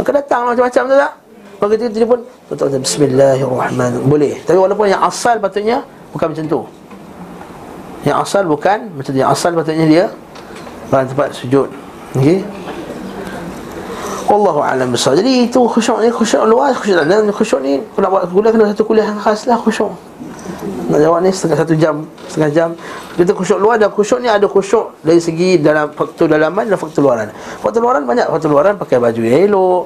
Maka 0.01 0.09
datang 0.09 0.49
macam-macam 0.49 0.83
tu 0.89 0.95
tak? 0.97 1.13
Maka 1.61 1.73
dia 1.77 2.05
pun 2.09 2.19
Bismillahirrahmanirrahim. 2.81 4.09
Boleh. 4.09 4.41
Tapi 4.41 4.57
walaupun 4.57 4.89
yang 4.89 5.05
asal 5.05 5.38
patutnya 5.38 5.86
Bukan 6.09 6.33
macam 6.33 6.45
tu. 6.49 6.61
Yang 8.09 8.17
asal 8.25 8.43
bukan 8.49 8.89
Macam 8.89 9.11
tu. 9.13 9.19
Yang 9.21 9.29
asal 9.29 9.53
patutnya 9.53 9.86
dia 9.86 10.05
Pada 10.95 11.11
tempat 11.11 11.35
sujud. 11.35 11.67
Okey? 12.15 12.39
Wallahu 14.31 14.63
a'lam 14.63 14.95
besar. 14.95 15.19
Jadi 15.19 15.51
itu 15.51 15.59
khusyuk 15.59 15.99
ni 15.99 16.07
khusyuk 16.07 16.47
luas 16.47 16.71
khusyuk 16.79 17.03
dan 17.03 17.27
khusyuk 17.35 17.59
ni 17.59 17.83
kalau 17.99 18.15
buat 18.15 18.23
kuliah 18.31 18.51
kena 18.55 18.65
satu 18.71 18.83
kuliah 18.87 19.05
yang 19.11 19.19
khas 19.19 19.43
lah 19.43 19.59
khusyuk. 19.59 19.91
Nak 20.87 20.99
jawab 21.01 21.19
ni 21.25 21.33
setengah 21.33 21.57
satu 21.65 21.73
jam 21.75 22.05
Setengah 22.29 22.51
jam. 22.53 22.69
Kita 23.17 23.35
khusyuk 23.35 23.59
luar 23.59 23.75
dan 23.75 23.89
khusyuk 23.89 24.21
ni 24.21 24.29
ada 24.29 24.45
khusyuk 24.45 24.93
Dari 25.01 25.17
segi 25.17 25.57
dalam 25.57 25.89
faktor 25.93 26.29
dalaman 26.31 26.65
dan 26.69 26.77
faktor 26.77 27.01
luaran. 27.05 27.27
Faktor 27.59 27.81
luaran 27.83 28.07
banyak. 28.07 28.25
Faktor 28.29 28.49
luaran 28.53 28.73
pakai 28.77 28.97
baju 28.97 29.21
yang 29.21 29.51
elok 29.51 29.83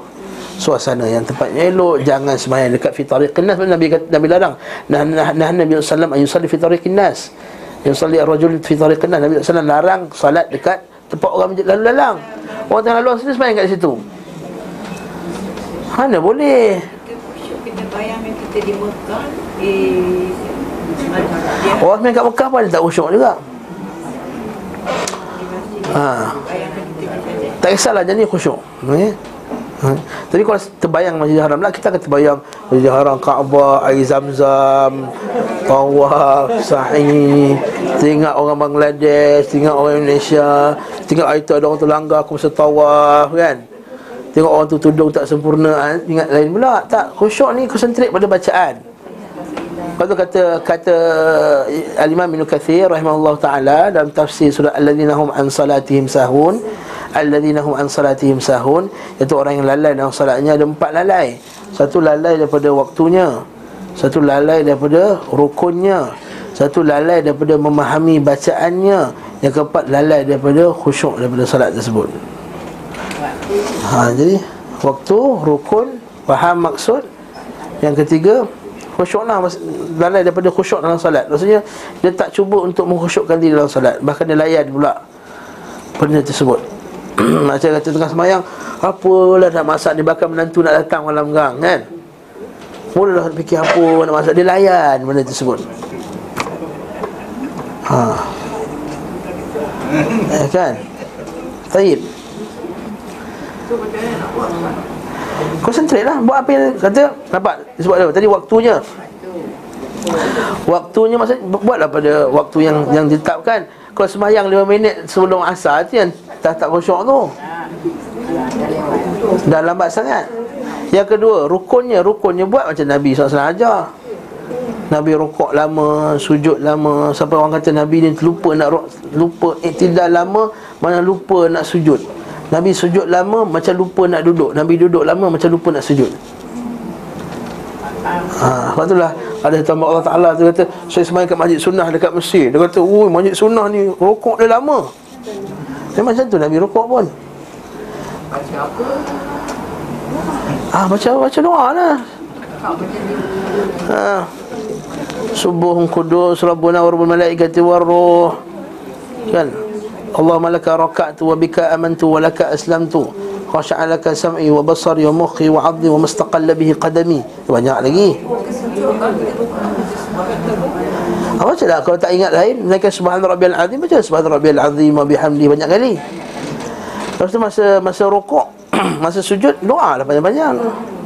Suasana 0.59 1.07
yang 1.07 1.23
tempatnya 1.23 1.71
elok. 1.71 2.03
Jangan 2.03 2.35
semayang 2.35 2.75
dekat 2.75 2.91
fitariqin 2.91 3.47
nas. 3.47 3.55
Nabi, 3.55 3.87
Nabi 3.91 4.27
larang. 4.27 4.59
Nah, 4.91 5.07
nah, 5.07 5.31
nah 5.31 5.49
Nabi 5.55 5.79
SAW 5.79 6.11
Ayun 6.11 6.27
salli 6.27 6.51
fitariqin 6.51 6.99
nas. 6.99 7.31
Ayun 7.87 7.95
salli 7.95 8.19
ar-rajul 8.19 8.59
fitariqin 8.59 9.07
nas. 9.07 9.23
Nabi 9.23 9.39
SAW 9.39 9.63
larang 9.63 10.11
salat 10.11 10.51
dekat 10.51 10.88
Tempat 11.09 11.29
orang 11.29 11.57
lalu 11.57 11.83
lalang 11.89 12.17
Orang 12.69 12.81
tengah 12.85 13.01
lalu 13.01 13.17
sini 13.17 13.33
semayang 13.33 13.57
kat 13.57 13.73
situ. 13.73 13.97
Mana 15.97 16.21
boleh? 16.21 16.77
Kita 17.65 17.83
bayangkan 17.89 18.33
kita 18.45 18.57
di 18.61 18.73
Mekah 18.77 19.25
Eh 19.57 20.29
Orang 21.81 21.99
main 22.05 22.13
kat 22.13 22.23
Mekah 22.23 22.47
pun 22.47 22.57
ada 22.61 22.69
tak 22.69 22.81
khusyuk 22.85 23.09
juga? 23.09 23.31
Ha. 25.89 26.29
Tak 27.59 27.69
kisahlah 27.73 28.05
jadi 28.05 28.29
khusyuk. 28.29 28.61
Okay? 28.85 29.09
ha. 29.81 29.97
Tapi 30.29 30.41
kalau 30.45 30.61
terbayang 30.77 31.15
Masjid 31.17 31.41
Haram 31.41 31.59
lah 31.59 31.71
Kita 31.73 31.89
akan 31.89 32.01
terbayang 32.05 32.37
Masjid 32.69 32.91
Haram, 32.93 33.17
Kaabah, 33.17 33.81
air 33.89 34.05
zam-zam 34.05 35.09
Tawaf, 35.65 36.53
sa'i. 36.61 37.57
Tengok 37.97 38.35
orang 38.37 38.57
Bangladesh 38.61 39.49
Tengok 39.49 39.73
orang 39.73 40.05
Indonesia 40.05 40.77
Tengok 41.09 41.25
hari 41.25 41.41
tu 41.41 41.57
ada 41.57 41.65
orang 41.65 41.81
terlanggar 41.81 42.17
Aku 42.21 42.37
masa 42.37 42.53
tawaf 42.53 43.33
kan 43.33 43.57
Tengok 44.29 44.51
orang 44.53 44.67
tu 44.69 44.77
tudung 44.77 45.09
tak 45.09 45.25
sempurna 45.25 45.97
Ingat 46.05 46.29
lain 46.29 46.53
pula 46.53 46.85
Tak, 46.85 47.17
khusyuk 47.17 47.57
ni 47.57 47.65
konsentrate 47.65 48.13
pada 48.13 48.29
bacaan 48.29 48.75
tu 49.99 50.15
kata 50.15 50.63
kata 50.63 50.95
Al-Imam 51.99 52.31
Ibn 52.31 52.47
Kathir 52.47 52.87
rahimahullah 52.87 53.35
taala 53.35 53.91
dalam 53.91 54.07
tafsir 54.15 54.47
surah 54.47 54.71
Alladzina 54.71 55.11
hum 55.11 55.27
an 55.27 55.51
salatihim 55.51 56.07
sahun 56.07 56.55
Alladzina 57.11 57.59
hum 57.65 57.75
an 57.75 57.91
salatihim 57.91 58.37
sahun 58.37 58.87
iaitu 59.17 59.33
orang 59.33 59.59
yang 59.59 59.67
lalai 59.67 59.91
dalam 59.97 60.13
solatnya 60.13 60.53
ada 60.53 60.65
empat 60.65 60.91
lalai. 60.93 61.27
Satu 61.73 61.97
lalai 61.99 62.37
daripada 62.37 62.69
waktunya. 62.69 63.41
Satu 63.97 64.21
lalai 64.21 64.61
daripada 64.61 65.17
rukunnya. 65.33 66.13
Satu 66.59 66.83
lalai 66.83 67.23
daripada 67.23 67.55
memahami 67.55 68.19
bacaannya. 68.19 69.15
Yang 69.39 69.53
keempat 69.55 69.87
lalai 69.87 70.27
daripada 70.27 70.67
khusyuk 70.75 71.15
daripada 71.15 71.47
salat 71.47 71.71
tersebut. 71.71 72.11
Ha, 73.87 74.11
Jadi 74.11 74.35
waktu, 74.83 75.19
rukun, 75.47 76.03
faham 76.27 76.67
maksud. 76.67 77.07
Yang 77.79 78.03
ketiga 78.03 78.43
khusyuk 78.99 79.23
lah. 79.23 79.39
Lalai 79.95 80.27
daripada 80.27 80.51
khusyuk 80.51 80.83
dalam 80.83 80.99
salat 80.99 81.31
Maksudnya 81.31 81.63
dia 82.03 82.11
tak 82.11 82.35
cuba 82.35 82.67
untuk 82.67 82.83
mengkhusyukkan 82.91 83.39
diri 83.39 83.55
dalam 83.55 83.71
salat 83.71 83.95
Bahkan 84.03 84.27
dia 84.27 84.35
layan 84.35 84.67
pula 84.67 84.99
Benda 85.95 86.19
tersebut. 86.19 86.59
Macam 87.47 87.71
kata 87.79 87.87
tengah 87.87 88.11
semayang 88.11 88.43
Apalah 88.83 89.47
nak 89.47 89.63
masak? 89.63 89.95
Ni 89.95 90.03
Bahkan 90.03 90.27
menantu 90.27 90.59
nak 90.59 90.83
datang 90.83 91.07
malam 91.07 91.31
gang 91.31 91.55
kan? 91.63 91.87
Mulalah 92.91 93.31
fikir 93.31 93.63
apa 93.63 93.85
nak 94.03 94.13
masak. 94.19 94.35
Dia 94.35 94.43
layan 94.43 95.07
benda 95.07 95.23
tersebut 95.23 95.63
Ha. 97.89 98.01
Eh, 100.29 100.45
kan? 100.53 100.73
Taib. 101.73 101.99
Concentrate 105.65 106.05
lah. 106.05 106.21
Buat 106.21 106.37
apa 106.45 106.49
yang 106.53 106.65
kata 106.77 107.03
Nampak? 107.33 107.55
Sebab 107.81 107.95
apa? 107.97 108.11
Tadi 108.13 108.27
waktunya. 108.29 108.75
Waktunya 110.69 111.15
maksud 111.17 111.37
Buatlah 111.49 111.89
pada 111.89 112.13
waktu 112.29 112.57
yang 112.69 112.77
Yang 112.93 113.05
ditetapkan. 113.17 113.65
Kalau 113.97 114.09
semayang 114.09 114.45
5 114.47 114.69
minit 114.69 114.95
Sebelum 115.09 115.41
asar 115.41 115.85
tu 115.89 115.97
Yang 115.97 116.13
tak 116.39 116.55
tak 116.61 116.71
khusyuk 116.71 117.03
tu. 117.03 117.19
Dah 119.49 119.59
lambat 119.65 119.89
sangat. 119.89 120.29
Yang 120.93 121.17
kedua 121.17 121.49
Rukunnya. 121.49 122.05
Rukunnya 122.05 122.45
buat 122.45 122.69
macam 122.69 122.85
Nabi 122.85 123.17
SAW 123.17 123.49
ajar 123.49 123.98
Nabi 124.89 125.13
rukuk 125.13 125.53
lama, 125.53 126.17
sujud 126.17 126.57
lama. 126.65 127.13
Sampai 127.13 127.37
orang 127.37 127.61
kata 127.61 127.69
Nabi 127.69 128.01
ni 128.01 128.09
lupa 128.17 128.57
nak 128.57 128.89
lupa 129.13 129.53
iktidal 129.61 130.09
lama 130.09 130.49
Mana 130.81 130.97
lupa 130.97 131.45
nak 131.45 131.61
sujud. 131.61 132.01
Nabi 132.49 132.73
sujud 132.73 133.05
lama 133.05 133.45
macam 133.45 133.77
lupa 133.77 134.09
nak 134.09 134.25
duduk. 134.25 134.57
Nabi 134.57 134.73
duduk 134.81 135.05
lama 135.05 135.29
macam 135.29 135.49
lupa 135.53 135.69
nak 135.69 135.85
sujud. 135.85 136.09
Ha, 138.09 138.73
sebab 138.73 138.85
itulah 138.89 139.11
ada 139.43 139.57
tambah 139.59 139.85
Allah 139.91 140.05
Ta'ala 140.07 140.29
tu 140.31 140.47
kata 140.47 140.63
Saya 140.87 141.03
semain 141.03 141.27
kat 141.27 141.35
masjid 141.35 141.59
sunnah 141.61 141.87
dekat 141.93 142.09
Mesir. 142.15 142.49
Dia 142.49 142.57
kata, 142.57 142.79
ui 142.81 143.05
masjid 143.11 143.35
sunnah 143.37 143.69
ni 143.69 143.85
rokok 143.93 144.41
dia 144.41 144.49
lama. 144.49 144.89
Memang 145.93 146.15
macam 146.15 146.25
tu 146.25 146.37
Nabi 146.41 146.57
rokok 146.57 146.85
pun. 146.89 147.05
Ah, 150.73 150.85
baca 150.89 151.09
baca 151.21 151.39
doa 151.43 151.65
lah. 151.75 151.95
Ha. 153.89 154.25
Subuhun 155.35 155.87
kudus 155.87 156.41
Rabbuna 156.43 156.83
wa 156.83 156.89
rabbul 156.91 157.09
malaikati 157.09 157.59
wa 157.63 157.77
ruh 157.79 158.31
Kan? 159.29 159.47
Allahumma 160.09 160.49
laka 160.49 160.73
raka'tu 160.73 161.21
wa 161.29 161.35
bika 161.37 161.69
amantu 161.69 162.09
wa 162.09 162.17
laka 162.17 162.49
aslamtu. 162.49 163.13
Khasha'a 163.49 163.85
laka 163.85 164.17
sam'i 164.17 164.49
wa 164.49 164.65
basari 164.65 165.05
wa 165.05 165.13
mukhi 165.25 165.53
wa 165.53 165.61
abdi 165.69 165.85
wa 165.85 166.01
mustaqalla 166.01 166.57
bihi 166.57 166.73
qadami. 166.73 167.21
Banyak 167.45 167.77
lagi. 167.85 168.09
Apa 171.39 171.55
baca 171.55 171.65
lah 171.71 171.79
Kalau 171.79 171.95
tak 171.95 172.11
ingat 172.11 172.35
lain 172.35 172.67
Naikkan 172.67 172.91
subhan 172.91 173.23
rabbiyal 173.23 173.55
azim 173.55 173.79
Baca 173.79 174.03
subhan 174.03 174.27
rabbiyal 174.27 174.59
azim 174.59 174.91
Wa 174.91 175.07
bihamdi 175.07 175.47
banyak 175.47 175.67
kali. 175.71 175.93
Lepas 177.15 177.31
tu 177.31 177.39
masa 177.39 177.79
Masa 177.79 178.03
rokok 178.11 178.51
Masa 179.03 179.23
sujud 179.23 179.55
Doa 179.63 179.95
lah 179.95 180.03
banyak-banyak 180.03 180.98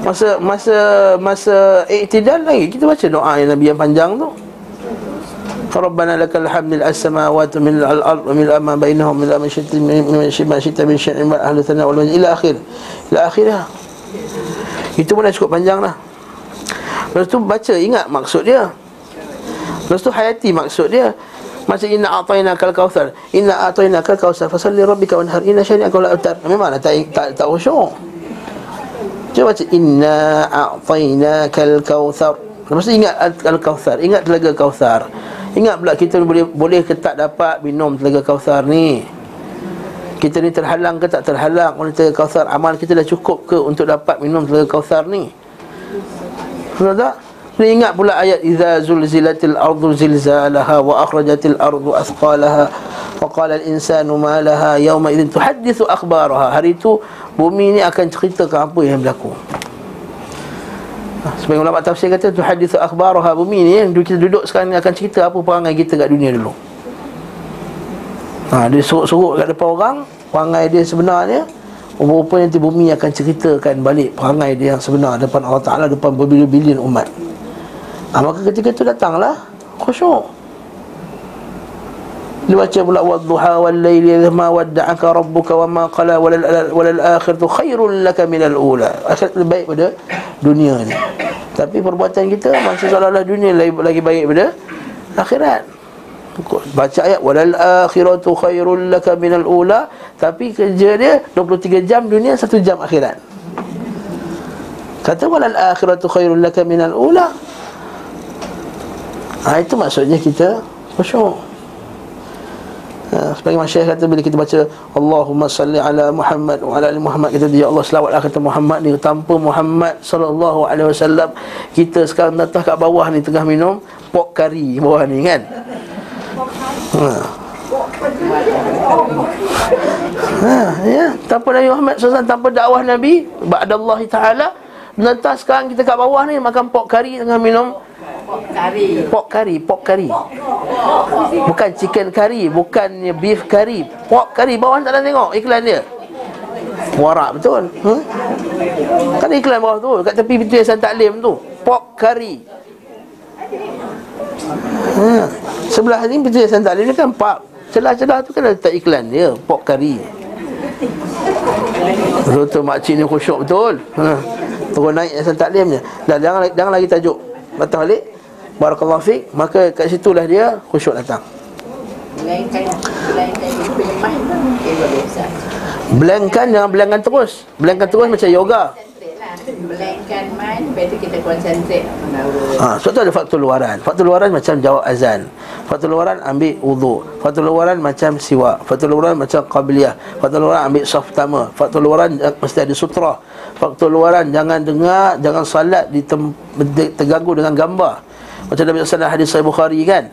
masa 0.00 0.40
masa 0.40 0.76
masa 1.20 1.84
iktidal 1.86 2.40
lagi 2.44 2.72
kita 2.72 2.88
baca 2.88 3.06
doa 3.06 3.32
yang 3.36 3.50
Nabi 3.52 3.64
yang 3.68 3.78
panjang 3.78 4.10
tu. 4.16 4.28
Rabbana 5.70 6.18
lakal 6.18 6.50
hamdu 6.50 6.82
lil 6.82 6.84
samawati 6.90 7.62
min 7.62 7.78
al 7.78 8.02
ard 8.02 8.26
wa 8.26 8.34
mil 8.34 8.50
amma 8.50 8.74
bainahum 8.74 9.22
mil 9.22 9.30
amshati 9.30 9.78
min 9.78 10.26
shima 10.26 10.58
shita 10.58 10.82
min 10.82 10.98
shani 10.98 11.22
ma 11.22 11.38
ahli 11.38 11.62
thana 11.62 11.86
wal 11.86 12.02
ila 12.02 12.34
akhir. 12.34 12.58
Ila 13.14 13.30
akhirah. 13.30 13.62
Itu 14.98 15.14
pun 15.14 15.22
dah 15.22 15.30
cukup 15.30 15.54
panjang 15.54 15.78
lah 15.78 15.94
Lepas 17.14 17.30
tu 17.30 17.38
baca 17.38 17.74
ingat 17.78 18.10
maksud 18.10 18.42
dia. 18.42 18.74
Lepas 19.86 20.02
tu 20.02 20.10
hayati 20.10 20.50
maksud 20.50 20.90
dia. 20.90 21.14
Masa 21.70 21.86
inna 21.86 22.10
atayna 22.18 22.58
kal 22.58 22.74
kawthar 22.74 23.14
Inna 23.30 23.70
atayna 23.70 24.02
kal 24.02 24.18
kawthar 24.18 24.50
Fasalli 24.50 24.82
rabbika 24.82 25.14
wanhar 25.14 25.44
Inna 25.44 25.60
syari'a 25.62 25.92
kawla 25.92 26.16
utar 26.16 26.40
Memanglah 26.42 26.80
tak, 26.82 26.98
tak, 27.12 27.36
tak, 27.36 27.44
tak 27.44 27.46
usyuk 27.46 28.09
Cuba 29.30 29.54
baca 29.54 29.64
Inna 29.70 30.46
a'tayna 30.50 31.46
kal 31.48 31.78
kawthar 31.82 32.34
Lepas 32.70 32.86
tu 32.86 32.94
ingat 32.94 33.14
al-kawthar 33.42 33.98
Ingat 33.98 34.22
telaga 34.26 34.50
kawthar 34.54 35.10
Ingat 35.50 35.82
pula 35.82 35.98
kita 35.98 36.22
boleh 36.22 36.46
boleh 36.46 36.80
ke 36.86 36.94
tak 36.94 37.18
dapat 37.18 37.58
minum 37.66 37.98
telaga 37.98 38.22
kautsar 38.22 38.62
ni. 38.62 39.02
Kita 40.22 40.38
ni 40.38 40.54
terhalang 40.54 41.02
ke 41.02 41.10
tak 41.10 41.26
terhalang 41.26 41.74
oleh 41.74 41.90
telaga 41.90 42.22
kautsar? 42.22 42.46
Amal 42.46 42.78
kita 42.78 42.94
dah 42.94 43.02
cukup 43.02 43.50
ke 43.50 43.56
untuk 43.58 43.90
dapat 43.90 44.22
minum 44.22 44.46
telaga 44.46 44.78
kautsar 44.78 45.10
ni? 45.10 45.34
Sudah 46.78 46.94
tak? 46.94 47.14
Kena 47.60 47.76
ingat 47.76 47.92
pula 47.92 48.16
ayat 48.16 48.40
Iza 48.40 48.80
zulzilatil 48.80 49.52
ardu 49.52 49.92
zilzalaha 49.92 50.80
Wa 50.80 51.04
akhrajatil 51.04 51.60
ardu 51.60 51.92
athqalaha 51.92 52.72
Wa 53.20 53.28
qala 53.28 53.60
al-insanu 53.60 54.16
ma 54.16 54.40
laha 54.40 54.80
Yawma 54.80 55.12
idin 55.12 55.28
tuhadithu 55.28 55.84
akhbaraha 55.84 56.56
Hari 56.56 56.72
itu 56.72 56.96
bumi 57.36 57.76
ni 57.76 57.84
akan 57.84 58.08
ceritakan 58.08 58.72
apa 58.72 58.80
yang 58.80 59.04
berlaku 59.04 59.36
Sebagai 61.44 61.60
ulama 61.60 61.84
tafsir 61.84 62.08
kata 62.08 62.32
tu 62.32 62.40
hadis 62.40 62.72
akhbaraha 62.72 63.36
bumi 63.36 63.60
ni 63.60 63.76
yang 63.76 63.92
kita 63.92 64.16
duduk 64.16 64.48
sekarang 64.48 64.72
ni 64.72 64.80
akan 64.80 64.92
cerita 64.96 65.28
apa 65.28 65.36
perangai 65.44 65.76
kita 65.76 66.00
kat 66.00 66.08
dunia 66.08 66.32
dulu. 66.32 66.48
Ha, 68.48 68.72
dia 68.72 68.80
sorok-sorok 68.80 69.36
kat 69.36 69.46
depan 69.52 69.68
orang, 69.68 69.96
perangai 70.32 70.72
dia 70.72 70.80
sebenarnya 70.80 71.44
Rupa 72.00 72.40
nanti 72.40 72.56
bumi 72.56 72.88
akan 72.96 73.10
ceritakan 73.12 73.84
balik 73.84 74.16
perangai 74.16 74.56
dia 74.56 74.72
yang 74.72 74.80
sebenar 74.80 75.20
depan 75.20 75.44
Allah 75.44 75.60
Ta'ala 75.60 75.84
depan 75.92 76.16
berbilion-bilion 76.16 76.80
umat. 76.80 77.04
Ha, 78.10 78.18
maka 78.18 78.42
ketika 78.50 78.74
itu 78.74 78.82
datanglah 78.82 79.38
khusyuk. 79.78 80.26
Dia 82.50 82.58
baca 82.58 82.80
pula 82.82 83.00
wadduha 83.06 83.52
wal 83.62 83.78
laili 83.78 84.18
ma 84.26 84.50
wadda'aka 84.50 85.14
rabbuka 85.14 85.54
wa 85.54 85.66
ma 85.70 85.84
qala 85.86 86.18
wal 86.18 86.34
wal 86.74 86.98
akhiratu 86.98 87.46
khairul 87.46 88.02
laka 88.02 88.26
min 88.26 88.42
al 88.42 88.58
ula. 88.58 88.90
Akhirat 89.06 89.38
lebih 89.38 89.50
baik 89.54 89.64
pada 89.70 89.86
dunia 90.42 90.74
ni. 90.82 90.90
Tapi 91.54 91.78
perbuatan 91.78 92.26
kita 92.26 92.50
masih 92.66 92.90
seolah-olah 92.90 93.22
dunia 93.22 93.54
lagi, 93.54 93.70
lagi 93.70 94.00
baik 94.02 94.24
pada 94.34 94.46
akhirat. 95.14 95.62
Baca 96.74 97.00
ayat 97.06 97.20
walal 97.22 97.54
akhiratu 97.86 98.34
khairul 98.34 98.90
laka 98.90 99.14
min 99.14 99.38
al 99.38 99.46
ula, 99.46 99.86
tapi 100.18 100.50
kerja 100.50 100.98
dia 100.98 101.22
23 101.38 101.86
jam 101.86 102.10
dunia, 102.10 102.34
1 102.34 102.50
jam 102.66 102.82
akhirat. 102.82 103.14
Kata 105.06 105.30
walal 105.30 105.54
akhiratu 105.54 106.10
khairul 106.10 106.42
laka 106.42 106.66
min 106.66 106.82
al 106.82 106.98
ula. 106.98 107.30
Ha, 109.40 109.56
itu 109.56 109.72
maksudnya 109.72 110.20
kita 110.20 110.60
khusyuk. 111.00 111.32
Ha, 113.10 113.34
sebagai 113.34 113.58
masyarakat 113.58 113.98
kata 113.98 114.04
bila 114.06 114.22
kita 114.22 114.38
baca 114.38 114.58
Allahumma 114.94 115.50
salli 115.50 115.82
ala 115.82 116.14
Muhammad 116.14 116.62
wa 116.62 116.78
ala 116.78 116.94
ali 116.94 117.02
Muhammad 117.02 117.34
kita 117.34 117.50
ya 117.50 117.66
Allah 117.66 117.82
selawatlah 117.82 118.22
kata 118.22 118.38
Muhammad 118.38 118.86
ni 118.86 118.94
tanpa 119.02 119.34
Muhammad 119.34 119.98
sallallahu 119.98 120.70
alaihi 120.70 120.94
wasallam 120.94 121.34
kita 121.74 122.06
sekarang 122.06 122.38
datang 122.38 122.62
kat 122.62 122.78
bawah 122.78 123.10
ni 123.10 123.18
tengah 123.18 123.42
minum 123.42 123.82
pok 124.14 124.30
kari 124.30 124.78
bawah 124.78 125.02
ni 125.10 125.26
kan 125.26 125.42
ha. 126.94 127.10
ha 130.46 130.58
ya 130.86 131.06
tanpa 131.26 131.48
Nabi 131.50 131.66
Muhammad 131.66 131.94
SAW 131.98 132.30
tanpa 132.30 132.46
dakwah 132.54 132.82
Nabi 132.86 133.26
ba'dallah 133.42 134.00
taala 134.06 134.48
Nanti 135.00 135.32
sekarang 135.40 135.72
kita 135.72 135.82
kat 135.82 135.96
bawah 135.96 136.28
ni 136.30 136.36
makan 136.36 136.70
pok 136.70 136.86
kari 136.86 137.18
tengah 137.18 137.40
minum 137.42 137.74
Pok 138.00 138.42
kari. 138.54 138.88
Pok 139.10 139.26
kari, 139.26 139.56
pok 139.58 139.80
kari. 139.82 140.08
Bukan 141.46 141.70
chicken 141.74 142.08
kari, 142.14 142.46
bukan 142.46 142.90
beef 143.18 143.44
kari. 143.50 143.84
Pok 144.08 144.32
kari 144.32 144.54
bawah 144.56 144.80
tak 144.80 144.96
ada 144.96 145.00
tengok 145.02 145.34
iklan 145.36 145.62
dia. 145.66 145.80
Warak 146.96 147.38
betul. 147.38 147.68
Hmm? 147.84 148.00
Kan 149.18 149.30
iklan 149.32 149.60
bawah 149.60 149.78
tu 149.78 149.90
kat 150.04 150.14
tepi 150.16 150.34
pintu 150.40 150.54
Yayasan 150.58 150.80
Taklim 150.80 151.20
tu. 151.20 151.36
Pok 151.66 151.96
kari. 151.96 152.40
Ha. 155.00 155.28
Sebelah 155.70 156.00
ni 156.08 156.20
pintu 156.20 156.38
Yayasan 156.40 156.64
Taklim 156.64 156.90
ni 156.90 156.94
kan 156.96 157.10
pak. 157.14 157.42
Celah-celah 157.70 158.18
tu 158.26 158.34
kan 158.34 158.42
ada 158.42 158.58
letak 158.58 158.74
iklan 158.74 159.06
dia, 159.14 159.30
pok 159.46 159.62
kari. 159.62 159.94
Betul 162.26 162.62
makcik 162.66 162.98
ni 162.98 163.04
khusyuk 163.06 163.46
betul. 163.46 163.78
Ha. 163.94 164.18
Turun 164.74 164.94
naik 164.94 165.14
Yayasan 165.14 165.36
Taklimnya. 165.38 165.80
Dah 166.06 166.18
jangan 166.18 166.46
jangan 166.54 166.72
lagi 166.74 166.86
tajuk. 166.90 167.29
Batal 167.60 167.84
balik. 167.84 168.02
Barakallahu 168.56 169.00
fiq 169.04 169.28
Maka 169.36 169.72
kat 169.72 169.92
situlah 169.92 170.24
dia 170.24 170.60
khusyuk 170.72 170.96
datang. 170.96 171.20
Blankkan 176.00 176.46
jangan 176.52 176.70
blankkan 176.72 177.00
terus. 177.04 177.44
Blankkan 177.60 177.88
terus 177.92 178.08
macam 178.08 178.28
yoga 178.32 178.62
Melainkan 179.40 180.26
mind 180.34 180.74
Lepas 180.74 180.98
kita 180.98 181.18
concentrate. 181.22 181.86
Menaura 182.02 182.58
Ha, 182.58 182.68
sebab 182.76 182.90
tu 182.90 183.00
ada 183.00 183.12
faktor 183.14 183.38
luaran. 183.38 183.78
Faktor 183.78 184.04
luaran 184.04 184.34
macam 184.34 184.58
jawab 184.58 184.82
azan. 184.82 185.30
Faktor 185.70 185.86
luaran 185.86 186.18
ambil 186.20 186.58
wuduk 186.58 187.06
Faktor 187.22 187.46
luaran 187.46 187.78
macam 187.78 188.18
siwak 188.18 188.66
Faktor 188.66 188.90
luaran 188.90 189.14
macam 189.14 189.46
qabiliyah 189.46 189.94
Faktor 190.18 190.42
luaran 190.42 190.66
ambil 190.66 190.82
saf 190.82 191.06
pertama 191.06 191.46
Faktor 191.54 191.78
luaran 191.78 192.10
mesti 192.18 192.66
ada 192.66 192.74
sutra 192.74 193.22
Faktor 193.54 193.86
luaran 193.86 194.34
jangan 194.34 194.66
dengar 194.66 195.14
Jangan 195.22 195.46
salat 195.46 195.86
di 195.94 196.02
tem- 196.02 196.34
de- 196.58 196.90
terganggu 196.90 197.38
dengan 197.38 197.54
gambar. 197.54 197.94
Macam 198.50 198.64
Nabi 198.66 198.82
SAW 198.82 199.06
hadis 199.06 199.30
Sahih 199.30 199.46
Bukhari 199.46 199.78
kan 199.86 200.10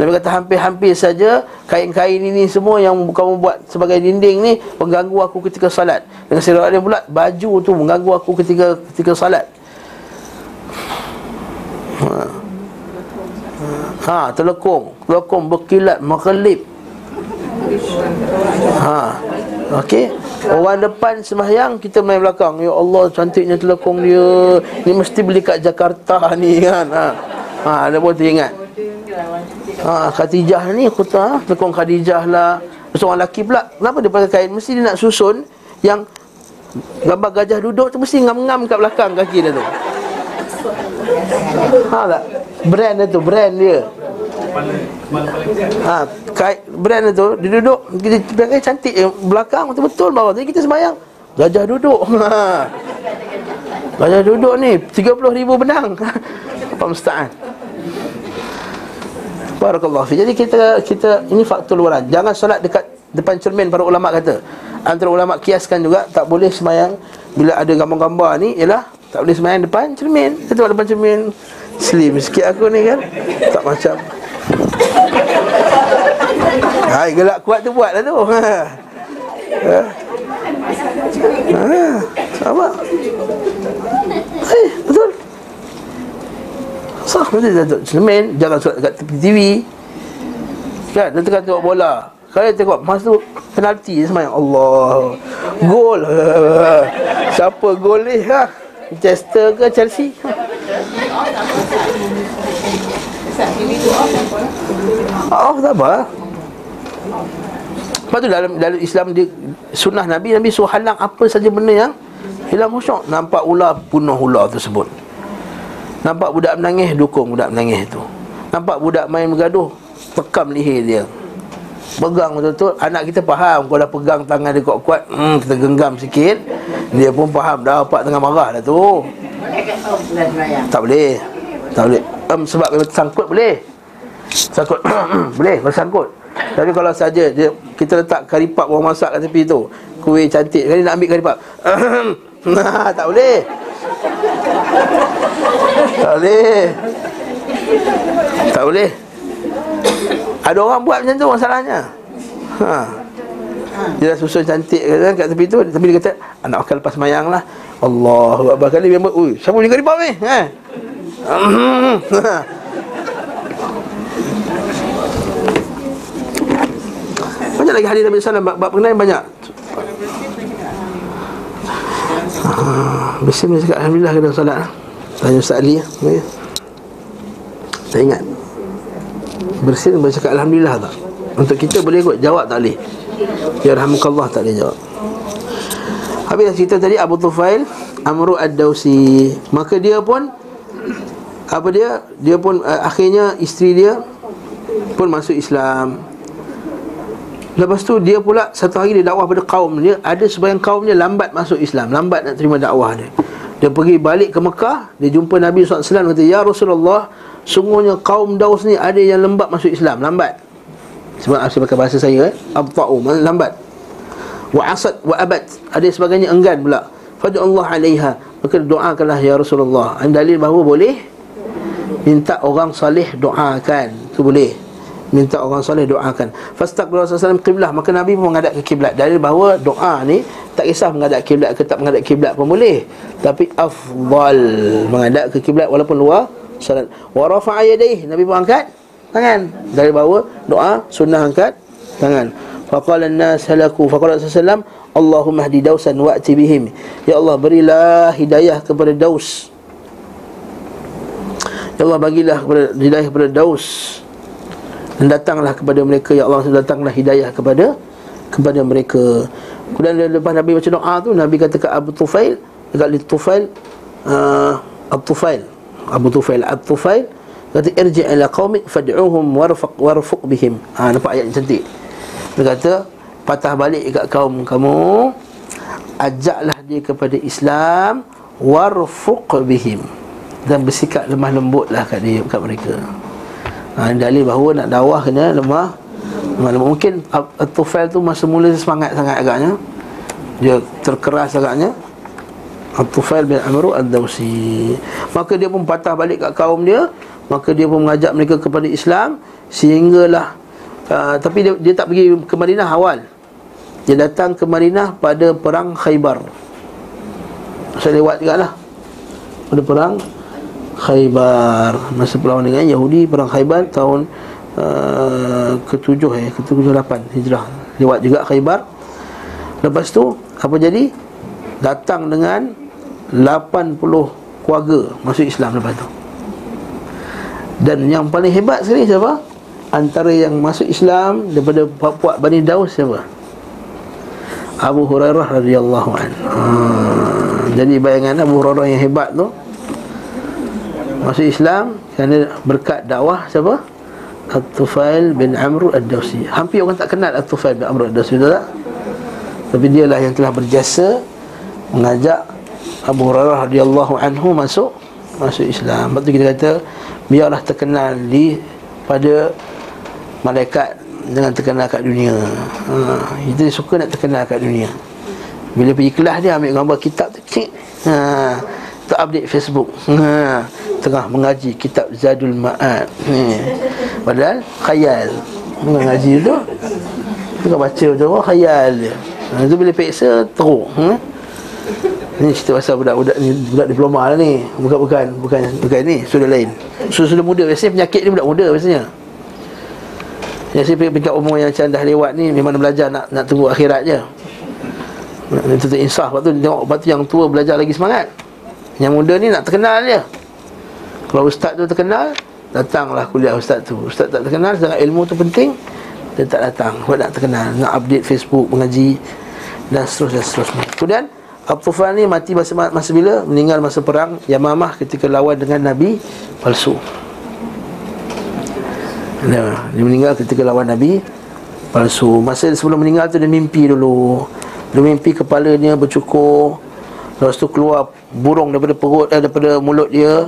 Nabi 0.00 0.16
kata 0.16 0.32
hampir-hampir 0.32 0.96
saja 0.96 1.44
Kain-kain 1.68 2.24
ini 2.24 2.48
semua 2.48 2.80
yang 2.80 2.96
kamu 3.12 3.36
buat 3.36 3.60
sebagai 3.68 4.00
dinding 4.00 4.40
ni 4.40 4.52
Mengganggu 4.80 5.28
aku 5.28 5.44
ketika 5.44 5.68
salat 5.68 6.00
Dengan 6.24 6.40
sirah 6.40 6.72
dia 6.72 6.80
pula 6.80 7.04
Baju 7.04 7.50
tu 7.60 7.76
mengganggu 7.76 8.10
aku 8.16 8.32
ketika 8.40 8.80
ketika 8.96 9.12
salat 9.12 9.44
Ha, 14.00 14.32
telekung, 14.32 14.96
telekung 15.04 15.52
berkilat, 15.52 16.00
mengelip. 16.00 16.64
Ha. 18.80 19.20
Okey. 19.84 20.08
Orang 20.48 20.80
depan 20.80 21.20
sembahyang 21.20 21.76
kita 21.76 22.00
main 22.00 22.18
belakang. 22.18 22.58
Ya 22.64 22.72
Allah, 22.72 23.12
cantiknya 23.12 23.60
telekung 23.60 24.00
dia. 24.00 24.58
Ni 24.88 24.96
mesti 24.96 25.20
beli 25.20 25.44
kat 25.44 25.60
Jakarta 25.60 26.32
ni 26.34 26.64
kan. 26.64 26.88
Ha. 26.88 27.06
Ha, 27.60 27.72
ada 27.92 28.00
pun 28.00 28.16
teringat. 28.16 28.50
Ha, 29.80 30.12
Khadijah 30.14 30.62
ni 30.74 30.86
aku 30.86 31.02
tahu, 31.02 31.42
telekung 31.46 31.74
Khadijah 31.74 32.22
lah. 32.28 32.62
Seorang 32.94 33.22
lelaki 33.22 33.46
pula, 33.46 33.70
kenapa 33.78 33.98
dia 34.02 34.10
pakai 34.10 34.30
kain? 34.30 34.50
Mesti 34.50 34.70
dia 34.78 34.82
nak 34.82 34.98
susun 34.98 35.46
yang 35.82 36.02
gambar 37.02 37.30
gajah 37.42 37.58
duduk 37.58 37.90
tu 37.90 37.98
mesti 37.98 38.22
ngam-ngam 38.22 38.66
kat 38.70 38.78
belakang 38.78 39.10
kaki 39.18 39.38
dia 39.42 39.52
tu. 39.54 39.64
Ha 41.90 42.00
tak? 42.06 42.22
Brand 42.66 42.94
dia 42.98 43.06
tu, 43.10 43.20
brand 43.22 43.54
dia. 43.54 43.78
Ha, 45.86 45.96
kait 46.34 46.58
brand 46.66 47.02
dia 47.10 47.12
tu, 47.14 47.26
dia 47.38 47.50
duduk 47.58 47.78
kita 47.98 48.16
pakai 48.46 48.62
cantik 48.62 48.94
je 48.94 49.06
belakang 49.26 49.70
betul-betul 49.70 50.10
bawah. 50.10 50.32
Jadi 50.34 50.46
kita 50.50 50.60
sembahyang 50.66 50.96
gajah 51.38 51.64
duduk. 51.66 52.00
Ha. 54.00 54.06
Gajah 54.06 54.24
duduk 54.24 54.54
ni 54.56 54.80
30,000 54.80 55.60
benang. 55.60 55.92
Apa 56.72 56.84
musta'an? 56.88 57.28
Barakallahu 59.60 60.08
fi. 60.08 60.16
Jadi 60.16 60.32
kita 60.32 60.80
kita 60.80 61.28
ini 61.28 61.44
faktor 61.44 61.76
luaran. 61.76 62.08
Jangan 62.08 62.32
solat 62.32 62.64
dekat 62.64 62.88
depan 63.12 63.36
cermin 63.36 63.68
para 63.68 63.84
ulama 63.84 64.08
kata. 64.08 64.40
Antara 64.88 65.12
ulama 65.12 65.36
kiaskan 65.36 65.84
juga 65.84 66.08
tak 66.08 66.24
boleh 66.24 66.48
sembahyang 66.48 66.96
bila 67.36 67.52
ada 67.60 67.68
gambar-gambar 67.68 68.40
ni 68.40 68.56
ialah 68.56 68.88
tak 69.12 69.20
boleh 69.20 69.36
sembahyang 69.36 69.62
depan 69.68 69.86
cermin. 69.92 70.30
Kita 70.48 70.64
depan 70.64 70.86
cermin 70.88 71.20
slim 71.76 72.16
sikit 72.16 72.56
aku 72.56 72.72
ni 72.72 72.88
kan. 72.88 72.98
Tak 73.52 73.62
macam 73.62 73.94
Hai 76.90 77.12
gelak 77.12 77.44
kuat 77.44 77.60
tu 77.60 77.70
buat 77.76 77.92
lah 77.92 78.02
tu. 78.02 78.16
Ha. 78.16 78.40
Ha. 79.60 79.80
Ha. 81.52 81.82
Sama. 82.40 82.66
Eh, 84.40 84.68
betul. 84.88 85.19
Sah 87.20 87.28
nanti 87.36 87.52
dia 87.52 87.64
duduk 87.68 87.82
cermin 87.84 88.24
Jangan 88.40 88.56
solat 88.56 88.76
dekat 88.80 88.92
tepi 88.96 89.14
TV 89.20 89.38
Kan, 90.90 91.14
dia 91.14 91.22
tengah 91.22 91.42
tengok 91.46 91.62
bola. 91.62 92.10
Kalau 92.34 92.50
dia 92.50 92.56
tengok, 92.58 92.82
masa 92.82 93.14
tu 93.14 93.22
penalti 93.54 94.02
semayang. 94.02 94.34
Allah. 94.34 95.14
Gol. 95.62 96.02
Siapa 97.38 97.68
gol 97.78 98.02
ni? 98.02 98.26
Ha? 98.26 98.50
Manchester 98.90 99.54
ke 99.54 99.70
Chelsea? 99.70 100.10
Oh, 105.30 105.54
tak 105.62 105.74
apa. 105.78 105.92
Lepas 108.10 108.18
tu 108.18 108.26
dalam, 108.26 108.52
dalam 108.58 108.78
Islam 108.82 109.06
dia, 109.14 109.30
Sunnah 109.70 110.10
Nabi, 110.10 110.34
Nabi 110.34 110.50
suruh 110.50 110.66
halang 110.74 110.98
apa 110.98 111.30
saja 111.30 111.46
benda 111.46 111.70
yang 111.70 111.92
Hilang 112.50 112.74
khusyuk 112.74 113.06
Nampak 113.06 113.46
ular, 113.46 113.78
bunuh 113.86 114.18
ular 114.18 114.50
tersebut 114.50 114.90
Nampak 116.00 116.32
budak 116.32 116.54
menangis, 116.56 116.96
dukung 116.96 117.36
budak 117.36 117.52
menangis 117.52 117.84
tu. 117.92 118.00
Nampak 118.50 118.76
budak 118.82 119.06
main 119.06 119.30
bergaduh 119.30 119.70
Pekam 120.10 120.50
leher 120.50 120.82
dia. 120.82 121.02
Pegang 121.98 122.34
betul-betul. 122.34 122.72
Anak 122.82 123.02
kita 123.10 123.20
faham 123.22 123.66
Kalau 123.66 123.82
dah 123.82 123.90
pegang 123.90 124.20
tangan 124.22 124.50
dia 124.54 124.62
kuat-kuat 124.62 125.10
hmm, 125.10 125.36
Kita 125.42 125.54
genggam 125.58 125.92
sikit 125.98 126.36
Dia 126.94 127.10
pun 127.10 127.30
faham. 127.30 127.62
Dah 127.66 127.82
dapat 127.82 128.00
tengah 128.06 128.22
marah 128.22 128.48
dah 128.58 128.62
tu. 128.62 129.06
Tak 130.70 130.80
boleh. 130.86 131.10
Tak 131.74 131.84
boleh. 131.90 132.02
Um, 132.30 132.42
Sebab 132.46 132.68
kalau 132.70 132.86
sangkut 132.90 133.26
boleh. 133.26 133.54
Sangkut 134.30 134.80
Boleh 135.38 135.58
bersangkut 135.62 136.06
Tapi 136.54 136.70
kalau 136.70 136.94
saja 136.94 137.24
dia 137.30 137.50
Kita 137.74 138.02
letak 138.02 138.30
karipak 138.30 138.66
bawah 138.70 138.90
masak 138.94 139.14
kat 139.14 139.20
tepi 139.26 139.42
tu. 139.46 139.66
Kuih 140.02 140.30
cantik. 140.30 140.66
Kali 140.66 140.82
nak 140.86 140.94
ambil 140.98 141.08
karipak 141.18 141.36
Nah, 142.40 142.88
tak 142.96 143.04
boleh 143.04 143.44
Tak 146.00 146.12
boleh. 146.16 146.60
Tak 148.50 148.64
boleh. 148.64 148.90
Ada 150.40 150.58
orang 150.58 150.80
buat 150.82 150.98
macam 151.04 151.14
tu 151.20 151.26
masalahnya 151.28 151.78
ha. 152.60 152.88
Dia 153.96 154.12
susun 154.18 154.44
cantik 154.44 154.82
kan, 154.82 155.14
kat 155.16 155.26
tepi 155.32 155.44
tu. 155.48 155.62
Tapi 155.64 155.84
dia 155.88 155.96
kata 156.00 156.12
Anak 156.44 156.66
akan 156.66 156.74
lepas 156.82 156.94
mayang 157.00 157.28
lah. 157.32 157.42
Allahu 157.80 158.52
Akbar. 158.56 158.68
Kali 158.72 158.88
memang 158.92 159.12
Ui, 159.16 159.36
siapa 159.40 159.56
ni 159.60 159.68
karipak 159.68 159.96
ni? 160.00 160.10
Ha? 160.24 160.38
banyak 167.70 167.86
lagi 167.86 167.88
hadis 167.92 168.02
Nabi 168.02 168.18
SAW 168.18 168.42
Bab 168.42 168.68
pengenai 168.74 168.96
banyak 168.96 169.22
Ah, 172.50 173.14
Bismillah 173.22 173.62
cakap 173.62 173.78
Alhamdulillah 173.78 174.12
kena 174.18 174.34
salat 174.34 174.56
lah. 174.66 174.70
Tanya 175.22 175.38
Ustaz 175.38 175.62
Ali 175.62 175.78
ya. 175.78 175.84
ya. 176.02 176.22
Saya 177.86 178.02
ingat 178.06 178.22
Bersin 179.62 179.98
boleh 179.98 180.14
cakap 180.14 180.34
Alhamdulillah 180.34 180.74
tak 180.82 180.94
Untuk 181.38 181.56
kita 181.58 181.78
boleh 181.84 182.00
kot 182.02 182.16
jawab 182.18 182.50
tak 182.50 182.58
boleh 182.62 182.76
Ya 183.62 183.72
Rahmukallah 183.78 184.26
tak 184.32 184.42
boleh 184.46 184.56
jawab 184.58 184.76
Habis 186.30 186.54
cerita 186.58 186.78
tadi 186.78 186.98
Abu 186.98 187.18
Tufail 187.18 187.66
Amru 188.02 188.34
Ad-Dawsi 188.34 189.34
Maka 189.54 189.78
dia 189.78 190.00
pun 190.00 190.30
Apa 191.50 191.68
dia 191.70 192.02
Dia 192.18 192.40
pun 192.40 192.62
uh, 192.62 192.80
akhirnya 192.82 193.36
isteri 193.38 193.76
dia 193.76 194.00
Pun 194.98 195.06
masuk 195.12 195.36
Islam 195.36 196.09
Lepas 197.58 197.82
tu 197.82 197.98
dia 197.98 198.22
pula 198.22 198.54
satu 198.54 198.78
hari 198.78 199.00
dia 199.00 199.10
dakwah 199.10 199.26
pada 199.26 199.42
kaum 199.42 199.82
dia 199.82 199.98
Ada 200.06 200.30
sebagian 200.30 200.62
kaumnya 200.62 200.94
lambat 200.94 201.34
masuk 201.34 201.58
Islam. 201.58 201.90
Lambat 201.90 202.22
nak 202.22 202.34
terima 202.38 202.56
dakwah 202.60 202.94
dia. 202.94 203.10
Dia 203.60 203.68
pergi 203.68 203.98
balik 203.98 204.30
ke 204.32 204.40
Mekah 204.40 204.94
Dia 204.96 205.10
jumpa 205.12 205.36
Nabi 205.36 205.66
SAW 205.66 206.14
kata 206.14 206.22
Ya 206.22 206.40
Rasulullah 206.46 207.10
Sungguhnya 207.44 207.98
kaum 208.00 208.36
Daus 208.36 208.62
ni 208.62 208.76
ada 208.76 209.00
yang 209.00 209.24
lambat 209.24 209.48
masuk 209.48 209.72
Islam. 209.72 209.98
Lambat. 210.04 210.38
Sebab 211.20 211.36
saya 211.50 211.60
pakai 211.66 211.76
bahasa 211.76 211.96
saya 212.00 212.32
eh? 212.32 212.34
Abta'u, 212.56 213.00
lambat. 213.02 213.52
Wa 214.54 214.72
asad 214.72 214.96
wa 215.04 215.16
abad. 215.16 215.44
Ada 215.72 215.86
sebagainya 215.92 216.32
enggan 216.32 216.60
pula. 216.64 216.86
Fadu 217.20 217.42
Allah 217.42 217.66
alaiha. 217.76 218.12
Maka 218.40 218.56
doakanlah 218.56 219.20
Ya 219.20 219.34
Rasulullah. 219.36 220.00
Dalil 220.08 220.40
bahawa 220.40 220.60
boleh 220.64 220.94
Minta 222.00 222.40
orang 222.40 222.72
salih 222.72 223.12
doakan. 223.20 224.14
Itu 224.14 224.24
boleh 224.24 224.56
minta 225.10 225.42
orang 225.42 225.62
soleh 225.62 225.86
doakan. 225.86 226.30
Fastaqbal 226.54 227.04
Rasulullah 227.04 227.34
SAW 227.34 227.42
qiblah, 227.42 227.70
maka 227.74 227.90
Nabi 227.90 228.14
pun 228.14 228.30
menghadap 228.30 228.54
ke 228.58 228.74
kiblat. 228.74 228.94
Dari 228.94 229.18
bahawa 229.18 229.58
doa 229.58 230.02
ni 230.06 230.22
tak 230.54 230.66
kisah 230.70 230.90
menghadap 230.94 231.20
kiblat 231.26 231.50
ke 231.58 231.62
tak 231.66 231.78
menghadap 231.82 232.02
kiblat 232.06 232.32
pun 232.34 232.46
boleh. 232.46 232.86
Tapi 233.22 233.50
afdal 233.58 234.40
menghadap 234.88 235.24
ke 235.34 235.38
kiblat 235.42 235.66
walaupun 235.66 235.98
luar 235.98 236.30
salat. 236.62 236.86
Wa 237.12 237.26
rafa'a 237.26 237.66
yadayhi, 237.66 238.06
Nabi 238.06 238.22
pun 238.22 238.42
angkat 238.42 238.70
tangan. 239.10 239.50
Dari 239.74 239.90
bahawa 239.90 240.24
doa 240.46 240.86
sunnah 240.88 241.26
angkat 241.26 241.58
tangan. 241.98 242.30
Faqala 242.70 243.10
an-nas 243.10 243.50
halaku 243.50 243.90
faqala 243.90 244.14
SAW 244.14 244.62
Allahumma 244.90 245.46
hdi 245.46 245.62
dausan 245.62 245.98
wa'ti 245.98 246.38
bihim. 246.38 246.70
Ya 247.06 247.18
Allah 247.18 247.34
berilah 247.34 248.14
hidayah 248.14 248.62
kepada 248.62 248.94
Daus. 248.94 249.50
Ya 251.78 251.82
Allah 251.86 251.98
bagilah 251.98 252.38
kepada 252.42 252.62
hidayah 252.74 253.06
kepada 253.10 253.26
Daus 253.30 253.98
dan 255.00 255.16
datanglah 255.16 255.56
kepada 255.56 255.80
mereka 255.80 256.12
ya 256.12 256.28
Allah 256.28 256.44
datanglah 256.60 256.92
hidayah 256.92 257.32
kepada 257.32 257.72
kepada 258.28 258.60
mereka. 258.60 259.24
Kemudian 259.72 260.12
lepas 260.12 260.36
Nabi 260.36 260.60
baca 260.60 260.68
doa 260.68 260.94
tu 261.00 261.10
Nabi 261.16 261.40
kata 261.40 261.56
ke 261.56 261.68
Abu 261.72 261.90
Tufail 261.96 262.36
dekat 262.68 263.08
Tufail 263.08 263.48
uh, 264.04 264.60
Abu 264.92 265.02
Tufail 265.08 265.40
Abu 265.88 266.12
Tufail 266.12 266.44
Abu 266.44 266.62
Tufail 266.68 267.08
kata 267.56 267.72
irji' 267.80 268.04
ila 268.04 268.28
qaumik 268.28 268.68
fad'uhum 268.68 269.24
warfaq 269.40 269.72
warfuq 269.80 270.20
bihim. 270.28 270.60
Ha 270.76 270.92
nampak 270.92 271.16
ayat 271.16 271.32
cantik. 271.32 271.64
Dia 272.36 272.42
kata 272.52 272.72
patah 273.24 273.56
balik 273.56 273.88
dekat 273.88 274.04
kaum 274.12 274.44
kamu 274.44 275.10
ajaklah 275.96 276.58
dia 276.68 276.80
kepada 276.84 277.16
Islam 277.16 278.04
warfuq 278.36 279.32
bihim. 279.48 279.80
Dan 280.44 280.68
bersikap 280.68 281.08
lemah 281.08 281.32
lembutlah 281.32 281.88
kat 281.88 282.04
dia 282.04 282.20
kat 282.28 282.40
mereka 282.44 282.76
ha, 283.76 283.92
dalil 283.94 284.26
bahawa 284.26 284.64
nak 284.64 284.68
dakwah 284.72 285.00
kena 285.04 285.36
lemah. 285.36 285.68
Mungkin 286.40 287.04
At-Tufail 287.12 287.92
tu 287.92 288.00
masa 288.00 288.24
mula 288.24 288.48
semangat 288.56 288.96
sangat 288.96 289.20
agaknya. 289.20 289.60
Dia 290.40 290.56
terkeras 290.80 291.36
agaknya. 291.36 291.76
At-Tufail 292.80 293.28
bin 293.28 293.36
Amru 293.44 293.76
Ad-Dawsi. 293.76 294.72
Maka 295.12 295.36
dia 295.36 295.52
pun 295.52 295.68
patah 295.68 295.92
balik 295.92 296.24
kat 296.24 296.32
kaum 296.32 296.64
dia. 296.64 296.88
Maka 297.28 297.52
dia 297.52 297.68
pun 297.68 297.84
mengajak 297.84 298.16
mereka 298.16 298.40
kepada 298.40 298.64
Islam. 298.64 299.20
Sehinggalah 299.52 300.32
uh, 300.88 301.20
Tapi 301.20 301.38
dia, 301.44 301.52
dia 301.60 301.74
tak 301.76 301.92
pergi 301.92 302.16
ke 302.24 302.34
Madinah 302.34 302.68
awal. 302.72 303.04
Dia 303.84 304.00
datang 304.00 304.32
ke 304.32 304.48
Madinah 304.48 304.96
pada 304.96 305.36
perang 305.36 305.76
Khaybar. 305.76 306.24
Saya 307.80 308.02
lewat 308.02 308.18
juga 308.20 308.34
lah 308.34 308.50
Pada 309.48 309.62
perang 309.62 309.94
Khaybar 310.80 311.92
Masa 311.92 312.16
perlawan 312.16 312.48
dengan 312.48 312.64
Yahudi 312.64 313.04
Perang 313.04 313.28
Khaybar 313.28 313.68
tahun 313.68 314.08
uh, 314.56 315.60
Ketujuh 315.68 316.10
eh 316.16 316.32
Ketujuh 316.32 316.72
lapan 316.72 317.04
Hijrah 317.12 317.44
Lewat 317.76 318.00
juga 318.00 318.24
Khaybar 318.24 318.64
Lepas 319.60 319.92
tu 319.92 320.16
Apa 320.40 320.56
jadi 320.56 320.88
Datang 321.60 322.08
dengan 322.08 322.56
80 323.12 323.76
keluarga 324.40 324.96
masuk 325.04 325.28
Islam 325.28 325.60
lepas 325.60 325.76
tu 325.76 325.86
dan 327.60 327.92
yang 327.92 328.08
paling 328.08 328.32
hebat 328.32 328.64
sekali 328.64 328.88
siapa? 328.88 329.20
Antara 329.70 330.10
yang 330.10 330.40
masuk 330.40 330.66
Islam 330.66 331.28
daripada 331.30 331.68
puak 331.68 332.16
Bani 332.18 332.40
Daus 332.40 332.72
siapa? 332.72 333.04
Abu 334.60 334.88
Hurairah 334.88 335.40
radhiyallahu 335.40 335.90
an. 335.92 336.10
Ha, 336.24 336.40
jadi 337.54 337.76
bayangan 337.76 338.24
Abu 338.24 338.40
Hurairah 338.40 338.64
yang 338.68 338.80
hebat 338.80 339.12
tu 339.12 339.28
masuk 341.00 341.26
Islam 341.26 341.80
kerana 341.96 342.28
berkat 342.44 342.84
dakwah 342.84 343.26
siapa? 343.28 343.60
At-Tufail 344.30 345.16
bin 345.18 345.34
Amr 345.34 345.74
ad-Dawsi. 345.74 346.30
Hampir 346.30 346.62
orang 346.62 346.78
tak 346.78 346.94
kenal 346.94 347.10
At-Tufail 347.18 347.58
bin 347.58 347.66
Amr 347.66 347.90
ad-Dawsi 347.90 348.14
betul 348.20 348.30
tak? 348.38 348.46
Tapi 349.50 349.66
dialah 349.66 349.98
yang 349.98 350.14
telah 350.14 350.30
berjasa 350.30 351.02
mengajak 351.74 352.22
Abu 352.86 353.10
Hurairah 353.10 353.50
radhiyallahu 353.50 353.98
anhu 353.98 354.30
masuk 354.30 354.70
masuk 355.18 355.50
Islam. 355.50 355.92
Lepas 355.92 356.02
tu 356.06 356.10
kita 356.14 356.24
kata 356.32 356.50
biarlah 357.10 357.40
terkenal 357.42 357.98
di 358.08 358.38
pada 358.86 359.34
malaikat 360.22 360.78
dengan 361.10 361.30
terkenal 361.34 361.66
kat 361.66 361.82
dunia. 361.82 362.14
Ha, 362.70 362.74
kita 363.34 363.50
suka 363.50 363.82
nak 363.82 363.90
terkenal 363.90 364.22
kat 364.24 364.38
dunia. 364.38 364.70
Bila 365.58 365.74
pergi 365.74 365.92
kelas 365.92 366.16
dia 366.22 366.38
ambil 366.38 366.54
gambar 366.54 366.76
kitab 366.78 367.10
tu 367.10 367.20
cik. 367.26 367.48
Ha, 367.90 367.94
tu 368.90 368.98
update 368.98 369.26
Facebook. 369.30 369.70
Ha, 369.86 370.42
tengah 370.82 371.06
mengaji 371.06 371.54
kitab 371.54 371.86
Zadul 371.94 372.34
Ma'ad. 372.34 372.90
Ha, 372.90 373.18
padahal 374.02 374.42
khayal. 374.66 375.08
Mengaji 375.62 376.18
tu 376.26 376.34
tengah 377.46 377.58
baca 377.62 377.88
tu 377.94 378.04
oh, 378.10 378.18
khayal 378.18 378.70
dia. 378.74 378.94
Ha, 379.30 379.46
tu 379.46 379.54
bila 379.54 379.70
peksa 379.70 380.26
teruk. 380.34 380.66
Ha? 380.74 380.98
Ini 382.20 382.36
cerita 382.36 382.52
pasal 382.52 382.76
budak-budak 382.76 383.16
ni 383.16 383.32
Budak 383.32 383.66
diploma 383.72 384.12
lah 384.12 384.18
ni 384.20 384.44
Bukan, 384.60 384.76
bukan, 384.84 385.04
bukan, 385.56 385.80
ni 385.88 386.04
Sudah 386.04 386.28
lain 386.28 386.52
Sudah 386.92 387.24
muda 387.24 387.48
Biasanya 387.48 387.80
penyakit 387.80 388.00
ni 388.04 388.08
budak 388.12 388.26
muda 388.28 388.44
biasanya 388.52 388.82
Biasanya 390.52 390.76
peringkat 390.92 391.14
umur 391.16 391.40
yang 391.40 391.48
macam 391.48 391.66
dah 391.72 391.80
lewat 391.80 392.10
ni 392.20 392.28
Memang 392.28 392.60
belajar 392.60 392.92
nak 392.92 393.08
nak 393.08 393.24
tunggu 393.24 393.48
akhirat 393.48 393.88
je 393.88 393.96
Nak 395.32 395.56
tutup 395.64 395.80
insaf 395.80 396.12
Lepas 396.12 396.20
tu 396.28 396.30
tengok 396.36 396.60
Lepas 396.68 396.76
tu 396.76 396.86
yang 396.92 397.02
tua 397.08 397.24
belajar 397.24 397.56
lagi 397.56 397.72
semangat 397.72 398.12
Yang 398.80 398.92
muda 398.96 399.14
ni 399.20 399.28
nak 399.28 399.44
terkenal 399.44 399.84
dia. 399.84 400.00
Kalau 401.10 401.26
ustaz 401.28 401.58
tu 401.58 401.66
terkenal 401.66 402.14
Datanglah 402.50 403.06
kuliah 403.10 403.34
ustaz 403.34 403.62
tu. 403.66 403.74
Ustaz 403.82 404.06
tak 404.10 404.22
terkenal 404.22 404.54
Sedangkan 404.54 404.78
ilmu 404.78 405.02
tu 405.10 405.18
penting 405.18 405.54
Dia 406.14 406.22
tak 406.22 406.50
datang. 406.50 406.78
Sebab 406.86 406.96
nak 407.02 407.10
terkenal 407.10 407.50
Nak 407.58 407.72
update 407.82 408.06
Facebook 408.06 408.46
Mengaji 408.46 408.94
Dan 409.74 409.82
seterusnya 409.90 410.22
seterusnya 410.22 410.64
Kemudian 410.78 411.04
Abtufan 411.50 411.98
ni 411.98 412.06
mati 412.06 412.30
masa, 412.30 412.54
masa 412.54 412.90
bila? 412.94 413.26
Meninggal 413.26 413.58
masa 413.58 413.82
perang 413.82 414.22
Yamamah 414.30 414.78
ketika 414.78 415.10
lawan 415.10 415.34
dengan 415.34 415.74
Nabi 415.74 415.98
palsu. 416.38 416.78
Dia 419.26 419.82
meninggal 419.82 420.14
ketika 420.14 420.46
lawan 420.46 420.70
Nabi 420.70 421.02
palsu. 421.74 422.22
Masa 422.22 422.54
sebelum 422.54 422.86
meninggal 422.86 423.10
tu 423.10 423.18
dia 423.18 423.26
mimpi 423.26 423.66
dulu. 423.66 424.30
Dia 424.70 424.78
mimpi 424.78 425.10
kepalanya 425.10 425.74
bercukur 425.74 426.62
Lepas 427.20 427.36
tu 427.36 427.46
keluar 427.52 427.92
burung 428.10 428.48
daripada 428.50 428.72
perut 428.72 429.12
eh, 429.12 429.20
Daripada 429.20 429.60
mulut 429.60 429.92
dia 429.92 430.26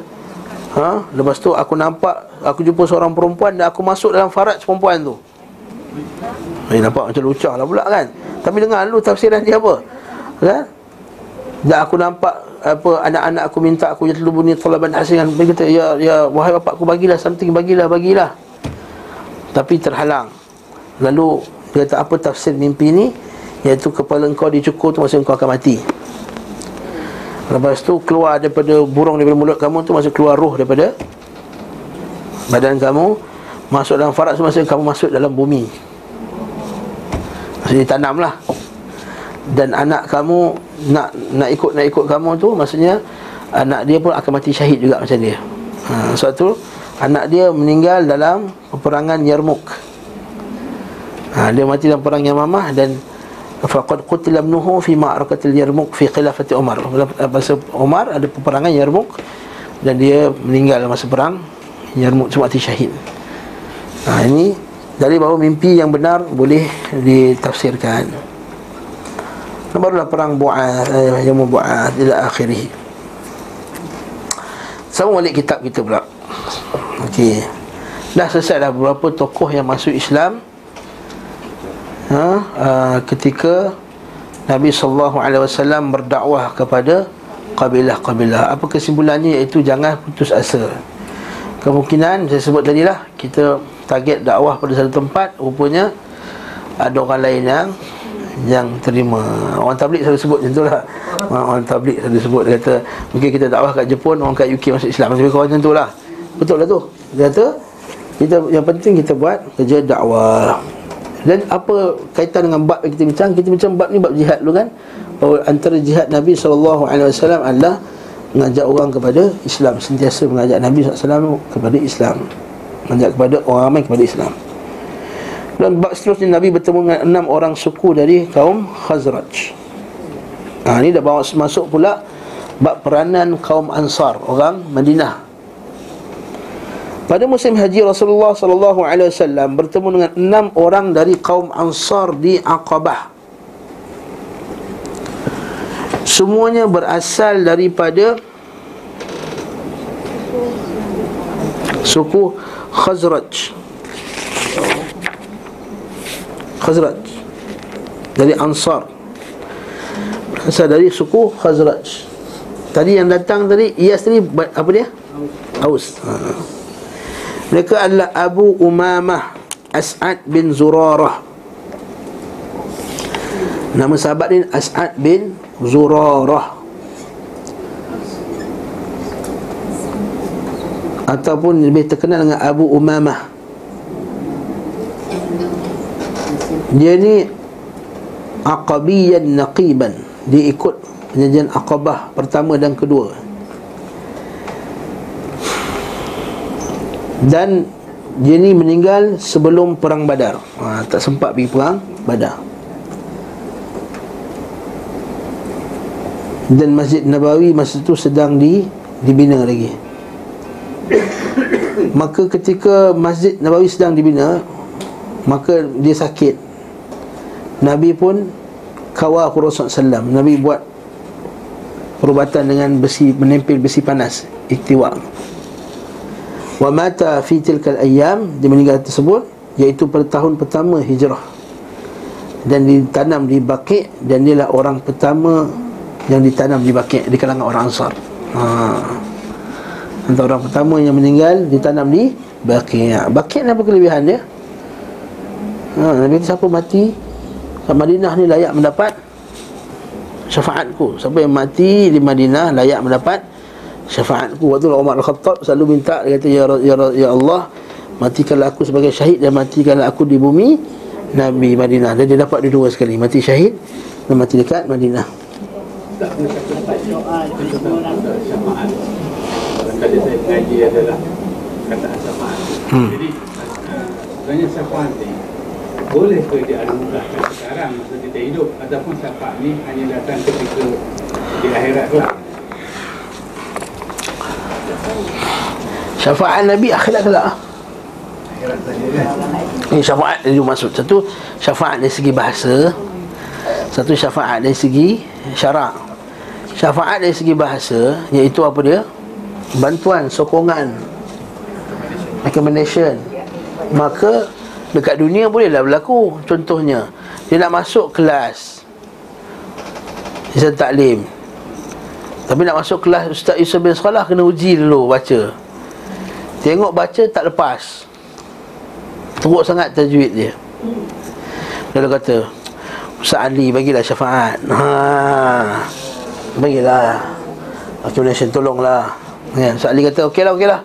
ha? 0.76 1.02
Lepas 1.16 1.40
tu 1.40 1.56
aku 1.56 1.72
nampak 1.72 2.28
Aku 2.44 2.60
jumpa 2.60 2.84
seorang 2.84 3.16
perempuan 3.16 3.56
Dan 3.56 3.72
aku 3.72 3.80
masuk 3.80 4.12
dalam 4.12 4.28
faraj 4.28 4.60
perempuan 4.60 5.00
tu 5.00 5.16
Eh 6.68 6.78
nampak 6.78 7.10
macam 7.10 7.22
lucah 7.24 7.56
lah 7.56 7.64
pula 7.64 7.84
kan 7.88 8.06
Tapi 8.44 8.56
dengar 8.60 8.84
lu 8.86 9.00
tafsiran 9.00 9.40
dia 9.40 9.56
apa 9.56 9.74
Kan 10.38 10.64
dan 11.62 11.86
aku 11.86 11.94
nampak 11.94 12.34
apa 12.62 12.90
anak-anak 13.06 13.42
aku 13.46 13.58
minta 13.62 13.94
aku 13.94 14.10
jadi 14.10 14.18
lubuni 14.22 14.58
talaban 14.58 14.90
hasan 14.90 15.30
dia 15.34 15.44
kata 15.46 15.64
ya 15.70 15.86
ya 15.98 16.16
wahai 16.26 16.54
bapak 16.58 16.74
aku 16.74 16.82
bagilah 16.82 17.14
something 17.18 17.54
bagilah 17.54 17.86
bagilah. 17.86 18.34
Tapi 19.54 19.78
terhalang. 19.78 20.26
Lalu 20.98 21.38
dia 21.70 21.86
kata 21.86 22.02
apa 22.02 22.14
tafsir 22.18 22.54
mimpi 22.58 22.90
ni? 22.90 23.06
Iaitu 23.62 23.94
kepala 23.94 24.26
engkau 24.26 24.50
dicukur 24.50 24.90
tu 24.90 24.98
masa 24.98 25.22
engkau 25.22 25.38
akan 25.38 25.54
mati. 25.54 25.78
Lepas 27.52 27.84
tu 27.84 28.00
keluar 28.00 28.40
daripada 28.40 28.80
burung 28.88 29.20
daripada 29.20 29.36
mulut 29.36 29.58
kamu 29.60 29.84
tu 29.84 29.92
masuk 29.92 30.16
keluar 30.16 30.40
roh 30.40 30.56
daripada 30.56 30.96
badan 32.48 32.80
kamu 32.80 33.12
masuk 33.68 34.00
dalam 34.00 34.16
farat 34.16 34.40
semasa 34.40 34.64
kamu 34.64 34.82
masuk 34.88 35.12
dalam 35.12 35.28
bumi. 35.28 35.68
Maksudnya 37.60 37.84
tanamlah 37.84 38.34
dan 39.52 39.76
anak 39.76 40.08
kamu 40.08 40.56
nak 40.88 41.12
nak 41.36 41.48
ikut 41.52 41.70
nak 41.76 41.84
ikut 41.92 42.04
kamu 42.08 42.30
tu 42.40 42.48
maksudnya 42.56 42.96
anak 43.52 43.84
dia 43.84 44.00
pun 44.00 44.16
akan 44.16 44.30
mati 44.32 44.50
syahid 44.56 44.80
juga 44.80 45.04
macam 45.04 45.18
dia. 45.20 45.36
Ha 45.92 46.16
sebab 46.16 46.32
tu 46.32 46.48
anak 47.04 47.28
dia 47.28 47.52
meninggal 47.52 48.08
dalam 48.08 48.48
peperangan 48.72 49.20
Yarmuk. 49.28 49.60
Ha 51.36 51.52
dia 51.52 51.68
mati 51.68 51.92
dalam 51.92 52.00
perang 52.00 52.24
Yamamah 52.24 52.72
dan 52.72 52.96
faqad 53.68 54.02
qutila 54.06 54.42
ibnuhu 54.42 54.82
fi 54.82 54.98
ma'rakatil 54.98 55.54
Yarmuk 55.54 55.94
fi 55.94 56.10
khilafati 56.10 56.54
Umar. 56.54 56.82
Masa 57.30 57.58
Umar 57.74 58.10
ada 58.10 58.26
peperangan 58.26 58.70
Yarmuk 58.70 59.18
dan 59.82 59.98
dia 59.98 60.30
meninggal 60.30 60.86
masa 60.90 61.06
perang 61.06 61.38
Yarmuk 61.94 62.30
cuma 62.32 62.50
mati 62.50 62.58
syahid. 62.58 62.90
Ha 64.08 64.26
ini 64.26 64.54
dari 64.98 65.18
bahawa 65.18 65.38
mimpi 65.38 65.78
yang 65.78 65.94
benar 65.94 66.26
boleh 66.26 66.66
ditafsirkan. 66.90 68.32
Barulah 69.72 70.04
perang 70.04 70.36
Bu'ath 70.36 70.92
eh, 70.92 71.24
Yang 71.24 71.48
Bu'ath 71.48 71.96
Ila 71.96 72.28
akhirih 72.28 72.68
Sama 74.92 75.16
balik 75.16 75.40
kitab 75.40 75.64
kita 75.64 75.80
pula 75.80 76.04
Okey 77.08 77.40
Dah 78.12 78.28
selesai 78.28 78.60
dah 78.60 78.68
beberapa 78.68 79.08
tokoh 79.08 79.48
yang 79.48 79.64
masuk 79.64 79.96
Islam 79.96 80.44
ha, 82.12 82.26
uh, 82.38 82.96
Ketika 83.08 83.72
Nabi 84.46 84.68
SAW 84.68 85.16
berdakwah 85.88 86.52
kepada 86.52 87.08
Kabilah-kabilah. 87.52 88.48
Apa 88.56 88.64
kesimpulannya? 88.64 89.36
Iaitu 89.36 89.60
jangan 89.60 90.00
putus 90.00 90.32
asa. 90.32 90.72
Kemungkinan 91.60 92.26
saya 92.26 92.40
sebut 92.42 92.64
tadi 92.64 92.82
lah 92.82 93.06
Kita 93.14 93.60
target 93.86 94.24
dakwah 94.26 94.58
pada 94.58 94.72
satu 94.74 94.90
tempat 94.90 95.36
Rupanya 95.38 95.92
Ada 96.80 96.96
orang 96.98 97.20
lain 97.22 97.42
yang 97.46 97.68
yang 98.48 98.64
terima. 98.80 99.20
Orang 99.60 99.76
tablik 99.76 100.00
selalu 100.00 100.16
sebut 100.16 100.38
macam 100.40 100.52
tu 100.56 100.64
lah. 100.64 100.82
Orang 101.28 101.62
tablik 101.68 102.00
selalu 102.00 102.20
sebut. 102.24 102.42
Dia 102.48 102.56
kata 102.56 102.74
Mungkin 103.12 103.28
kita 103.28 103.46
dakwah 103.52 103.70
kat 103.76 103.84
Jepun 103.92 104.16
Orang 104.24 104.32
kat 104.32 104.48
UK 104.48 104.72
masuk 104.72 104.88
Islam. 104.88 105.12
Tapi 105.12 105.28
kawan 105.28 105.46
macam 105.52 105.60
tu 105.60 105.72
lah. 105.76 105.88
Betul 106.40 106.56
lah 106.56 106.66
tu. 106.66 106.80
Dia 107.12 107.28
kata 107.28 107.44
kita, 108.16 108.36
Yang 108.48 108.64
penting 108.72 108.92
kita 109.04 109.12
buat 109.12 109.38
Kerja 109.60 109.76
dakwah 109.84 110.64
Dan 111.22 111.46
apa 111.46 111.96
kaitan 112.14 112.50
dengan 112.50 112.66
bab 112.66 112.82
yang 112.82 112.92
kita 112.98 113.04
bincang 113.06 113.30
Kita 113.34 113.48
bincang 113.48 113.72
bab 113.78 113.88
ni 113.94 113.98
bab 114.02 114.12
jihad 114.14 114.42
dulu 114.42 114.58
kan? 114.58 114.68
Bahawa 115.22 115.36
antara 115.46 115.76
jihad 115.78 116.10
Nabi 116.10 116.34
SAW 116.34 116.86
adalah 116.90 117.78
Mengajak 118.32 118.64
orang 118.66 118.88
kepada 118.90 119.22
Islam 119.46 119.74
Sentiasa 119.78 120.26
mengajak 120.26 120.58
Nabi 120.58 120.82
SAW 120.82 121.38
kepada 121.54 121.76
Islam 121.78 122.16
Mengajak 122.90 123.14
kepada 123.14 123.36
orang 123.46 123.62
ramai 123.70 123.82
kepada 123.86 124.02
Islam. 124.02 124.32
Dan 125.62 125.78
bab 125.78 125.94
seterusnya 125.94 126.34
Nabi 126.34 126.50
bertemu 126.50 126.78
dengan 126.82 127.00
enam 127.06 127.24
orang 127.30 127.54
suku 127.54 127.94
dari 127.94 128.26
kaum 128.26 128.66
Khazraj. 128.66 129.54
Ha, 130.66 130.82
ini 130.82 130.90
dah 130.90 131.02
bawa 131.02 131.22
masuk 131.22 131.70
pula 131.70 132.02
bab 132.58 132.82
peranan 132.82 133.38
kaum 133.38 133.70
Ansar, 133.70 134.18
orang 134.26 134.62
Madinah. 134.74 135.31
Pada 137.12 137.28
musim 137.28 137.52
haji 137.52 137.84
Rasulullah 137.84 138.32
sallallahu 138.32 138.88
alaihi 138.88 139.12
wasallam 139.12 139.52
bertemu 139.52 139.88
dengan 139.92 140.12
enam 140.16 140.46
orang 140.56 140.96
dari 140.96 141.12
kaum 141.20 141.52
Ansar 141.52 142.16
di 142.16 142.40
Aqabah. 142.40 143.12
Semuanya 146.08 146.64
berasal 146.64 147.44
daripada 147.44 148.16
Suku 151.84 152.32
Khazraj 152.72 153.52
Khazraj 156.64 157.00
Dari 158.16 158.32
Ansar 158.40 158.88
Berasal 160.32 160.66
dari 160.68 160.88
suku 160.88 161.32
Khazraj 161.36 162.08
Tadi 162.72 162.96
yang 162.96 163.12
datang 163.12 163.50
tadi 163.52 163.76
Iyas 163.76 164.04
tadi 164.04 164.20
Apa 164.56 164.70
dia? 164.72 164.86
Aus 165.60 166.00
ha. 166.06 166.61
Mereka 167.52 167.76
adalah 167.84 168.08
Abu 168.16 168.56
Umamah 168.56 169.36
As'ad 169.68 170.24
bin 170.24 170.56
Zurarah. 170.56 171.20
Nama 173.76 173.92
sahabat 173.92 174.28
ni 174.32 174.38
As'ad 174.48 174.96
bin 174.96 175.36
Zurarah. 175.60 176.56
Ataupun 181.04 181.60
lebih 181.60 181.92
terkenal 181.92 182.24
dengan 182.24 182.40
Abu 182.40 182.72
Umamah. 182.72 183.28
Dia 186.72 186.96
ni 186.96 187.28
Aqabiyan 188.48 189.28
naqiban. 189.28 189.92
Dia 190.24 190.48
ikut 190.48 190.80
penyajian 191.12 191.52
Aqabah 191.52 192.16
pertama 192.16 192.56
dan 192.56 192.72
kedua 192.72 193.12
Dan 197.22 197.64
dia 198.18 198.36
ni 198.36 198.52
meninggal 198.52 199.16
sebelum 199.22 199.78
perang 199.78 200.04
badar. 200.04 200.36
Ha, 200.58 200.84
Tak 200.90 201.00
sempat 201.00 201.32
pergi 201.32 201.48
perang 201.48 201.78
badar. 202.04 202.36
Dan 206.52 206.76
Masjid 206.76 207.00
Nabawi 207.00 207.56
masa 207.56 207.80
itu 207.80 207.96
sedang 207.96 208.36
di 208.36 208.66
dibina 209.00 209.40
lagi. 209.40 209.72
Maka 211.98 212.28
ketika 212.28 212.92
Masjid 212.92 213.40
Nabawi 213.40 213.70
sedang 213.70 213.96
dibina 213.96 214.44
Maka 215.22 215.62
dia 215.78 215.94
sakit. 215.94 216.34
Nabi 217.62 217.94
pun 217.94 218.26
kawal 218.92 219.30
Rasulullah 219.30 219.70
SAW 219.70 220.10
Nabi 220.10 220.34
buat 220.34 220.60
perubatan 222.02 222.50
dengan 222.50 222.82
besi 222.82 223.14
menempel 223.14 223.62
besi 223.62 223.78
panas 223.78 224.26
iktiwa 224.50 224.90
wa 226.62 226.70
mata 226.70 227.18
fi 227.26 227.42
tilkal 227.42 227.74
ayyam 227.82 228.38
dia 228.38 228.46
meninggal 228.46 228.78
tersebut 228.78 229.26
iaitu 229.58 229.90
pada 229.90 230.06
tahun 230.06 230.38
pertama 230.38 230.78
hijrah. 230.78 231.18
Dan 232.46 232.66
ditanam 232.66 233.26
di 233.26 233.38
Baqi 233.42 233.86
dan 234.02 234.22
dia 234.22 234.34
lah 234.38 234.50
orang 234.50 234.78
pertama 234.82 235.46
yang 236.06 236.22
ditanam 236.22 236.62
di 236.62 236.70
Baqi 236.70 237.06
di 237.06 237.14
kalangan 237.18 237.50
orang 237.50 237.62
Ansar. 237.70 237.94
Ha. 238.34 238.42
Antara 240.10 240.34
orang 240.34 240.42
pertama 240.46 240.82
yang 240.82 240.94
meninggal 240.94 241.46
ditanam 241.50 241.86
di 241.90 242.14
Baqi. 242.42 242.94
Baqi 243.10 243.42
apa 243.42 243.62
kelebihan 243.62 244.02
dia? 244.06 244.18
Ha 245.72 246.04
Nabi 246.04 246.20
siapa 246.20 246.46
mati 246.52 246.92
kat 247.64 247.72
Madinah 247.72 248.12
ni 248.18 248.24
layak 248.28 248.52
mendapat 248.52 248.92
syafaatku 250.28 251.00
siapa 251.00 251.24
yang 251.24 251.32
mati 251.32 251.88
di 251.88 251.96
Madinah 251.96 252.52
layak 252.52 252.80
mendapat 252.84 253.24
syafaatku 253.92 254.40
waktu 254.48 254.72
Umar 254.72 254.96
Al-Khattab 254.96 255.44
selalu 255.44 255.76
minta 255.76 256.00
dia 256.00 256.16
kata 256.16 256.28
ya, 256.32 256.48
ya, 256.64 256.74
ya 256.96 257.08
Allah 257.12 257.52
matikanlah 258.00 258.48
aku 258.48 258.64
sebagai 258.64 258.88
syahid 258.88 259.20
dan 259.20 259.36
matikanlah 259.36 259.92
aku 259.92 260.08
di 260.08 260.16
bumi 260.16 260.56
Nabi 261.12 261.52
Madinah. 261.52 261.92
Dan 261.92 262.08
dia 262.08 262.16
dapat 262.16 262.48
dua 262.48 262.72
sekali 262.72 262.96
mati 262.96 263.20
syahid 263.20 263.52
dan 264.08 264.16
mati 264.16 264.40
dekat 264.40 264.64
Madinah. 264.64 265.04
Saya 269.82 269.98
mengaji 270.24 270.56
adalah 270.66 270.98
syafaat 271.72 272.38
Hmm. 272.72 272.88
jadi 272.88 273.08
sebenarnya 274.16 274.46
syafaat 274.48 274.90
ni 274.96 275.10
boleh 275.92 276.20
ke 276.24 276.36
dianugerahkan 276.48 277.22
sekarang? 277.36 277.70
Masa 277.76 277.94
kita 278.00 278.18
hidup 278.18 278.48
ataupun 278.56 278.94
syafaat 278.96 279.36
ni 279.44 279.60
hanya 279.68 279.84
datang 279.98 280.18
ketika 280.24 280.64
di 281.44 281.48
akhirat 281.52 281.86
kelak 281.92 282.21
syafaat 286.00 286.42
Nabi 286.48 286.68
akhirat 286.74 287.02
kelak? 287.06 287.30
Ini 289.70 289.80
syafaat 289.80 290.26
dari 290.26 290.36
maksud. 290.42 290.74
Satu 290.74 291.06
syafaat 291.38 291.78
dari 291.78 291.92
segi 291.92 292.10
bahasa. 292.10 292.74
Satu 293.70 293.94
syafaat 293.94 294.42
dari 294.42 294.56
segi 294.56 295.00
syarak. 295.38 295.72
Syafaat 296.58 297.00
dari 297.00 297.14
segi 297.14 297.32
bahasa 297.32 298.02
iaitu 298.10 298.42
apa 298.42 298.60
dia? 298.60 298.80
Bantuan 299.62 300.10
sokongan. 300.10 300.74
Recommendation. 302.26 302.98
Maka 303.72 304.28
dekat 304.74 305.00
dunia 305.00 305.30
bolehlah 305.30 305.64
berlaku 305.64 306.20
contohnya. 306.26 306.90
Dia 307.30 307.40
nak 307.40 307.62
masuk 307.62 307.94
kelas. 307.94 308.60
Ustaz 310.32 310.56
Taklim 310.56 311.21
Tapi 312.32 312.48
nak 312.48 312.64
masuk 312.64 312.88
kelas 312.88 313.12
Ustaz 313.12 313.36
Yusuf 313.36 313.60
bin 313.60 313.76
Sekolah 313.76 314.08
Kena 314.08 314.24
uji 314.24 314.56
dulu 314.56 314.88
baca. 314.88 315.36
Tengok 316.40 316.72
baca 316.72 317.02
tak 317.12 317.28
lepas. 317.28 317.84
Teruk 319.20 319.44
sangat 319.44 319.76
tajwid 319.76 320.16
dia. 320.16 320.32
Dia 321.76 321.84
kata 321.84 322.24
Ustaz 323.04 323.28
Ali 323.28 323.52
bagilah 323.52 323.84
syafaat. 323.84 324.40
Ha, 324.48 324.64
Bagilah. 326.40 327.04
Recommendation 327.84 328.32
tolonglah. 328.32 328.96
Ya, 329.36 329.52
Ustaz 329.52 329.76
Ali 329.76 329.84
kata 329.84 330.08
okey 330.08 330.24
lah 330.24 330.32
okey 330.32 330.48
lah. 330.48 330.60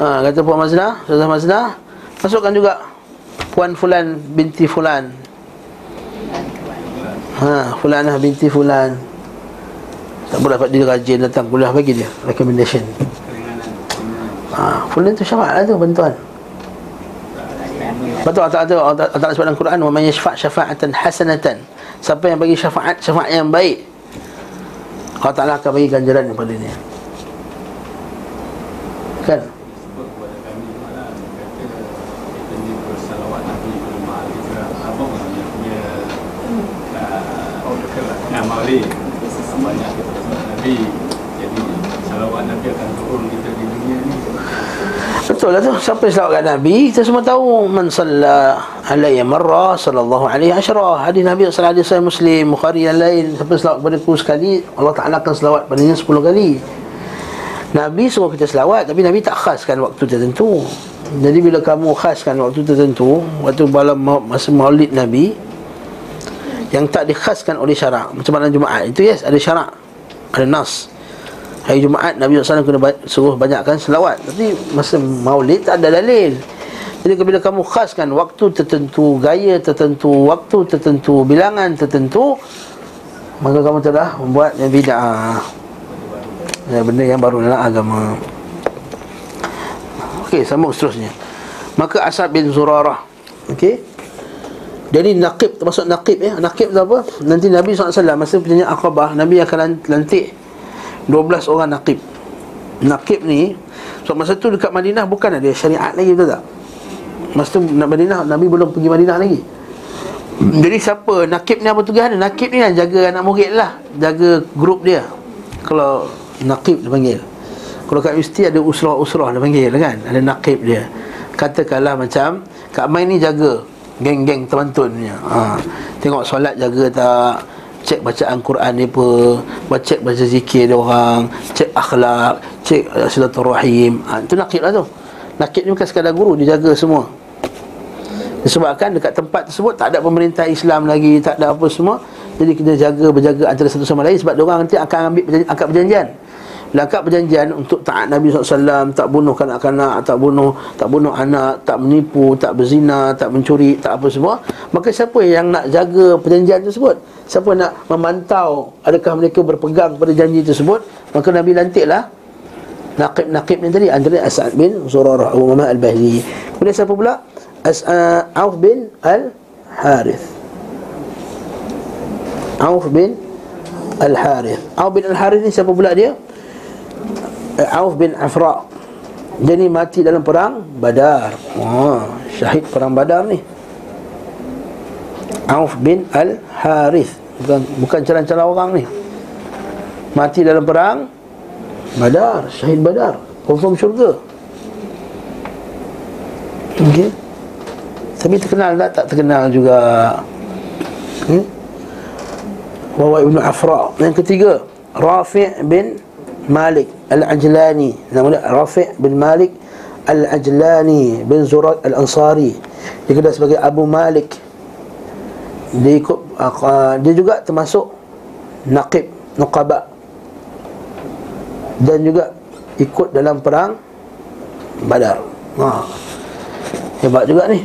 Ha, 0.00 0.24
Kata 0.24 0.40
Puan 0.40 0.64
Mazna 0.64 0.96
Ustazah 1.04 1.28
Mazna 1.28 1.60
Masukkan 2.24 2.56
juga 2.56 2.72
Puan 3.52 3.76
Fulan 3.76 4.16
binti 4.32 4.64
Fulan. 4.64 5.12
Ha, 7.36 7.76
Fulanah 7.76 8.16
binti 8.16 8.48
Fulan 8.48 9.09
Tak 10.30 10.38
boleh 10.38 10.54
dapat 10.54 10.68
dia 10.70 10.86
rajin 10.86 11.18
datang 11.26 11.50
kuliah 11.50 11.74
bagi 11.74 11.90
dia 11.98 12.08
Recommendation. 12.22 12.86
Ha, 14.54 14.86
Fulan 14.94 15.18
tu 15.18 15.26
syafaat 15.26 15.58
lah 15.58 15.62
tu 15.66 15.74
bantuan. 15.74 16.14
Betul 18.22 18.46
Allah 18.46 18.62
Ta'ala 18.62 18.94
Allah 18.94 19.06
Ta'ala 19.10 19.32
sebut 19.34 19.46
dalam 19.48 19.58
Quran 19.58 19.78
Wa 19.82 19.90
man 19.90 20.02
yashfa' 20.06 20.38
syafa'atan 20.38 20.94
hasanatan. 20.94 21.56
Siapa 21.98 22.30
yang 22.30 22.38
bagi 22.38 22.54
syafaat 22.54 23.02
Syafaat 23.02 23.30
yang 23.34 23.50
baik 23.50 23.82
Allah 25.20 25.36
Ta'ala 25.36 25.52
akan 25.58 25.70
bagi 25.76 25.88
ganjaran 25.90 26.24
kepada 26.32 26.52
dia. 26.56 26.74
Kan? 29.26 29.40
Abang 34.80 35.12
punya 38.30 38.42
mari 38.48 38.80
banyak 39.60 39.99
jadi 40.76 41.62
salawat 42.06 42.42
Nabi 42.46 42.66
akan 42.70 42.88
turun 43.00 43.22
kita 43.32 43.48
di 43.54 43.64
dunia 43.64 43.98
ni. 44.04 44.14
Betul 45.30 45.54
lah 45.54 45.62
tu. 45.62 45.70
Siapa 45.78 46.02
yang 46.10 46.14
selawat 46.18 46.42
Nabi 46.42 46.90
Kita 46.90 47.06
semua 47.06 47.22
tahu. 47.22 47.70
Man 47.70 47.86
salla 47.86 48.58
alaiya 48.90 49.22
marra 49.22 49.78
Sallallahu 49.78 50.26
alaihi 50.26 50.50
asyara 50.50 51.06
Hadis 51.06 51.22
Nabi 51.22 51.46
sallallahu 51.46 51.70
alaihi 51.70 51.86
wasallam 51.86 52.08
Muslim 52.10 52.42
Bukhari 52.50 52.80
yang 52.82 52.98
lain. 52.98 53.38
Siapa 53.38 53.50
yang 53.54 53.62
selawat 53.62 53.78
kepada 53.78 53.96
sekali 54.18 54.52
Allah 54.74 54.94
Ta'ala 54.98 55.16
akan 55.22 55.32
selawat 55.32 55.62
padanya 55.70 55.94
10 55.94 56.02
kali. 56.02 56.50
Nabi 57.70 58.04
suruh 58.10 58.30
kita 58.34 58.50
selawat 58.50 58.90
Tapi 58.90 59.00
Nabi 59.06 59.22
tak 59.22 59.38
khaskan 59.38 59.78
waktu 59.78 60.02
tertentu. 60.02 60.66
Jadi 61.22 61.38
bila 61.38 61.62
kamu 61.62 61.94
khaskan 61.94 62.38
waktu 62.42 62.66
tertentu 62.66 63.22
Waktu 63.46 63.70
malam 63.70 63.98
ma- 63.98 64.22
masa 64.22 64.50
maulid 64.50 64.90
Nabi 64.90 65.30
Yang 66.74 66.84
tak 66.90 67.06
dikhaskan 67.06 67.54
oleh 67.54 67.78
syarak. 67.78 68.10
Macam 68.10 68.34
mana 68.34 68.50
Jumaat. 68.50 68.90
Itu 68.90 69.06
yes 69.06 69.22
ada 69.22 69.38
syarak 69.38 69.89
Ada 70.34 70.46
nas 70.46 70.86
Hari 71.66 71.84
Jumaat 71.84 72.16
Nabi 72.16 72.40
SAW 72.40 72.64
kena 72.64 72.80
suruh 73.04 73.36
banyakkan 73.36 73.76
selawat. 73.76 74.16
Tapi 74.24 74.56
masa 74.72 74.96
maulid 74.96 75.60
tak 75.62 75.78
ada 75.84 76.00
dalil. 76.00 76.34
Jadi 77.04 77.14
bila 77.20 77.38
kamu 77.40 77.64
khaskan 77.64 78.12
waktu 78.12 78.52
tertentu 78.52 79.16
Gaya 79.16 79.56
tertentu 79.56 80.28
Waktu 80.28 80.68
tertentu 80.68 81.24
Bilangan 81.24 81.72
tertentu 81.72 82.36
Maka 83.40 83.64
kamu 83.64 83.80
telah 83.80 84.20
membuat 84.20 84.52
yang 84.60 84.68
bid'ah. 84.68 85.40
Ya, 86.68 86.84
Benda 86.84 87.08
yang 87.08 87.16
baru 87.16 87.40
dalam 87.40 87.56
agama. 87.56 88.12
Okey, 90.28 90.44
sambung 90.44 90.76
seterusnya. 90.76 91.08
Maka 91.80 92.04
Asad 92.04 92.36
bin 92.36 92.52
Zurarah. 92.52 93.00
Okey 93.48 93.89
jadi 94.90 95.14
naqib 95.14 95.54
termasuk 95.54 95.86
naqib 95.86 96.18
ya. 96.18 96.34
Naqib 96.42 96.74
apa? 96.74 97.06
Nanti 97.22 97.46
Nabi 97.46 97.78
SAW 97.78 98.18
masa 98.18 98.42
perjanjian 98.42 98.66
Aqabah, 98.66 99.14
Nabi 99.14 99.38
akan 99.38 99.58
lan- 99.58 99.82
lantik 99.86 100.34
12 101.06 101.46
orang 101.46 101.70
naqib. 101.70 101.98
Naqib 102.82 103.22
ni 103.22 103.54
so 104.02 104.16
masa 104.18 104.34
tu 104.34 104.50
dekat 104.50 104.72
Madinah 104.74 105.06
bukan 105.06 105.38
ada 105.38 105.50
syariat 105.54 105.94
lagi 105.94 106.10
betul 106.16 106.34
tak? 106.34 106.42
Masa 107.38 107.48
tu 107.54 107.60
Madinah 107.62 108.26
Nabi 108.26 108.50
belum 108.50 108.74
pergi 108.74 108.88
Madinah 108.90 109.16
lagi. 109.20 109.40
Jadi 110.40 110.78
siapa 110.80 111.28
Nakib 111.28 111.60
ni 111.60 111.68
apa 111.68 111.84
tugas 111.84 112.08
dia 112.08 112.16
Nakib 112.16 112.48
ni 112.48 112.64
yang 112.64 112.72
jaga 112.72 113.12
anak 113.12 113.22
murid 113.28 113.52
lah 113.52 113.76
Jaga 114.00 114.40
grup 114.56 114.80
dia 114.80 115.04
Kalau 115.68 116.08
Nakib 116.40 116.80
dia 116.80 116.88
panggil 116.88 117.20
Kalau 117.84 118.00
kat 118.00 118.16
universiti 118.16 118.48
ada 118.48 118.56
usrah-usrah 118.56 119.36
dia 119.36 119.40
panggil 119.44 119.68
kan 119.76 120.00
Ada 120.00 120.20
Nakib 120.24 120.64
dia 120.64 120.88
Katakanlah 121.36 121.92
macam 121.92 122.40
Kak 122.72 122.88
Mai 122.88 123.04
ni 123.04 123.20
jaga 123.20 123.60
Geng-geng 124.00 124.48
teman-teman 124.48 124.90
punya 124.96 125.16
ha. 125.28 125.60
Tengok 126.00 126.24
solat 126.24 126.56
jaga 126.56 126.84
tak 126.88 127.34
Cek 127.80 128.00
bacaan 128.04 128.38
Quran 128.44 128.72
dia 128.76 128.88
apa 128.88 129.76
Cek 129.76 130.00
baca 130.04 130.24
zikir 130.24 130.64
dia 130.68 130.76
orang 130.76 131.28
Cek 131.52 131.68
akhlak 131.76 132.34
Cek 132.64 132.82
uh, 132.92 133.08
silaturahim. 133.08 134.00
Ha, 134.08 134.24
Itu 134.24 134.36
nakib 134.36 134.64
lah 134.64 134.72
tu. 134.72 134.84
Nakib 135.40 135.62
ni 135.64 135.70
bukan 135.72 135.88
sekadar 135.88 136.12
guru 136.12 136.32
Dia 136.36 136.56
jaga 136.56 136.72
semua. 136.76 137.08
Disebabkan 138.40 138.96
dekat 138.96 139.12
tempat 139.12 139.52
tersebut 139.52 139.76
Tak 139.76 139.92
ada 139.92 139.98
pemerintah 140.00 140.48
Islam 140.48 140.88
lagi 140.88 141.20
Tak 141.20 141.36
ada 141.36 141.52
apa 141.52 141.66
semua. 141.68 142.00
Jadi 142.40 142.52
kita 142.56 142.72
jaga 142.76 143.06
Berjaga 143.12 143.44
antara 143.52 143.68
satu 143.68 143.84
sama 143.84 144.00
lain 144.00 144.16
Sebab 144.16 144.32
orang 144.40 144.64
nanti 144.64 144.80
akan 144.80 145.12
ambil 145.12 145.24
perjanjian, 145.28 145.68
perjanjian 145.68 146.06
Langkah 146.70 147.02
perjanjian 147.02 147.50
untuk 147.50 147.82
taat 147.82 148.06
Nabi 148.06 148.30
SAW 148.30 148.94
Tak 148.94 149.10
bunuh 149.10 149.34
kanak-kanak 149.34 150.06
Tak 150.06 150.16
bunuh 150.22 150.54
tak 150.78 150.86
bunuh 150.86 151.10
anak 151.10 151.66
Tak 151.66 151.82
menipu 151.82 152.38
Tak 152.38 152.54
berzina 152.54 153.10
Tak 153.14 153.34
mencuri 153.34 153.74
Tak 153.82 153.98
apa 153.98 154.06
semua 154.06 154.38
Maka 154.70 154.94
siapa 154.94 155.18
yang 155.26 155.50
nak 155.50 155.66
jaga 155.66 156.14
perjanjian 156.22 156.62
tersebut? 156.62 156.94
Siapa 157.26 157.50
nak 157.58 157.74
memantau 157.90 158.70
Adakah 158.86 159.18
mereka 159.18 159.42
berpegang 159.42 159.98
pada 159.98 160.14
janji 160.14 160.46
tersebut? 160.46 160.86
Maka 161.10 161.28
Nabi 161.34 161.50
lantiklah 161.58 162.06
Naqib-naqib 162.98 163.58
ni 163.62 163.68
tadi 163.74 163.86
Antara 163.90 164.22
As'ad 164.22 164.54
bin 164.54 164.86
Zurarah 164.86 165.34
Abu 165.34 165.50
Muhammad 165.50 165.74
Al-Bahri 165.74 166.22
Kemudian 166.60 166.76
siapa 166.76 166.92
pula? 166.94 167.24
Uh, 167.60 168.24
Auf 168.36 168.56
bin 168.56 168.88
Al-Harith. 169.04 170.24
Auf 172.56 172.84
bin 172.88 173.16
Al-Harith. 174.00 174.60
Auf 174.80 174.92
bin 174.96 175.04
Al-Harith 175.08 175.44
ni 175.44 175.52
siapa 175.52 175.72
pula 175.72 175.92
dia? 175.92 176.16
Uh, 177.60 177.68
Auf 177.76 178.00
bin 178.00 178.16
Afra. 178.16 178.64
Dia 179.40 179.56
ni 179.56 179.68
mati 179.68 180.00
dalam 180.00 180.24
perang 180.24 180.64
Badar. 180.80 181.36
Wah, 181.60 182.08
Syahid 182.32 182.64
perang 182.72 182.96
Badar 182.96 183.28
ni. 183.28 183.36
Auf 185.48 185.76
bin 185.76 186.08
Al-Harith. 186.12 187.20
Bukan, 187.40 187.60
bukan 187.84 188.00
calon-calon 188.04 188.46
orang 188.48 188.70
ni. 188.80 188.84
Mati 190.16 190.40
dalam 190.40 190.64
perang 190.64 191.08
Badar 192.00 192.48
Syahid 192.48 192.80
Badar. 192.80 193.20
Confirm 193.44 193.76
syurga. 193.76 194.16
Okey. 196.80 197.12
Tapi 198.20 198.36
terkenal 198.36 198.76
tak? 198.76 198.90
Tak 198.96 199.04
terkenal 199.08 199.48
juga. 199.52 199.78
Hmm? 201.28 201.44
Wawa 202.96 203.24
Ibn 203.24 203.36
Afra. 203.40 203.92
Yang 204.00 204.14
ketiga 204.24 204.50
Rafi' 204.92 205.64
bin 205.64 205.96
Malik 206.50 206.90
Al-Ajlani. 207.08 208.10
Nama 208.10 208.26
dia 208.34 208.42
Rafi' 208.50 208.98
bin 208.98 209.14
Malik 209.16 209.54
Al-Ajlani 210.10 211.22
bin 211.22 211.46
Zurat 211.46 211.78
Al-Ansari. 211.86 212.58
Dia 213.06 213.12
kena 213.14 213.30
sebagai 213.30 213.56
Abu 213.62 213.86
Malik. 213.86 214.34
Dia 215.70 215.94
ikut 216.02 216.18
uh, 216.34 216.98
Dia 216.98 217.12
juga 217.14 217.38
termasuk 217.46 217.94
Naqib 218.66 219.06
Nuqaba. 219.38 219.86
Dan 221.80 222.02
juga 222.04 222.34
Ikut 222.80 223.12
dalam 223.12 223.44
perang 223.44 223.76
Badar. 224.88 225.20
Ha. 225.60 225.84
Hebat 227.04 227.28
juga 227.28 227.44
ni. 227.52 227.60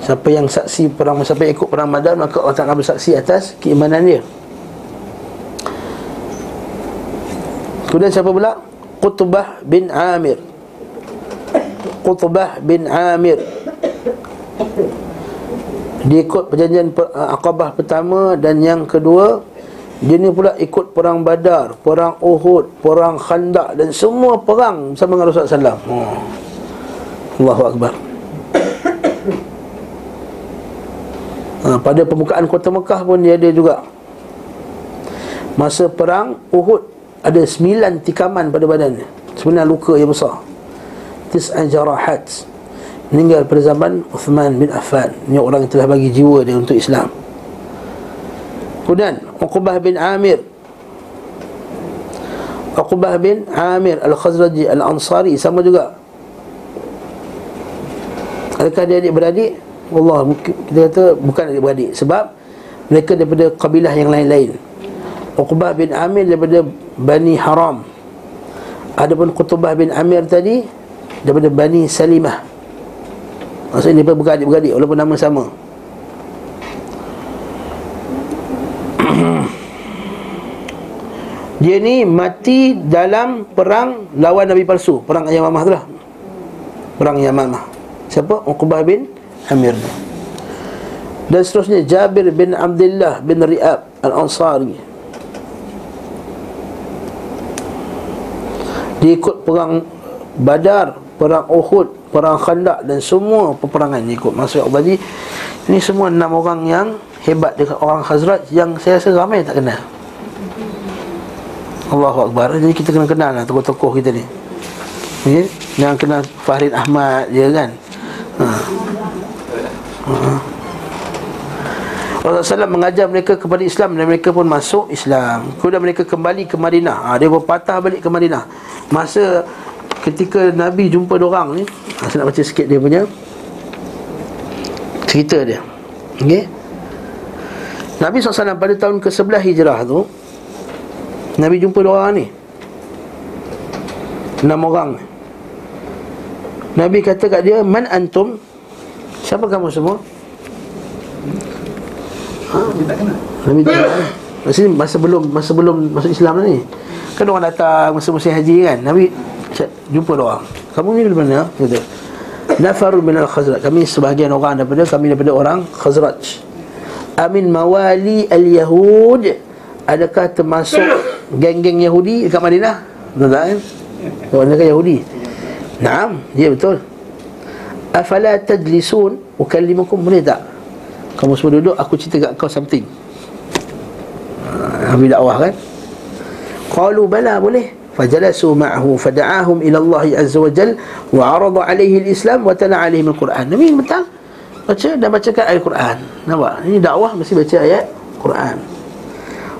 Siapa 0.00 0.28
yang 0.32 0.48
saksi 0.48 0.96
perang 0.96 1.20
Siapa 1.20 1.44
yang 1.44 1.54
ikut 1.54 1.68
perang 1.70 1.86
Badar 1.92 2.18
Maka 2.18 2.42
Allah 2.42 2.56
Ta'ala 2.58 2.74
bersaksi 2.74 3.14
atas 3.14 3.54
keimanan 3.62 4.02
dia 4.02 4.20
Kemudian 7.92 8.08
siapa 8.08 8.32
pula? 8.32 8.56
Qutbah 9.04 9.60
bin 9.68 9.92
Amir. 9.92 10.40
Qutbah 12.00 12.56
bin 12.64 12.88
Amir. 12.88 13.36
Dia 16.08 16.18
ikut 16.24 16.48
perjanjian 16.48 16.90
Aqabah 17.12 17.76
pertama 17.76 18.34
Dan 18.34 18.64
yang 18.64 18.88
kedua. 18.88 19.44
Dia 20.00 20.16
ni 20.18 20.32
pula 20.32 20.56
ikut 20.58 20.98
perang 20.98 21.22
Badar 21.22 21.78
Perang 21.78 22.18
Uhud 22.18 22.82
Perang 22.82 23.14
Khandak 23.22 23.78
Dan 23.78 23.94
semua 23.94 24.34
perang 24.34 24.98
Bersama 24.98 25.14
dengan 25.14 25.26
Rasulullah 25.30 25.78
SAW 25.78 25.78
oh. 25.86 26.18
Allahu 27.38 27.62
Akbar. 27.70 27.92
Ha, 31.62 31.78
Pada 31.78 32.02
pembukaan 32.02 32.50
kota 32.50 32.74
Mekah 32.74 33.06
pun 33.06 33.22
dia 33.22 33.38
ada 33.38 33.46
juga. 33.54 33.86
Masa 35.54 35.86
perang 35.86 36.42
Uhud 36.50 36.91
Ada 37.22 37.46
sembilan 37.46 38.02
tikaman 38.02 38.50
pada 38.50 38.66
badannya. 38.66 39.06
Sebenarnya 39.38 39.66
luka 39.66 39.94
yang 39.94 40.10
besar. 40.10 40.42
Tis'an 41.30 41.70
jarahat. 41.70 42.26
Meninggal 43.14 43.46
pada 43.46 43.62
zaman 43.62 44.02
Uthman 44.10 44.58
bin 44.58 44.68
Affan. 44.74 45.14
Ini 45.30 45.38
orang 45.38 45.64
yang 45.64 45.70
telah 45.70 45.86
bagi 45.86 46.10
jiwa 46.10 46.42
dia 46.42 46.58
untuk 46.58 46.74
Islam. 46.74 47.06
Kemudian 48.82 49.22
Uqbah 49.38 49.78
bin 49.78 49.94
Amir. 49.94 50.42
Uqbah 52.74 53.14
bin 53.22 53.46
Amir 53.52 54.00
Al-Khazraji 54.00 54.66
Al-Ansari 54.66 55.36
Sama 55.38 55.62
juga. 55.62 55.94
Adakah 58.58 58.84
dia 58.86 58.98
adik-beradik? 58.98 59.58
Allah 59.92 60.24
kita 60.40 60.80
kata 60.88 61.04
bukan 61.20 61.44
adik-beradik 61.52 61.90
sebab 61.92 62.32
mereka 62.88 63.12
daripada 63.12 63.52
kabilah 63.54 63.92
yang 63.92 64.08
lain-lain. 64.08 64.56
Uqbah 65.38 65.72
bin 65.72 65.92
Amir 65.96 66.28
daripada 66.28 66.60
Bani 66.96 67.34
Haram. 67.40 67.84
Adapun 68.92 69.32
Qutbah 69.32 69.72
bin 69.72 69.88
Amir 69.88 70.28
tadi 70.28 70.60
daripada 71.24 71.48
Bani 71.48 71.88
Salimah. 71.88 72.44
Maksudnya 73.72 74.04
dia 74.04 74.12
bukan 74.12 74.36
adik-beradik 74.36 74.76
walaupun 74.76 75.00
nama 75.00 75.16
sama. 75.16 75.48
dia 81.64 81.76
ni 81.80 82.04
mati 82.04 82.76
dalam 82.76 83.48
perang 83.48 84.12
lawan 84.20 84.52
Nabi 84.52 84.68
palsu, 84.68 85.00
perang 85.00 85.24
Yamamah 85.32 85.62
tu 85.64 85.72
lah. 85.72 85.84
Perang 87.00 87.16
Yamamah. 87.16 87.64
Siapa? 88.12 88.44
Uqbah 88.44 88.84
bin 88.84 89.08
Amir 89.48 89.72
dan 91.32 91.40
seterusnya 91.48 91.80
Jabir 91.88 92.28
bin 92.28 92.52
Abdullah 92.52 93.24
bin 93.24 93.40
Ri'ab 93.40 93.88
Al-Ansari 94.04 94.91
Dia 99.02 99.18
ikut 99.18 99.42
perang 99.42 99.82
Badar 100.38 100.96
Perang 101.18 101.50
Uhud 101.50 102.14
Perang 102.14 102.38
Khandak 102.38 102.86
Dan 102.86 103.02
semua 103.02 103.52
peperangan 103.58 103.98
dia 104.00 104.14
ikut. 104.14 104.32
Maksud 104.32 104.70
Allah 104.70 104.80
Jadi 104.80 104.96
Ini 105.68 105.78
semua 105.82 106.06
enam 106.08 106.30
orang 106.38 106.60
yang 106.64 106.86
Hebat 107.26 107.58
dekat 107.58 107.76
orang 107.82 108.06
Khazraj 108.06 108.46
Yang 108.54 108.82
saya 108.82 109.02
rasa 109.02 109.10
ramai 109.14 109.42
tak 109.42 109.58
kenal. 109.58 109.78
Allahu 111.92 112.32
Akbar. 112.32 112.56
Jadi 112.56 112.72
kita 112.72 112.88
kena 112.94 113.04
kenal 113.04 113.30
lah 113.36 113.44
Tokoh-tokoh 113.44 114.00
kita 114.00 114.14
ni. 114.14 114.24
Okay? 115.26 115.44
Yang 115.76 115.94
kenal 116.00 116.20
Fahrid 116.46 116.72
Ahmad 116.72 117.28
dia 117.28 117.52
kan? 117.52 117.70
Ha 118.40 118.48
Rasulullah 122.22 122.70
SAW 122.70 122.70
mengajar 122.70 123.10
mereka 123.10 123.34
kepada 123.34 123.66
Islam 123.66 123.98
dan 123.98 124.06
mereka 124.06 124.30
pun 124.30 124.46
masuk 124.46 124.86
Islam. 124.94 125.58
Kemudian 125.58 125.82
mereka 125.82 126.06
kembali 126.06 126.46
ke 126.46 126.54
Madinah. 126.54 126.96
Ha, 127.10 127.18
dia 127.18 127.26
berpatah 127.26 127.82
balik 127.82 127.98
ke 127.98 128.06
Madinah. 128.06 128.46
Masa 128.94 129.42
ketika 130.06 130.54
Nabi 130.54 130.86
jumpa 130.86 131.18
orang 131.18 131.58
ni, 131.58 131.64
ha, 131.98 132.06
saya 132.06 132.22
nak 132.22 132.30
baca 132.30 132.42
sikit 132.46 132.70
dia 132.70 132.78
punya 132.78 133.02
cerita 135.10 135.42
dia. 135.42 135.58
Okey. 136.22 136.46
Nabi 137.98 138.18
SAW 138.18 138.58
pada 138.58 138.74
tahun 138.74 138.98
ke-11 138.98 139.42
Hijrah 139.46 139.78
tu 139.86 140.02
Nabi 141.38 141.62
jumpa 141.62 141.78
dua 141.86 142.02
orang 142.02 142.12
ni 142.18 142.26
Enam 144.42 144.66
orang 144.66 144.98
Nabi 146.74 146.98
kata 146.98 147.30
kat 147.30 147.46
dia 147.46 147.62
Man 147.62 147.86
antum 147.86 148.42
Siapa 149.22 149.46
kamu 149.46 149.70
semua? 149.70 150.02
Ha? 152.52 152.60
Dia 152.76 152.84
tak 152.84 152.96
kenal 153.00 153.16
Nabi 153.48 153.60
tak 153.64 153.74
kenal 153.80 154.04
Masa 154.42 154.66
masa 154.66 154.96
belum 154.98 155.22
masa 155.30 155.50
belum 155.54 155.76
masuk 155.94 156.10
Islam 156.10 156.42
ni. 156.42 156.58
Kan 157.14 157.30
orang 157.30 157.46
datang 157.46 157.94
masa 157.94 158.10
musim 158.10 158.34
haji 158.34 158.66
kan. 158.66 158.78
Nabi 158.82 159.06
jumpa 159.94 160.18
dia 160.18 160.34
Kamu 160.74 160.98
ni 160.98 161.06
dari 161.06 161.14
mana? 161.14 161.46
Kata. 161.46 161.78
Nafar 162.58 162.98
min 162.98 163.22
al-Khazraj. 163.22 163.62
Kami 163.62 163.86
sebahagian 163.86 164.34
orang 164.34 164.58
daripada 164.58 164.82
kami 164.82 165.14
daripada 165.14 165.30
orang 165.30 165.62
Khazraj. 165.70 166.42
Amin 167.22 167.54
mawali 167.54 168.26
al-Yahud. 168.26 169.30
Adakah 169.86 170.34
termasuk 170.34 170.90
geng-geng 171.38 171.78
Yahudi 171.78 172.26
dekat 172.26 172.42
Madinah? 172.42 172.82
Betul 173.14 173.28
tak 173.30 173.42
kan? 173.46 173.58
Oh, 174.34 174.42
mereka 174.42 174.64
Yahudi. 174.66 174.98
Naam, 175.78 176.18
ya 176.34 176.50
betul 176.50 176.82
afala 177.92 178.40
tajlisun 178.40 179.20
ukallimukum 179.36 180.00
boleh 180.00 180.24
tak 180.24 180.40
kamu 181.18 181.32
semua 181.36 181.58
duduk 181.60 181.74
Aku 181.76 181.94
cerita 181.96 182.28
kat 182.28 182.32
kau 182.40 182.48
something. 182.48 182.84
Ah, 184.46 184.94
Habis 184.96 185.08
dakwah 185.12 185.36
kan? 185.48 185.52
Qalu 186.72 187.04
bala 187.08 187.38
boleh? 187.38 187.72
Fajalasu 187.92 188.56
ma'ahu 188.56 188.96
Fada'ahum 188.96 189.60
ila 189.60 189.76
Allahi 189.76 190.16
azza 190.16 190.40
wa 190.40 190.48
jal 190.48 190.72
Wa 191.12 191.36
aradu 191.36 191.60
alaihi 191.60 192.00
al-Islam 192.00 192.48
Wa 192.48 192.56
tala 192.56 192.88
alaihi 192.88 193.04
al-Quran. 193.04 193.44
Nabi 193.52 193.76
betul 193.76 194.04
Baca 194.62 194.94
dan 194.94 195.10
bacakan 195.10 195.44
ayat 195.50 195.62
Quran. 195.66 195.96
Nampak? 196.22 196.54
Ini 196.62 196.78
dakwah 196.78 197.10
mesti 197.18 197.34
baca 197.34 197.56
ayat 197.66 197.84
Quran. 198.22 198.56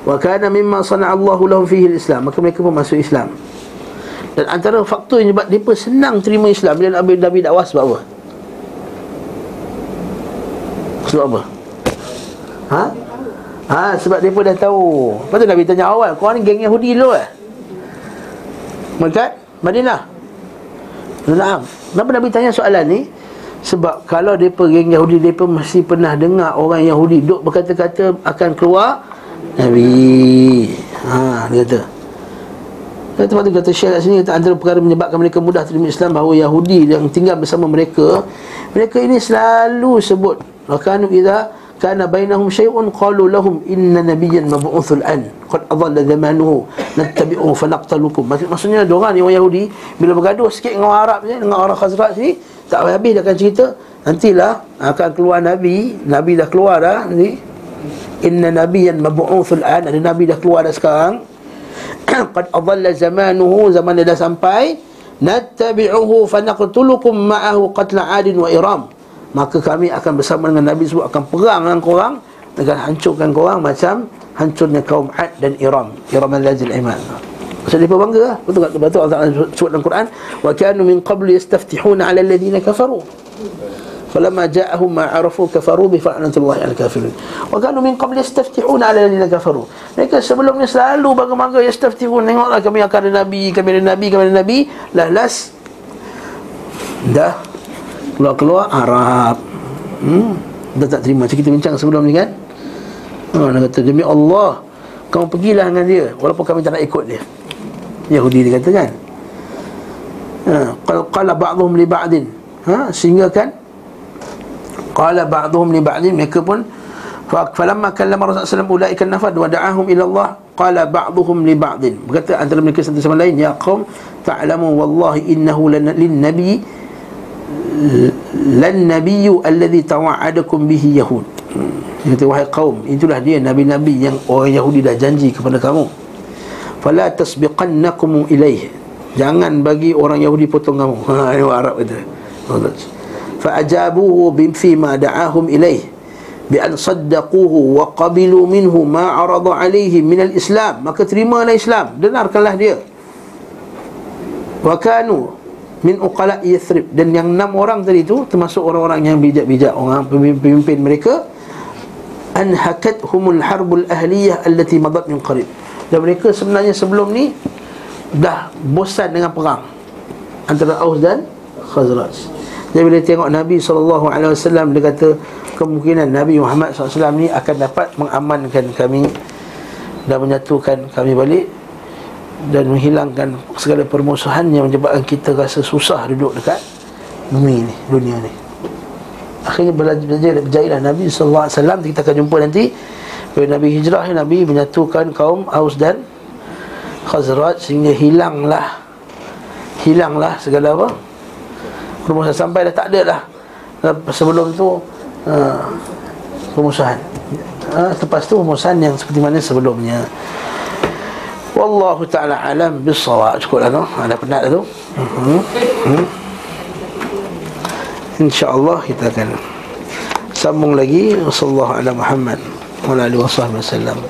Wa 0.07 0.15
kana 0.15 0.47
mimma 0.47 0.79
sana'allahu 0.79 1.43
lahum 1.51 1.67
fihi 1.67 1.91
al-Islam. 1.91 2.31
Maka 2.31 2.39
mereka 2.39 2.63
pun 2.63 2.71
masuk 2.71 3.03
Islam. 3.03 3.35
Dan 4.39 4.47
antara 4.49 4.81
faktor 4.87 5.21
yang 5.21 5.37
menyebabkan 5.37 5.53
Mereka 5.53 5.73
senang 5.77 6.15
terima 6.25 6.49
Islam 6.49 6.81
Bila 6.81 7.05
Nabi 7.05 7.45
dakwah 7.45 7.69
sebab 7.69 7.85
apa? 7.85 7.99
Sebab 11.13 11.25
apa? 11.29 11.41
Ha? 12.73 12.85
Ha 13.69 13.85
sebab 14.01 14.25
mereka 14.25 14.41
dah 14.49 14.57
tahu. 14.57 15.21
Lepas 15.29 15.37
tu 15.37 15.47
Nabi 15.47 15.63
tanya 15.69 15.93
awal 15.93 16.17
kau 16.17 16.33
ni 16.33 16.41
geng 16.41 16.65
Yahudi 16.65 16.97
dulu 16.97 17.13
eh? 17.13 17.29
Mekat 18.97 19.37
Madinah. 19.61 20.09
Naam. 21.29 21.69
Kenapa 21.93 22.11
Nabi 22.17 22.33
tanya 22.33 22.49
soalan 22.49 22.85
ni? 22.89 23.01
Sebab 23.63 24.09
kalau 24.09 24.35
mereka 24.41 24.67
geng 24.67 24.91
Yahudi 24.91 25.23
Mereka 25.23 25.45
mesti 25.47 25.87
pernah 25.87 26.19
dengar 26.19 26.59
orang 26.59 26.83
Yahudi 26.83 27.23
Duk 27.23 27.47
berkata-kata 27.47 28.19
akan 28.27 28.51
keluar 28.59 29.05
Nabi. 29.55 30.73
Ha, 31.07 31.47
dia 31.53 31.63
kata. 31.63 31.81
Kata 33.13 33.27
tempat 33.29 33.43
tu 33.45 33.53
kata 33.53 33.71
Syekh 33.71 33.91
kat 33.93 34.01
sini 34.01 34.17
kata, 34.25 34.33
Antara 34.41 34.55
perkara 34.57 34.79
menyebabkan 34.81 35.21
mereka 35.21 35.39
mudah 35.45 35.63
terima 35.69 35.93
Islam 35.93 36.17
Bahawa 36.17 36.33
Yahudi 36.41 36.89
yang 36.89 37.05
tinggal 37.13 37.37
bersama 37.37 37.69
mereka 37.69 38.25
Mereka 38.73 38.97
ini 39.05 39.21
selalu 39.21 40.01
sebut 40.01 40.52
Wakanu 40.71 41.11
idha 41.11 41.51
kana 41.83 42.07
bainahum 42.07 42.47
syai'un 42.47 42.95
qalu 42.95 43.27
lahum 43.27 43.59
inna 43.67 44.07
nabiyyan 44.07 44.47
mab'uthul 44.47 45.03
an. 45.03 45.27
Qad 45.51 45.67
adalla 45.67 46.07
zamanuhu 46.07 46.71
nattabi'uhu 46.95 47.55
fanaqtalukum. 47.59 48.23
Maksudnya 48.31 48.87
dia 48.87 48.95
orang 48.95 49.19
ni 49.19 49.21
orang 49.27 49.37
Yahudi 49.43 49.63
bila 49.99 50.15
bergaduh 50.15 50.47
sikit 50.47 50.79
dengan 50.79 50.95
orang 50.95 51.03
Arab 51.03 51.21
ni 51.27 51.35
dengan 51.43 51.59
orang 51.59 51.75
Khazraj 51.75 52.15
ni 52.23 52.39
tak 52.71 52.87
habis 52.87 53.11
dia 53.19 53.23
akan 53.27 53.37
cerita. 53.37 53.67
Nantilah 54.03 54.53
akan 54.79 55.11
keluar 55.15 55.39
nabi 55.43 55.99
nabi 56.07 56.39
dah 56.39 56.47
keluar 56.47 56.79
dah 56.79 57.11
ni 57.11 57.39
inna 58.23 58.55
nabiyyan 58.55 59.03
mab'uthul 59.03 59.67
an. 59.67 59.91
Ada 59.91 59.99
nabi 59.99 60.31
dah 60.31 60.39
keluar 60.39 60.63
dah 60.63 60.71
sekarang. 60.71 61.27
Qad 62.35 62.47
adalla 62.55 62.95
zamanuhu 62.95 63.75
zaman 63.75 63.99
dia 63.99 64.07
dah 64.07 64.15
sampai 64.15 64.79
nattabi'uhu 65.19 66.31
fanaqtulukum 66.31 67.15
ma'ahu 67.15 67.75
qatla 67.75 68.07
'adin 68.07 68.39
wa 68.39 68.47
iram 68.47 69.02
maka 69.33 69.59
kami 69.61 69.89
akan 69.89 70.13
bersama 70.21 70.53
dengan 70.53 70.73
Nabi 70.73 70.85
sebut 70.85 71.09
akan 71.09 71.23
perang 71.29 71.61
dengan 71.65 71.81
korang 71.81 72.15
akan 72.57 72.79
hancurkan 72.93 73.31
korang 73.33 73.59
macam 73.65 74.09
hancurnya 74.37 74.81
kaum 74.85 75.09
Ad 75.17 75.41
dan 75.41 75.57
Iram 75.57 75.93
Iram 76.13 76.31
al-Lazil 76.37 76.73
Iman 76.73 77.01
mereka 77.63 77.95
bangga 77.95 78.21
lah 78.21 78.37
betul 78.43 78.61
tak? 78.67 78.71
Betul 78.75 79.01
Ta'ala 79.07 79.31
sebut 79.31 79.71
dalam 79.71 79.83
Quran? 79.87 80.07
Wa 80.43 80.51
kanu 80.53 80.83
min 80.83 80.99
qablu 80.99 81.31
yastaftihuna 81.31 82.11
ala 82.11 82.19
alladhina 82.19 82.59
kafaru. 82.59 82.99
Falamma 84.11 84.45
ja'ahum 84.51 84.91
ma 84.93 85.09
arafu 85.09 85.49
kafaru 85.49 85.89
bi 85.89 85.97
fa'natullahi 85.97 86.69
al 86.69 86.77
kafirin 86.77 87.15
wa 87.49 87.57
kanu 87.57 87.81
min 87.81 87.97
qablu 87.97 88.19
yastaftihuna 88.19 88.91
ala 88.91 89.07
alladhina 89.07 89.31
kafaru. 89.31 89.63
Mereka 89.95 90.19
sebelum 90.21 90.59
ni 90.59 90.67
selalu 90.67 91.09
bangga-bangga 91.15 91.63
yastaftihun. 91.63 92.27
Tengoklah 92.27 92.61
kami 92.61 92.83
akan 92.83 92.99
ada 93.09 93.11
nabi 93.25 93.55
kami 93.55 93.69
ada 93.79 93.83
nabi 93.95 94.07
kami 94.11 94.23
ada 94.29 94.35
nabi. 94.43 94.59
Lah 94.99 95.09
las. 95.09 95.55
Dah 97.15 97.52
keluar-keluar 98.23 98.71
Arab. 98.71 99.43
Hmm? 99.99 100.39
Dah 100.79 100.87
tak 100.87 101.03
terima. 101.03 101.27
Macam 101.27 101.35
kita 101.35 101.51
bincang 101.51 101.75
sebelum 101.75 102.07
ni 102.07 102.15
kan? 102.15 102.31
Ha, 103.35 103.51
Dia 103.51 103.61
kata 103.65 103.81
demi 103.83 104.05
Allah 104.05 104.63
Kamu 105.11 105.27
pergilah 105.27 105.67
dengan 105.75 105.85
dia. 105.91 106.07
Walaupun 106.23 106.45
kami 106.47 106.63
tak 106.63 106.79
nak 106.79 106.83
ikut 106.87 107.05
dia. 107.11 107.21
Yahudi 108.15 108.47
dia 108.47 108.63
kata 108.63 108.71
kan? 108.71 108.91
Ha, 110.47 110.55
Kalau 110.87 111.03
Qala 111.11 111.33
ba'duhum 111.35 111.75
li 111.75 111.85
ba'din. 111.85 112.25
Ha, 112.71 112.95
Sehingga 112.95 113.27
kan? 113.27 113.51
Qala 114.95 115.27
ba'duhum 115.27 115.75
li 115.75 115.83
ba'din. 115.83 116.15
Mereka 116.15 116.47
pun 116.47 116.63
Falamma 117.33 117.97
kallama 117.97 118.29
Rasulullah 118.29 118.69
SAW 118.69 118.77
Ulaikan 118.77 119.09
nafad 119.09 119.33
Wa 119.33 119.49
da'ahum 119.51 119.89
ila 119.91 120.03
Allah. 120.07 120.29
Qala 120.55 120.83
ba'duhum 120.87 121.43
li 121.43 121.59
ba'din. 121.59 121.99
Berkata 122.07 122.39
antara 122.39 122.63
mereka 122.63 122.87
satu 122.87 123.03
sama 123.03 123.19
lain 123.19 123.35
Ya 123.35 123.51
qawm 123.59 123.83
Ta'lamu 124.23 124.73
wallahi 124.79 125.35
innahu 125.35 125.67
lin 125.73 126.23
nabi 126.23 126.63
lan 128.61 128.77
nabiyyu 128.89 129.41
alladhi 129.43 129.83
tawa'adakum 129.83 130.69
bihi 130.69 131.01
yahud. 131.01 131.25
Hmm. 131.53 131.85
kata 132.03 132.25
wahai 132.25 132.49
kaum 132.49 132.81
itulah 132.89 133.21
dia 133.21 133.37
nabi-nabi 133.37 134.09
yang 134.09 134.17
orang 134.25 134.57
Yahudi 134.57 134.81
dah 134.81 134.97
janji 134.97 135.31
kepada 135.31 135.61
kamu. 135.61 135.85
Fala 136.81 137.13
tasbiqannakum 137.13 138.27
ilaih 138.33 138.73
jangan 139.15 139.61
bagi 139.61 139.93
orang 139.93 140.25
Yahudi 140.25 140.49
potong 140.49 140.81
kamu. 140.81 140.97
Ha 141.09 141.37
ini 141.37 141.45
Arab 141.45 141.75
kata. 141.81 141.99
Fa 143.43 143.59
ajabuhu 143.59 144.33
bi 144.33 144.49
fi 144.55 144.79
ma 144.79 144.97
da'ahum 144.97 145.51
ilaih 145.51 145.83
bi 146.49 146.57
an 146.59 146.79
saddaquhu 146.79 147.79
wa 147.79 147.91
qabilu 147.97 148.45
minhu 148.49 148.85
ma 148.85 149.19
arada 149.23 149.61
alaihi 149.61 150.01
min 150.03 150.31
al-islam. 150.31 150.83
Maka 150.85 151.05
terimalah 151.05 151.55
Islam. 151.55 152.01
Dengarkanlah 152.01 152.55
dia. 152.59 152.77
Wa 154.63 154.79
kanu 154.79 155.42
min 155.83 155.99
uqala 155.99 156.39
Yathrib 156.47 156.95
dan 156.95 157.11
yang 157.11 157.35
enam 157.35 157.59
orang 157.59 157.83
tadi 157.83 158.07
itu 158.07 158.23
termasuk 158.31 158.63
orang-orang 158.63 159.03
yang 159.03 159.19
bijak-bijak 159.19 159.75
orang 159.75 160.07
pemimpin 160.09 160.79
mereka 160.79 161.27
anhakat 162.33 163.03
humul 163.05 163.43
harbul 163.43 163.85
ahliyah 163.91 164.47
allati 164.47 164.79
madat 164.79 165.11
min 165.11 165.21
qarib. 165.21 165.47
Dan 165.93 166.01
mereka 166.01 166.33
sebenarnya 166.33 166.73
sebelum 166.73 167.13
ni 167.13 167.37
dah 168.17 168.49
bosan 168.73 169.13
dengan 169.13 169.33
perang 169.33 169.69
antara 170.49 170.81
Aus 170.81 171.01
dan 171.01 171.29
Khazraj. 171.73 172.15
Jadi 172.73 172.83
bila 172.89 172.99
tengok 173.05 173.29
Nabi 173.29 173.61
SAW 173.61 174.73
dia 174.73 174.83
kata 174.89 175.09
kemungkinan 175.61 176.09
Nabi 176.09 176.41
Muhammad 176.41 176.73
SAW 176.73 177.13
ni 177.13 177.29
akan 177.29 177.55
dapat 177.61 177.93
mengamankan 178.01 178.65
kami 178.73 179.05
dan 180.09 180.17
menyatukan 180.19 180.89
kami 180.97 181.13
balik 181.13 181.45
dan 182.51 182.67
menghilangkan 182.67 183.39
segala 183.55 183.87
permusuhan 183.87 184.51
yang 184.51 184.67
menyebabkan 184.67 185.07
kita 185.07 185.31
rasa 185.37 185.63
susah 185.63 186.11
duduk 186.11 186.35
dekat 186.35 186.59
bumi 187.31 187.63
ni, 187.63 187.75
dunia 187.87 188.19
ni. 188.19 188.33
Akhirnya 189.43 189.75
belajar 189.75 190.39
berjaya 190.39 190.79
Nabi 190.79 191.11
SAW 191.11 191.51
Kita 191.83 192.07
akan 192.07 192.15
jumpa 192.15 192.37
nanti. 192.39 192.71
Bila 193.35 193.59
Nabi 193.59 193.75
hijrah 193.75 194.07
Nabi 194.15 194.47
menyatukan 194.47 195.11
kaum 195.11 195.51
Aus 195.51 195.75
dan 195.75 196.05
Khazraj 197.11 197.59
Sehingga 197.59 197.91
hilanglah 197.91 198.79
Hilanglah 199.83 200.39
segala 200.39 200.79
apa 200.79 200.89
Permusuhan. 202.07 202.35
Sampai 202.35 202.71
dah 202.71 202.75
tak 202.75 202.95
ada 202.95 203.01
dah. 203.03 203.21
Sebelum 204.15 204.55
tu 204.55 204.79
uh, 205.27 205.59
Permusuhan. 206.55 206.99
Uh, 207.75 207.91
Lepas 207.99 208.29
tu 208.31 208.39
permusuhan 208.39 208.79
yang 208.79 208.95
seperti 208.95 209.19
mana 209.19 209.43
sebelumnya 209.43 210.07
Wallahu 211.53 212.09
ta'ala 212.09 212.41
alam 212.41 212.81
bisawab 212.81 213.37
Cukup 213.37 213.61
lah 213.61 213.69
tu. 213.69 213.85
Ada 214.01 214.15
penat 214.17 214.43
tu. 214.49 214.61
Hmm. 214.97 215.41
hmm. 215.89 216.05
InsyaAllah 218.25 218.79
kita 218.89 219.13
akan 219.13 219.37
Sambung 220.33 220.73
lagi. 220.75 221.17
Sallallahu 221.29 221.73
ala 221.77 221.91
Muhammad 221.93 222.41
Wa 222.83 222.99
alihi 222.99 223.21
wa 223.21 223.31